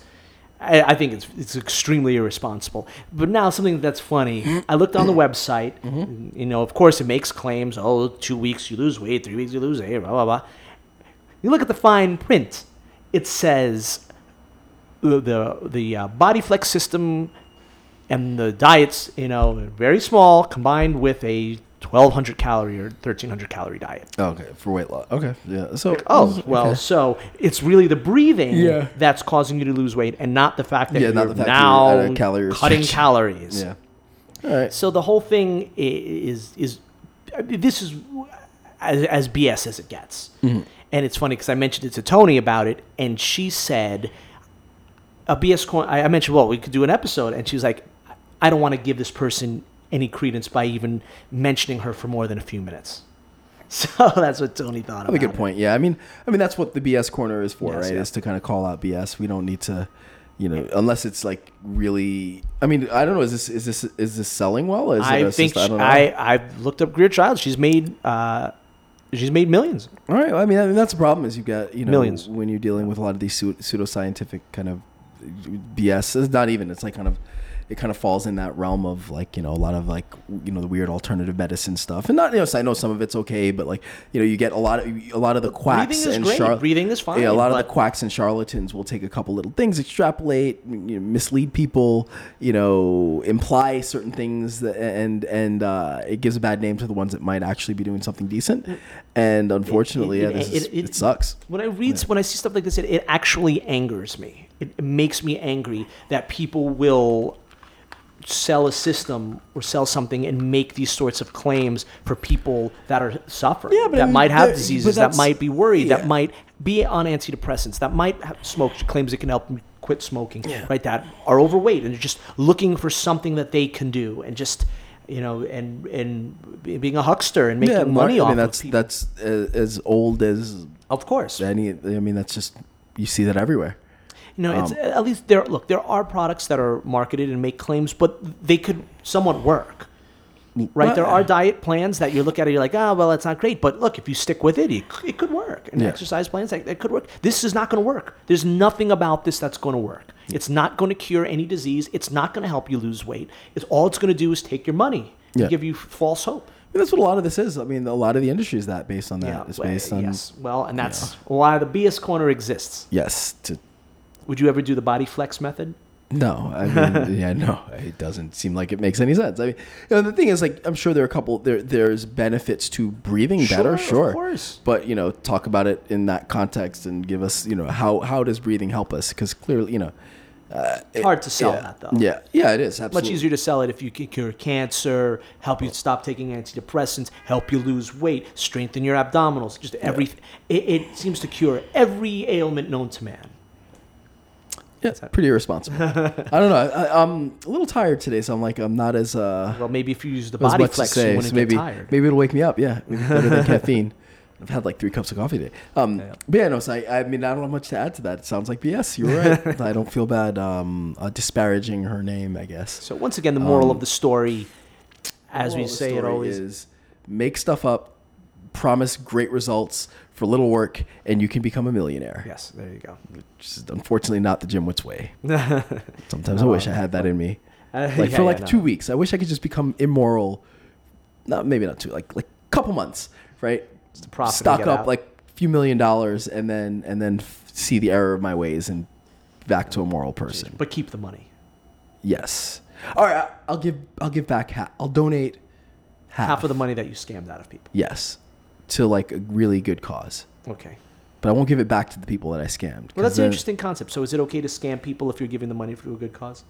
I, 0.62 0.82
I 0.84 0.94
think 0.96 1.14
it's 1.14 1.28
it's 1.38 1.56
extremely 1.56 2.16
irresponsible. 2.16 2.88
But 3.12 3.30
now 3.30 3.50
something 3.50 3.82
that's 3.82 4.00
funny. 4.00 4.44
Mm-hmm. 4.44 4.60
I 4.70 4.76
looked 4.76 4.96
on 4.96 5.08
the 5.08 5.14
website. 5.14 5.74
Mm-hmm. 5.82 6.38
You 6.40 6.46
know, 6.46 6.62
of 6.62 6.74
course, 6.76 7.02
it 7.02 7.08
makes 7.08 7.32
claims. 7.32 7.78
Oh, 7.78 8.08
two 8.10 8.38
weeks 8.38 8.70
you 8.70 8.78
lose 8.78 9.00
weight, 9.00 9.24
three 9.24 9.36
weeks 9.36 9.52
you 9.52 9.60
lose 9.60 9.82
weight, 9.82 9.98
blah 10.00 10.10
blah 10.12 10.26
blah. 10.26 10.42
You 11.42 11.50
look 11.50 11.62
at 11.62 11.68
the 11.68 11.74
fine 11.74 12.18
print. 12.18 12.66
It 13.12 13.26
says 13.26 14.06
the 15.02 15.20
the, 15.20 15.58
the 15.64 15.96
uh, 15.96 16.08
body 16.08 16.40
flex 16.42 16.70
system 16.70 17.32
and 18.14 18.38
the 18.40 18.52
diets, 18.52 19.12
you 19.16 19.28
know, 19.28 19.54
very 19.78 20.00
small, 20.00 20.44
combined 20.44 21.00
with 21.02 21.24
a 21.24 21.58
1200 21.82 22.38
calorie 22.38 22.80
or 22.80 22.84
1300 22.86 23.50
calorie 23.50 23.80
diet. 23.80 24.08
Okay, 24.18 24.46
for 24.56 24.72
weight 24.72 24.90
loss. 24.90 25.06
Okay, 25.12 25.34
yeah. 25.48 25.76
So 25.76 25.98
Oh, 26.08 26.42
well, 26.46 26.68
okay. 26.68 26.76
so 26.76 27.18
it's 27.40 27.62
really 27.62 27.88
the 27.88 27.96
breathing 27.96 28.56
Yeah. 28.56 28.88
that's 28.98 29.22
causing 29.22 29.60
you 29.60 29.66
to 29.66 29.74
lose 29.74 29.96
weight 29.96 30.16
and 30.20 30.34
not 30.34 30.56
the 30.58 30.64
fact 30.64 30.94
that 30.94 31.02
Yeah, 31.02 31.08
you're 31.10 31.16
not 31.16 31.28
the 31.30 31.36
fact 31.36 31.48
that 31.48 31.48
now 31.48 32.02
you're 32.02 32.16
calorie 32.16 32.52
cutting 32.54 32.80
restriction. 32.80 32.96
calories. 32.96 33.62
yeah. 33.64 33.74
All 34.46 34.56
right. 34.62 34.74
So 34.74 34.92
the 34.92 35.02
whole 35.02 35.22
thing 35.22 35.72
i- 35.78 35.82
is 36.32 36.54
is 36.58 36.80
this 37.40 37.82
is 37.82 37.96
as, 38.80 39.04
as 39.06 39.28
BS 39.28 39.68
as 39.68 39.80
it 39.80 39.90
gets. 39.90 40.30
Mm-hmm. 40.44 40.62
And 40.92 41.06
it's 41.06 41.18
funny 41.18 41.36
because 41.36 41.50
I 41.50 41.56
mentioned 41.56 41.86
it 41.86 41.94
to 41.94 42.02
Tony 42.02 42.38
about 42.38 42.68
it, 42.68 42.84
and 43.00 43.20
she 43.20 43.50
said 43.50 44.12
a 45.28 45.36
BS 45.36 45.66
coin. 45.68 45.88
I 45.90 46.04
I 46.04 46.08
mentioned, 46.08 46.36
well, 46.36 46.48
we 46.48 46.58
could 46.58 46.72
do 46.72 46.84
an 46.84 46.90
episode, 46.90 47.34
and 47.34 47.48
she 47.48 47.56
was 47.56 47.64
like, 47.64 47.84
I 48.44 48.50
don't 48.52 48.62
want 48.62 48.74
to 48.76 48.82
give 48.82 48.98
this 48.98 49.10
person 49.10 49.64
any 49.92 50.08
credence 50.08 50.48
by 50.48 50.66
even 50.66 51.02
mentioning 51.32 51.80
her 51.80 51.94
for 51.94 52.08
more 52.08 52.28
than 52.28 52.38
a 52.38 52.42
few 52.42 52.62
minutes. 52.62 53.02
So 53.70 54.12
that's 54.16 54.40
what 54.40 54.56
Tony 54.56 54.82
thought 54.82 55.08
That's 55.08 55.16
a 55.16 55.20
good 55.20 55.32
it. 55.32 55.36
point. 55.36 55.58
Yeah, 55.58 55.74
I 55.74 55.80
mean, 55.80 55.98
I 56.28 56.32
mean 56.32 56.38
that's 56.38 56.60
what 56.60 56.76
the 56.76 56.82
BS 56.82 57.10
corner 57.12 57.42
is 57.42 57.54
for, 57.54 57.74
Yes, 57.74 57.86
right? 57.86 57.94
yeah. 57.96 58.02
Is 58.02 58.12
to 58.12 58.22
kind 58.22 58.38
of 58.38 58.44
call 58.44 58.68
out 58.68 58.82
BS. 58.84 59.18
We 59.18 59.26
don't 59.26 59.46
need 59.48 59.62
to, 59.62 59.88
you 60.38 60.48
know, 60.48 60.68
unless 60.76 61.06
it's 61.06 61.26
like 61.26 61.52
really. 61.64 62.44
I 62.62 62.68
mean, 62.68 62.88
I 62.92 63.04
don't 63.04 63.16
know. 63.16 63.22
Is 63.22 63.32
this 63.32 63.50
is 63.50 63.66
this 63.66 63.84
is 63.98 64.18
this 64.18 64.28
selling 64.28 64.68
well? 64.68 64.92
Is 64.92 65.02
I 65.04 65.22
think 65.32 65.54
system- 65.56 65.82
I. 65.82 66.12
I 66.12 66.34
I've 66.36 66.60
looked 66.62 66.84
up 66.84 66.94
Greer 66.94 67.10
Childers. 67.10 67.40
She's 67.40 67.58
made 67.58 67.96
uh, 68.06 68.52
she's 69.12 69.32
made 69.32 69.50
millions. 69.50 69.90
All 70.08 70.16
right. 70.18 70.32
Well, 70.32 70.42
I 70.42 70.46
mean, 70.46 70.60
I 70.60 70.68
mean, 70.68 70.76
that's 70.76 70.94
the 70.94 70.98
problem 71.00 71.26
is 71.26 71.36
you've 71.36 71.48
got 71.48 71.74
you 71.74 71.86
know 71.86 71.92
Millions. 71.92 72.30
when 72.30 72.50
you're 72.50 72.60
dealing 72.60 72.86
with 72.86 73.00
a 73.00 73.02
lot 73.02 73.16
of 73.16 73.20
these 73.20 73.34
pseudo 73.60 73.86
scientific 73.86 74.42
kind 74.52 74.70
of 74.70 74.82
BS. 75.76 76.16
It's 76.22 76.32
not 76.32 76.50
even. 76.50 76.70
It's 76.70 76.84
like 76.84 76.94
kind 76.94 77.08
of. 77.08 77.18
It 77.70 77.76
kind 77.78 77.92
of 77.92 77.98
falls 77.98 78.26
in 78.26 78.36
that 78.36 78.56
realm 78.58 78.86
of 78.86 79.10
like 79.10 79.36
you 79.38 79.44
know 79.44 79.52
a 79.52 79.56
lot 79.58 79.74
of 79.74 79.88
like 79.88 80.06
you 80.46 80.52
know 80.52 80.62
the 80.62 80.68
weird 80.68 80.90
alternative 80.90 81.38
medicine 81.38 81.78
stuff, 81.78 82.10
and 82.10 82.16
not 82.16 82.32
you 82.34 82.40
know 82.40 82.46
so 82.46 82.60
I 82.60 82.62
know 82.62 82.74
some 82.74 82.92
of 82.92 83.02
it's 83.02 83.16
okay, 83.16 83.52
but 83.52 83.68
like 83.68 83.82
you 84.12 84.20
know 84.20 84.26
you 84.26 84.38
get 84.38 84.52
a 84.52 84.58
lot 84.58 84.80
of 84.80 84.88
a 84.88 85.18
lot 85.18 85.36
of 85.38 85.44
the 85.44 85.52
quacks 85.52 85.88
Breathing 85.98 86.10
is 86.10 86.16
and 86.16 86.26
great. 86.26 86.38
char- 86.38 86.58
Breathing 86.58 86.90
is 86.90 87.00
fine, 87.00 87.22
Yeah, 87.22 87.32
a 87.32 87.34
lot 87.34 87.52
of 87.52 87.58
the 87.58 87.64
quacks 87.64 88.02
and 88.02 88.12
charlatans 88.12 88.74
will 88.74 88.84
take 88.84 89.04
a 89.04 89.10
couple 89.10 89.34
little 89.34 89.52
things, 89.54 89.80
extrapolate, 89.80 90.62
you 90.70 90.78
know, 90.78 91.00
mislead 91.00 91.54
people, 91.54 92.10
you 92.40 92.54
know, 92.54 93.22
imply 93.26 93.82
certain 93.82 94.12
things, 94.12 94.60
that, 94.62 94.76
and 94.78 95.24
and 95.26 95.64
uh, 95.64 96.02
it 96.08 96.22
gives 96.22 96.36
a 96.36 96.40
bad 96.40 96.62
name 96.62 96.78
to 96.78 96.88
the 96.88 96.94
ones 96.94 97.12
that 97.14 97.22
might 97.22 97.44
actually 97.44 97.74
be 97.74 97.84
doing 97.84 98.02
something 98.02 98.28
decent. 98.28 98.68
And 99.16 99.52
unfortunately, 99.52 100.22
It- 100.22 100.24
yeah, 100.32 100.38
this 100.38 100.48
it- 100.50 100.54
is, 100.54 100.64
it- 100.66 100.74
it, 100.74 100.86
it- 100.90 100.96
sucks. 100.96 101.36
When 101.48 101.62
I 101.62 101.66
read, 101.66 102.00
when 102.02 102.18
I 102.18 102.22
see 102.22 102.38
stuff 102.38 102.54
like 102.56 102.64
this, 102.64 102.78
it, 102.78 102.86
it 102.86 103.06
actually 103.08 103.62
angers 103.64 104.18
me. 104.20 104.50
It, 104.60 104.74
it 104.78 104.84
makes 104.84 105.24
me 105.24 105.38
angry 105.40 105.88
that 106.10 106.30
people 106.30 106.70
will 106.70 107.38
sell 108.30 108.68
a 108.68 108.72
system 108.72 109.42
or 109.56 109.62
sell 109.62 109.86
something 109.86 110.26
and 110.26 110.52
make 110.52 110.74
these 110.76 110.92
sorts 110.92 111.22
of 111.22 111.34
claims 111.34 111.86
for 112.06 112.16
people 112.16 112.72
that 112.88 113.02
are 113.02 113.14
suffering, 113.28 113.74
Yeah, 113.78 113.88
but 113.88 113.96
I 113.96 113.98
that 114.00 114.06
mean, 114.06 114.14
might 114.14 114.32
have 114.32 114.50
diseases, 114.50 114.96
that 114.96 115.16
might 115.16 115.40
be 115.40 115.50
worried, 115.50 115.88
yeah. 115.88 115.98
that 115.98 116.08
might 116.08 116.32
be 116.64 116.86
on 116.86 117.06
antidepressants, 117.06 117.80
that 117.80 117.94
might 117.94 118.22
have 118.24 118.38
smoke 118.46 118.74
claims 118.88 119.14
it 119.14 119.18
can 119.18 119.30
help 119.30 119.48
them 119.48 119.62
quit 119.82 120.02
smoking, 120.02 120.44
Yeah. 120.48 120.66
right? 120.70 120.82
That 120.84 121.06
are 121.26 121.40
overweight 121.40 121.84
and 121.84 121.94
are 121.94 121.98
just 121.98 122.20
looking 122.38 122.78
for 122.78 122.90
something 122.90 123.36
that 123.36 123.52
they 123.52 123.68
can 123.68 123.92
do 123.92 124.22
and 124.22 124.36
just. 124.36 124.66
You 125.06 125.20
know, 125.20 125.44
and 125.44 125.86
and 125.88 126.38
being 126.64 126.96
a 126.96 127.02
huckster 127.02 127.50
and 127.50 127.60
making 127.60 127.76
yeah, 127.76 127.84
money 127.84 128.22
I 128.22 128.24
off 128.24 128.30
mean, 128.30 128.40
of 128.40 128.46
that's 128.48 128.62
people. 128.62 128.80
that's 128.82 129.08
uh, 129.22 129.50
as 129.54 129.82
old 129.84 130.24
as 130.24 130.66
of 130.90 131.06
course, 131.06 131.42
any. 131.42 131.72
I 131.72 132.00
mean, 132.00 132.16
that's 132.16 132.34
just 132.34 132.56
you 132.96 133.06
see 133.06 133.26
that 133.26 133.36
everywhere. 133.36 133.76
You 134.38 134.44
know, 134.44 134.60
it's 134.64 134.72
Um, 134.72 134.78
at 134.82 135.04
least 135.04 135.28
there. 135.28 135.44
Look, 135.46 135.68
there 135.68 135.82
are 135.82 136.04
products 136.04 136.48
that 136.48 136.60
are 136.60 136.82
marketed 136.84 137.30
and 137.30 137.42
make 137.42 137.58
claims, 137.58 137.94
but 137.94 138.20
they 138.46 138.58
could 138.58 138.84
somewhat 139.04 139.44
work. 139.44 139.88
Right, 140.76 140.94
there 140.94 141.08
are 141.08 141.24
diet 141.24 141.62
plans 141.62 141.98
that 141.98 142.14
you 142.14 142.22
look 142.22 142.38
at 142.38 142.48
it, 142.48 142.52
you're 142.52 142.60
like, 142.60 142.76
ah, 142.76 142.94
well, 142.94 143.10
that's 143.10 143.26
not 143.26 143.40
great. 143.40 143.60
But 143.60 143.80
look, 143.80 143.98
if 143.98 144.08
you 144.08 144.14
stick 144.14 144.44
with 144.44 144.60
it, 144.60 144.70
it, 144.70 144.84
it 145.04 145.18
could 145.18 145.32
work. 145.32 145.68
And 145.74 145.82
Yeah. 145.82 145.88
exercise 145.88 146.28
plans, 146.28 146.52
that, 146.52 146.66
that 146.66 146.78
could 146.78 146.92
work. 146.92 147.08
This 147.24 147.44
is 147.44 147.56
not 147.56 147.72
going 147.72 147.84
to 147.84 147.88
work. 147.88 148.20
There's 148.28 148.46
nothing 148.46 148.92
about 148.92 149.26
this 149.26 149.40
that's 149.40 149.58
going 149.58 149.74
to 149.74 149.80
work. 149.80 150.12
It's 150.32 150.50
not 150.50 150.78
going 150.78 150.90
to 150.90 150.96
cure 150.96 151.26
any 151.26 151.46
disease. 151.48 151.90
It's 151.92 152.12
not 152.12 152.36
going 152.36 152.44
to 152.44 152.48
help 152.50 152.70
you 152.70 152.78
lose 152.78 153.04
weight. 153.04 153.32
It's 153.56 153.66
all 153.70 153.88
it's 153.88 153.98
going 153.98 154.14
to 154.14 154.18
do 154.18 154.32
is 154.32 154.44
take 154.44 154.68
your 154.68 154.76
money 154.76 155.16
and 155.34 155.42
Yeah. 155.42 155.48
give 155.48 155.64
you 155.64 155.74
false 155.74 156.26
hope. 156.26 156.46
I 156.48 156.78
mean, 156.78 156.82
that's 156.82 156.92
what 156.92 157.00
a 157.00 157.04
lot 157.04 157.18
of 157.18 157.24
this 157.24 157.40
is. 157.40 157.58
I 157.58 157.64
mean, 157.64 157.88
a 157.88 157.94
lot 157.96 158.16
of 158.16 158.22
the 158.22 158.30
industry 158.30 158.60
is 158.60 158.68
that 158.68 158.88
based 158.88 159.12
on 159.12 159.22
that. 159.22 159.28
Yeah, 159.28 159.44
it's 159.48 159.58
well, 159.58 159.68
based 159.68 159.92
on 159.92 160.04
yes. 160.04 160.34
Well, 160.40 160.66
and 160.66 160.78
that's 160.78 161.14
why 161.26 161.58
the 161.58 161.66
BS 161.66 162.00
corner 162.00 162.30
exists. 162.30 162.86
yes 162.92 163.34
to 163.44 163.58
Would 164.28 164.40
you 164.40 164.48
ever 164.50 164.62
do 164.62 164.76
the 164.76 164.82
body 164.82 165.06
flex 165.06 165.42
method? 165.42 165.74
No, 166.12 166.52
I 166.56 166.68
mean, 166.68 167.18
yeah, 167.20 167.34
no, 167.34 167.60
it 167.72 167.98
doesn't 167.98 168.36
seem 168.36 168.54
like 168.54 168.72
it 168.72 168.80
makes 168.80 169.00
any 169.00 169.16
sense. 169.16 169.40
I 169.40 169.48
mean, 169.48 169.56
you 169.90 169.96
know, 169.96 170.02
the 170.04 170.12
thing 170.12 170.28
is, 170.28 170.42
like, 170.42 170.66
I'm 170.66 170.76
sure 170.76 170.94
there 170.94 171.04
are 171.04 171.08
a 171.08 171.10
couple. 171.10 171.40
There, 171.40 171.62
there's 171.62 172.06
benefits 172.06 172.70
to 172.70 172.92
breathing 172.92 173.46
better, 173.48 173.78
Sure, 173.78 173.88
sure, 173.88 174.08
of 174.10 174.14
course. 174.14 174.60
But 174.64 174.86
you 174.86 174.94
know, 174.96 175.10
talk 175.12 175.48
about 175.48 175.66
it 175.66 175.84
in 175.90 176.06
that 176.06 176.30
context 176.30 176.86
and 176.86 177.08
give 177.08 177.24
us, 177.24 177.48
you 177.48 177.56
know, 177.56 177.66
how 177.66 178.02
how 178.02 178.24
does 178.24 178.40
breathing 178.40 178.70
help 178.70 178.94
us? 178.94 179.10
Because 179.10 179.34
clearly, 179.34 179.74
you 179.74 179.80
know, 179.80 179.92
uh, 180.52 180.82
it- 180.94 181.02
Hard 181.02 181.24
to 181.24 181.32
sell 181.32 181.54
yeah, 181.54 181.62
that, 181.62 181.80
though. 181.80 181.90
Yeah, 181.98 182.20
yeah, 182.32 182.54
it 182.54 182.60
is 182.60 182.80
absolutely. 182.80 183.10
Much 183.10 183.16
easier 183.16 183.30
to 183.32 183.38
sell 183.38 183.62
it 183.64 183.72
if 183.72 183.82
you 183.82 183.90
can 183.90 184.06
cure 184.08 184.32
cancer, 184.32 185.20
help 185.40 185.64
you 185.64 185.70
stop 185.70 186.04
taking 186.04 186.32
antidepressants, 186.32 187.10
help 187.26 187.52
you 187.52 187.58
lose 187.58 187.96
weight, 187.96 188.28
strengthen 188.36 188.84
your 188.84 188.96
abdominals. 188.96 189.60
Just 189.60 189.74
every, 189.76 190.06
it, 190.50 190.70
it 190.70 190.98
seems 190.98 191.20
to 191.22 191.28
cure 191.28 191.64
every 191.74 192.30
ailment 192.30 192.70
known 192.70 192.90
to 192.90 193.04
man. 193.04 193.30
Yeah, 194.84 194.92
pretty 195.12 195.30
irresponsible. 195.30 195.78
I 195.84 196.40
don't 196.40 196.50
know. 196.50 196.56
I, 196.74 197.02
I'm 197.02 197.34
a 197.46 197.50
little 197.50 197.66
tired 197.66 198.02
today, 198.02 198.22
so 198.22 198.34
I'm 198.34 198.42
like, 198.42 198.60
I'm 198.60 198.76
not 198.76 198.96
as 198.96 199.16
uh, 199.16 199.56
Well, 199.60 199.70
maybe 199.70 199.92
if 199.92 200.04
you 200.04 200.12
use 200.12 200.30
the 200.32 200.38
body 200.38 200.68
flex, 200.68 200.92
say. 200.92 201.16
you 201.16 201.22
So 201.22 201.34
maybe 201.36 201.52
get 201.56 201.62
tired. 201.62 201.92
maybe 201.92 202.08
it'll 202.08 202.18
wake 202.20 202.34
me 202.34 202.42
up. 202.42 202.60
Yeah, 202.60 202.82
maybe 202.88 203.02
better 203.04 203.30
than 203.30 203.46
caffeine. 203.54 203.94
I've 204.42 204.50
had 204.50 204.66
like 204.66 204.78
three 204.80 204.90
cups 204.90 205.10
of 205.12 205.18
coffee 205.18 205.38
today. 205.38 205.56
Um, 205.78 205.98
But 206.28 206.38
yeah, 206.38 206.48
no. 206.50 206.60
So 206.60 206.74
I, 206.74 207.00
I 207.00 207.04
mean, 207.04 207.24
I 207.24 207.34
don't 207.34 207.44
have 207.44 207.52
much 207.52 207.70
to 207.70 207.78
add 207.78 207.94
to 207.96 208.02
that. 208.02 208.20
It 208.20 208.26
sounds 208.26 208.50
like 208.50 208.60
BS. 208.60 208.98
You're 208.98 209.18
right. 209.18 209.62
I 209.62 209.72
don't 209.72 209.90
feel 209.90 210.06
bad 210.06 210.38
um, 210.38 210.96
uh, 211.00 211.10
disparaging 211.10 211.84
her 211.86 212.04
name. 212.04 212.36
I 212.36 212.44
guess. 212.46 212.70
So 212.72 212.94
once 212.96 213.18
again, 213.18 213.36
the 213.36 213.40
moral 213.40 213.70
Um, 213.70 213.76
of 213.78 213.80
the 213.80 213.86
story, 213.86 214.48
as 215.32 215.54
we 215.56 215.60
Moral 215.62 215.64
of 215.66 215.70
the 215.72 215.76
say 215.78 215.96
it 215.96 216.04
always, 216.04 216.38
is 216.40 216.68
make 217.08 217.38
stuff 217.38 217.64
up, 217.64 217.96
promise 218.52 218.98
great 218.98 219.32
results 219.32 219.88
for 220.14 220.26
little 220.26 220.50
work, 220.50 220.84
and 221.06 221.22
you 221.22 221.28
can 221.28 221.42
become 221.42 221.66
a 221.68 221.72
millionaire. 221.72 222.24
yes, 222.28 222.52
there 222.56 222.72
you 222.72 222.80
go. 222.80 222.98
Which 223.12 223.24
is 223.48 223.66
unfortunately 223.70 224.20
not 224.20 224.40
the 224.42 224.48
GymWits 224.48 224.84
way. 224.84 225.12
Sometimes 226.10 226.42
I 226.42 226.46
wish 226.46 226.68
I 226.68 226.72
had 226.74 226.92
that 226.92 227.06
in 227.06 227.18
me. 227.18 227.40
Uh, 227.74 227.90
Like 227.98 228.12
yeah, 228.12 228.16
for 228.18 228.22
yeah, 228.22 228.28
like 228.28 228.40
no. 228.42 228.46
two 228.46 228.60
weeks, 228.60 228.90
I 228.90 228.94
wish 228.96 229.14
I 229.14 229.18
could 229.18 229.28
just 229.28 229.42
become 229.42 229.74
immoral. 229.80 230.44
Not 231.26 231.46
maybe 231.48 231.66
not 231.66 231.80
two, 231.80 231.90
like 231.90 232.16
like 232.16 232.28
couple 232.52 232.74
months, 232.74 233.10
right? 233.42 233.64
Stock 234.30 234.62
up 234.62 234.82
out. 234.82 234.88
like 234.88 235.02
a 235.02 235.32
few 235.34 235.50
million 235.50 235.78
dollars, 235.78 236.28
and 236.28 236.50
then 236.50 236.84
and 236.86 237.02
then 237.02 237.20
f- 237.20 237.44
see 237.52 237.80
the 237.80 237.90
error 237.92 238.14
of 238.14 238.22
my 238.22 238.36
ways 238.36 238.70
and 238.70 238.86
back 239.48 239.72
to 239.72 239.82
a 239.82 239.86
moral 239.86 240.14
person. 240.14 240.54
but 240.58 240.70
keep 240.70 240.92
the 240.92 240.98
money. 240.98 241.28
Yes. 242.04 242.62
All 242.96 243.06
right, 243.06 243.28
I'll 243.48 243.58
give 243.58 243.78
I'll 244.02 244.10
give 244.10 244.28
back 244.28 244.52
half. 244.52 244.70
I'll 244.80 244.88
donate 244.90 245.38
half, 246.10 246.28
Half 246.28 246.44
of 246.44 246.50
the 246.50 246.56
money 246.56 246.74
that 246.76 246.86
you 246.86 246.92
scammed 246.92 247.30
out 247.30 247.40
of 247.40 247.50
people. 247.50 247.70
Yes, 247.74 248.18
to 248.76 248.88
like 248.88 249.12
a 249.12 249.18
really 249.18 249.62
good 249.62 249.82
cause. 249.82 250.26
Okay. 250.48 250.78
But 251.22 251.30
I 251.30 251.32
won't 251.32 251.48
give 251.48 251.60
it 251.60 251.68
back 251.68 251.90
to 251.92 252.00
the 252.00 252.06
people 252.06 252.32
that 252.32 252.42
I 252.42 252.46
scammed. 252.46 252.96
Well, 252.96 253.04
that's 253.04 253.18
an 253.18 253.24
then- 253.24 253.26
interesting 253.28 253.56
concept. 253.56 253.92
So, 253.92 254.04
is 254.04 254.14
it 254.14 254.20
okay 254.22 254.42
to 254.42 254.48
scam 254.48 254.82
people 254.82 255.10
if 255.10 255.20
you're 255.20 255.28
giving 255.28 255.48
the 255.48 255.56
money 255.56 255.74
for 255.76 255.90
a 255.90 255.94
good 255.94 256.12
cause? 256.14 256.44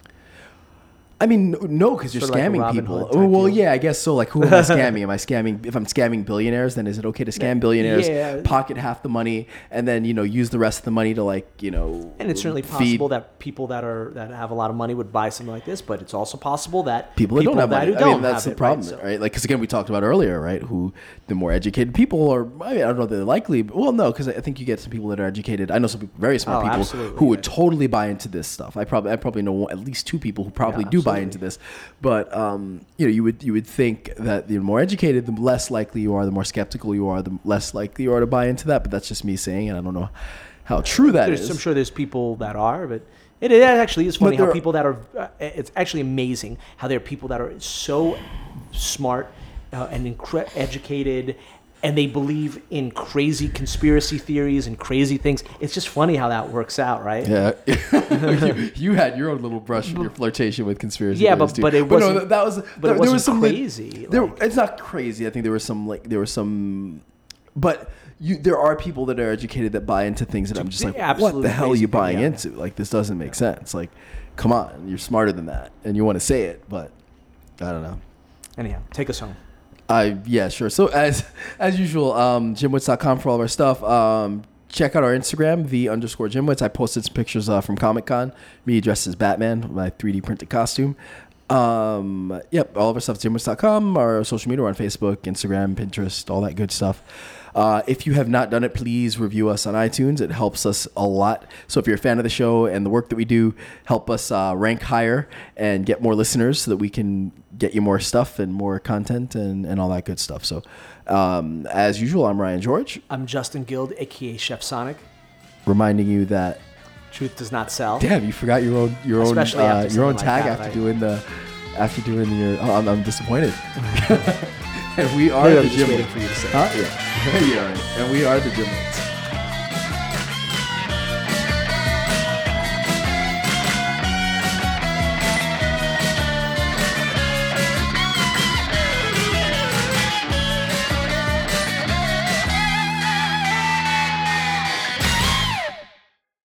I 1.22 1.26
mean, 1.26 1.52
no- 1.70 1.96
because 1.96 2.14
you're 2.14 2.24
of 2.24 2.32
like 2.32 2.44
scamming 2.44 2.72
people. 2.74 3.10
Oh, 3.14 3.26
well, 3.28 3.46
deal. 3.46 3.56
yeah, 3.58 3.72
I 3.72 3.78
guess 3.78 3.98
so. 4.00 4.14
Like, 4.16 4.30
who 4.30 4.44
am 4.44 4.54
I 4.54 4.60
scamming? 4.62 5.02
am 5.04 5.10
I 5.10 5.16
scamming? 5.16 5.66
If 5.66 5.76
I'm 5.76 5.86
scamming 5.86 6.26
billionaires, 6.26 6.76
then 6.76 6.86
is 6.86 6.98
it 6.98 7.06
okay 7.06 7.24
to 7.24 7.32
scam 7.32 7.60
billionaires, 7.60 8.08
Yeah. 8.10 8.42
pocket 8.44 8.78
half 8.78 9.04
the 9.04 9.10
money, 9.10 9.48
and 9.72 9.88
then 9.88 10.04
you 10.06 10.14
know 10.14 10.24
use 10.24 10.50
the 10.50 10.60
rest 10.60 10.80
of 10.80 10.86
the 10.86 10.92
money 10.92 11.14
to 11.14 11.24
like 11.24 11.62
you 11.62 11.72
know? 11.72 12.14
And 12.20 12.30
it's 12.30 12.42
certainly 12.42 12.62
feed 12.64 12.72
possible 12.98 13.08
that 13.10 13.40
people 13.40 13.68
that 13.68 13.84
are 13.86 14.12
that 14.16 14.32
have 14.32 14.52
a 14.52 14.54
lot 14.56 14.70
of 14.70 14.76
money 14.76 14.94
would 14.94 15.12
buy 15.14 15.30
something 15.30 15.54
like 15.54 15.66
this, 15.66 15.82
but 15.82 16.02
it's 16.02 16.14
also 16.14 16.38
possible 16.38 16.84
that 16.84 17.16
people 17.16 17.38
that 17.38 17.44
don't 17.46 17.58
have 17.58 17.70
money. 17.70 17.94
who 17.94 17.98
I 18.00 18.04
mean, 18.14 18.22
that's 18.22 18.44
the 18.46 18.52
it, 18.52 18.58
problem, 18.58 18.88
right? 18.96 19.04
right? 19.04 19.22
Like, 19.22 19.32
because 19.32 19.46
again, 19.46 19.60
we 19.60 19.68
talked 19.68 19.90
about 19.90 20.04
earlier, 20.04 20.42
right? 20.42 20.62
Who 20.64 20.94
the 21.28 21.36
more 21.36 21.52
educated 21.52 21.94
people 21.94 22.30
are. 22.32 22.44
I 22.64 22.74
mean, 22.74 22.84
I 22.84 22.88
don't 22.88 22.98
know. 22.98 23.04
if 23.04 23.10
They're 23.12 23.24
likely. 23.24 23.62
But, 23.62 23.76
well, 23.78 23.92
no, 23.92 24.12
because 24.12 24.28
I 24.28 24.34
think 24.42 24.60
you 24.60 24.66
get 24.66 24.80
some 24.80 24.92
people 24.92 25.08
that 25.10 25.20
are 25.20 25.26
educated. 25.26 25.72
I 25.72 25.78
know 25.78 25.88
some 25.88 26.10
very 26.18 26.40
smart 26.40 26.66
Oh, 26.66 26.70
people 26.84 26.84
who 27.18 27.26
would 27.28 27.44
totally 27.44 27.88
buy 27.88 28.08
into 28.08 28.28
this 28.28 28.48
stuff. 28.48 28.76
I 28.76 28.84
probably, 28.84 29.12
I 29.12 29.16
probably 29.16 29.42
know 29.44 29.70
at 29.70 29.80
least 29.80 30.08
two 30.08 30.20
people 30.20 30.44
who 30.44 30.50
probably 30.52 30.84
Yeah, 30.86 30.90
do 30.90 31.02
buy 31.04 31.20
into 31.20 31.38
this. 31.38 31.60
But 32.02 32.34
um, 32.36 32.86
you 32.98 33.08
know, 33.08 33.12
you 33.12 33.24
would 33.24 33.44
you 33.44 33.54
would 33.54 33.68
think 33.68 34.14
that 34.18 34.48
the 34.48 34.58
more 34.60 34.80
educated, 34.80 35.26
the 35.26 35.32
less 35.34 35.70
likely 35.72 36.02
you 36.02 36.14
are, 36.16 36.26
the 36.26 36.32
more 36.32 36.44
skeptical 36.44 36.94
you 36.96 37.08
are, 37.08 37.22
the 37.22 37.38
less 37.44 37.74
likely 37.74 38.04
you 38.04 38.14
are 38.14 38.20
to 38.20 38.28
buy 38.28 38.48
into 38.48 38.68
that. 38.68 38.84
But 38.84 38.92
that's 38.92 39.08
just 39.08 39.24
me 39.24 39.36
saying, 39.36 39.70
and 39.70 39.78
I 39.78 39.82
don't 39.82 39.94
know 39.94 40.10
how 40.66 40.82
true 40.82 41.12
that 41.12 41.28
There's, 41.28 41.42
is. 41.42 41.50
I'm 41.50 41.58
sure 41.58 41.74
there's 41.74 41.90
people 41.90 42.36
that 42.38 42.56
are, 42.56 42.88
but 42.88 43.02
it, 43.42 43.52
it 43.52 43.62
actually 43.62 44.08
is 44.08 44.16
funny 44.16 44.38
how 44.38 44.46
are- 44.46 44.54
people 44.54 44.72
that 44.74 44.86
are. 44.86 44.98
Uh, 45.18 45.28
it's 45.40 45.72
actually 45.76 46.02
amazing 46.02 46.58
how 46.78 46.88
there 46.88 46.98
are 46.98 47.02
people 47.02 47.28
that 47.30 47.42
are 47.42 47.60
so 47.60 48.18
smart 48.72 49.32
uh, 49.74 49.88
and 49.92 50.06
incre- 50.06 50.50
educated, 50.56 51.36
and 51.84 51.98
they 51.98 52.08
believe 52.08 52.62
in 52.70 52.92
crazy 52.92 53.50
conspiracy 53.50 54.18
theories 54.18 54.68
and 54.68 54.80
crazy 54.80 55.18
things. 55.18 55.44
It's 55.60 55.74
just 55.74 55.90
funny 55.90 56.16
how 56.16 56.30
that 56.30 56.50
works 56.50 56.80
out, 56.80 57.04
right? 57.04 57.28
Yeah, 57.28 57.52
you, 57.68 58.72
you 58.76 58.94
had 58.94 59.18
your 59.18 59.30
own 59.30 59.42
little 59.42 59.60
brush 59.60 59.92
with 59.92 60.02
your 60.02 60.10
flirtation 60.10 60.66
with 60.66 60.80
conspiracy. 60.80 61.22
Yeah, 61.22 61.36
but- 61.36 61.54
too. 61.54 61.62
but 61.62 61.74
it 61.74 61.82
no, 61.82 61.96
wasn't- 61.96 62.20
that, 62.22 62.30
that 62.30 62.46
was. 62.46 62.56
but 62.56 62.82
there, 62.82 62.96
it 62.96 63.00
wasn't 63.00 63.14
was 63.14 63.26
some 63.26 63.40
crazy, 63.42 64.08
There, 64.10 64.26
like- 64.26 64.42
it's 64.42 64.56
not 64.56 64.80
crazy. 64.80 65.28
I 65.28 65.30
think 65.30 65.44
there 65.44 65.52
was 65.52 65.64
some 65.64 65.86
like 65.86 66.08
there 66.08 66.20
was 66.20 66.32
some, 66.32 67.02
but 67.56 67.92
you 68.20 68.38
there 68.38 68.58
are 68.58 68.78
people 68.78 69.06
that 69.08 69.20
are 69.20 69.32
educated 69.32 69.74
that 69.74 69.86
buy 69.86 70.06
into 70.06 70.24
things 70.24 70.50
that 70.50 70.58
I'm 70.58 70.70
just 70.70 70.86
like, 70.86 70.98
what 71.20 71.42
the 71.42 71.50
hell 71.50 71.72
are 71.72 71.76
you 71.76 71.90
buying 71.90 72.20
yeah. 72.20 72.28
into? 72.28 72.52
Like 72.52 72.76
this 72.76 72.90
doesn't 72.90 73.18
make 73.18 73.36
sense. 73.36 73.74
Like, 73.74 73.92
come 74.38 74.54
on, 74.54 74.88
you're 74.88 74.98
smarter 74.98 75.34
than 75.34 75.48
that, 75.48 75.74
and 75.84 75.98
you 75.98 76.06
want 76.06 76.16
to 76.16 76.22
say 76.22 76.44
it, 76.44 76.64
but 76.70 76.92
I 77.60 77.72
don't 77.72 77.84
know. 77.84 78.00
Anyhow, 78.58 78.82
take 78.92 79.10
us 79.10 79.20
home. 79.20 79.36
Uh, 79.90 80.16
yeah, 80.26 80.50
sure. 80.50 80.70
So 80.70 80.88
as 80.88 81.26
as 81.60 81.80
usual, 81.80 82.14
um, 82.14 82.56
GymWits.com 82.56 83.20
for 83.20 83.30
all 83.30 83.36
of 83.36 83.42
our 83.42 83.48
stuff. 83.48 83.84
Um, 83.84 84.44
check 84.70 84.96
out 84.96 85.04
our 85.04 85.16
Instagram, 85.16 85.70
the 85.70 85.90
underscore 85.90 86.28
GymWits. 86.28 86.62
I 86.62 86.68
posted 86.68 87.06
some 87.06 87.14
pictures 87.14 87.48
uh, 87.48 87.62
from 87.62 87.78
Comic 87.78 88.08
Con, 88.08 88.34
me 88.66 88.82
dressed 88.82 89.08
as 89.08 89.16
Batman, 89.16 89.70
my 89.74 89.92
3D 89.92 90.24
printed 90.24 90.50
costume. 90.50 90.96
Um, 91.50 92.42
yep, 92.50 92.76
all 92.76 92.90
of 92.90 92.96
our 92.96 93.02
stuff 93.02 93.20
GymWits.com, 93.20 93.98
our 93.98 94.24
social 94.24 94.50
media, 94.50 94.64
we're 94.64 94.70
on 94.70 94.76
Facebook, 94.76 95.18
Instagram, 95.18 95.76
Pinterest, 95.76 96.30
all 96.30 96.42
that 96.42 96.56
good 96.56 96.72
stuff. 96.72 97.04
Uh, 97.54 97.84
if 97.86 98.08
you 98.08 98.14
have 98.14 98.28
not 98.28 98.50
done 98.50 98.64
it, 98.64 98.74
please 98.74 99.20
review 99.20 99.50
us 99.50 99.68
on 99.68 99.76
iTunes. 99.76 100.22
It 100.22 100.32
helps 100.32 100.66
us 100.66 100.88
a 100.98 101.06
lot. 101.06 101.46
So 101.68 101.80
if 101.80 101.86
you're 101.86 101.98
a 101.98 102.00
fan 102.00 102.18
of 102.18 102.24
the 102.24 102.30
show 102.30 102.66
and 102.66 102.84
the 102.84 102.90
work 102.90 103.10
that 103.10 103.16
we 103.16 103.26
do, 103.26 103.54
help 103.86 104.10
us 104.10 104.32
uh, 104.32 104.54
rank 104.58 104.82
higher 104.82 105.30
and 105.56 105.86
get 105.86 106.02
more 106.02 106.16
listeners 106.16 106.62
so 106.62 106.72
that 106.72 106.78
we 106.78 106.90
can 106.90 107.32
get 107.58 107.74
you 107.74 107.82
more 107.82 108.00
stuff 108.00 108.40
and 108.40 108.54
more 108.54 108.80
content 108.80 109.36
and, 109.36 109.66
and 109.66 109.80
all 109.80 109.90
that 109.90 110.06
good 110.06 110.20
stuff. 110.20 110.44
So 110.46 110.64
um, 111.08 111.66
as 111.68 112.02
usual, 112.02 112.26
I'm 112.26 112.42
Ryan 112.42 112.62
George, 112.62 113.02
I'm 113.10 113.26
Justin 113.26 113.64
Guild, 113.64 113.94
aka 113.98 114.38
Chef 114.38 114.64
Sonic. 114.64 114.98
reminding 115.66 116.08
you 116.08 116.26
that 116.26 116.60
Truth 117.12 117.38
does 117.38 117.52
not 117.52 117.72
sell. 117.72 118.00
damn, 118.00 118.26
you 118.26 118.34
forgot 118.34 118.64
your 118.64 118.76
own 118.78 118.98
your 119.06 119.24
own 119.24 119.38
uh, 119.38 119.88
your 119.92 120.06
own 120.06 120.16
like 120.16 120.24
tag 120.24 120.44
that, 120.46 120.54
after 120.54 120.64
right? 120.64 120.74
doing 120.74 121.00
the 121.00 121.24
after 121.78 122.02
doing 122.02 122.30
your. 122.38 122.58
Oh, 122.62 122.74
I'm, 122.74 122.88
I'm 122.88 123.04
disappointed. 123.04 123.54
and 124.98 125.16
we 125.16 125.32
are 125.32 125.50
Maybe 125.50 125.70
the 125.70 125.76
Gym 125.76 125.90
waiting 125.90 126.06
for 126.08 126.20
you 126.20 126.28
to 126.28 126.36
say. 126.36 126.50
Huh? 126.52 126.70
Yeah. 126.76 127.40
yeah. 127.54 127.68
right. 127.68 127.98
And 127.98 128.12
we 128.12 128.26
are 128.26 128.40
the 128.40 128.50
Gym. 128.52 129.13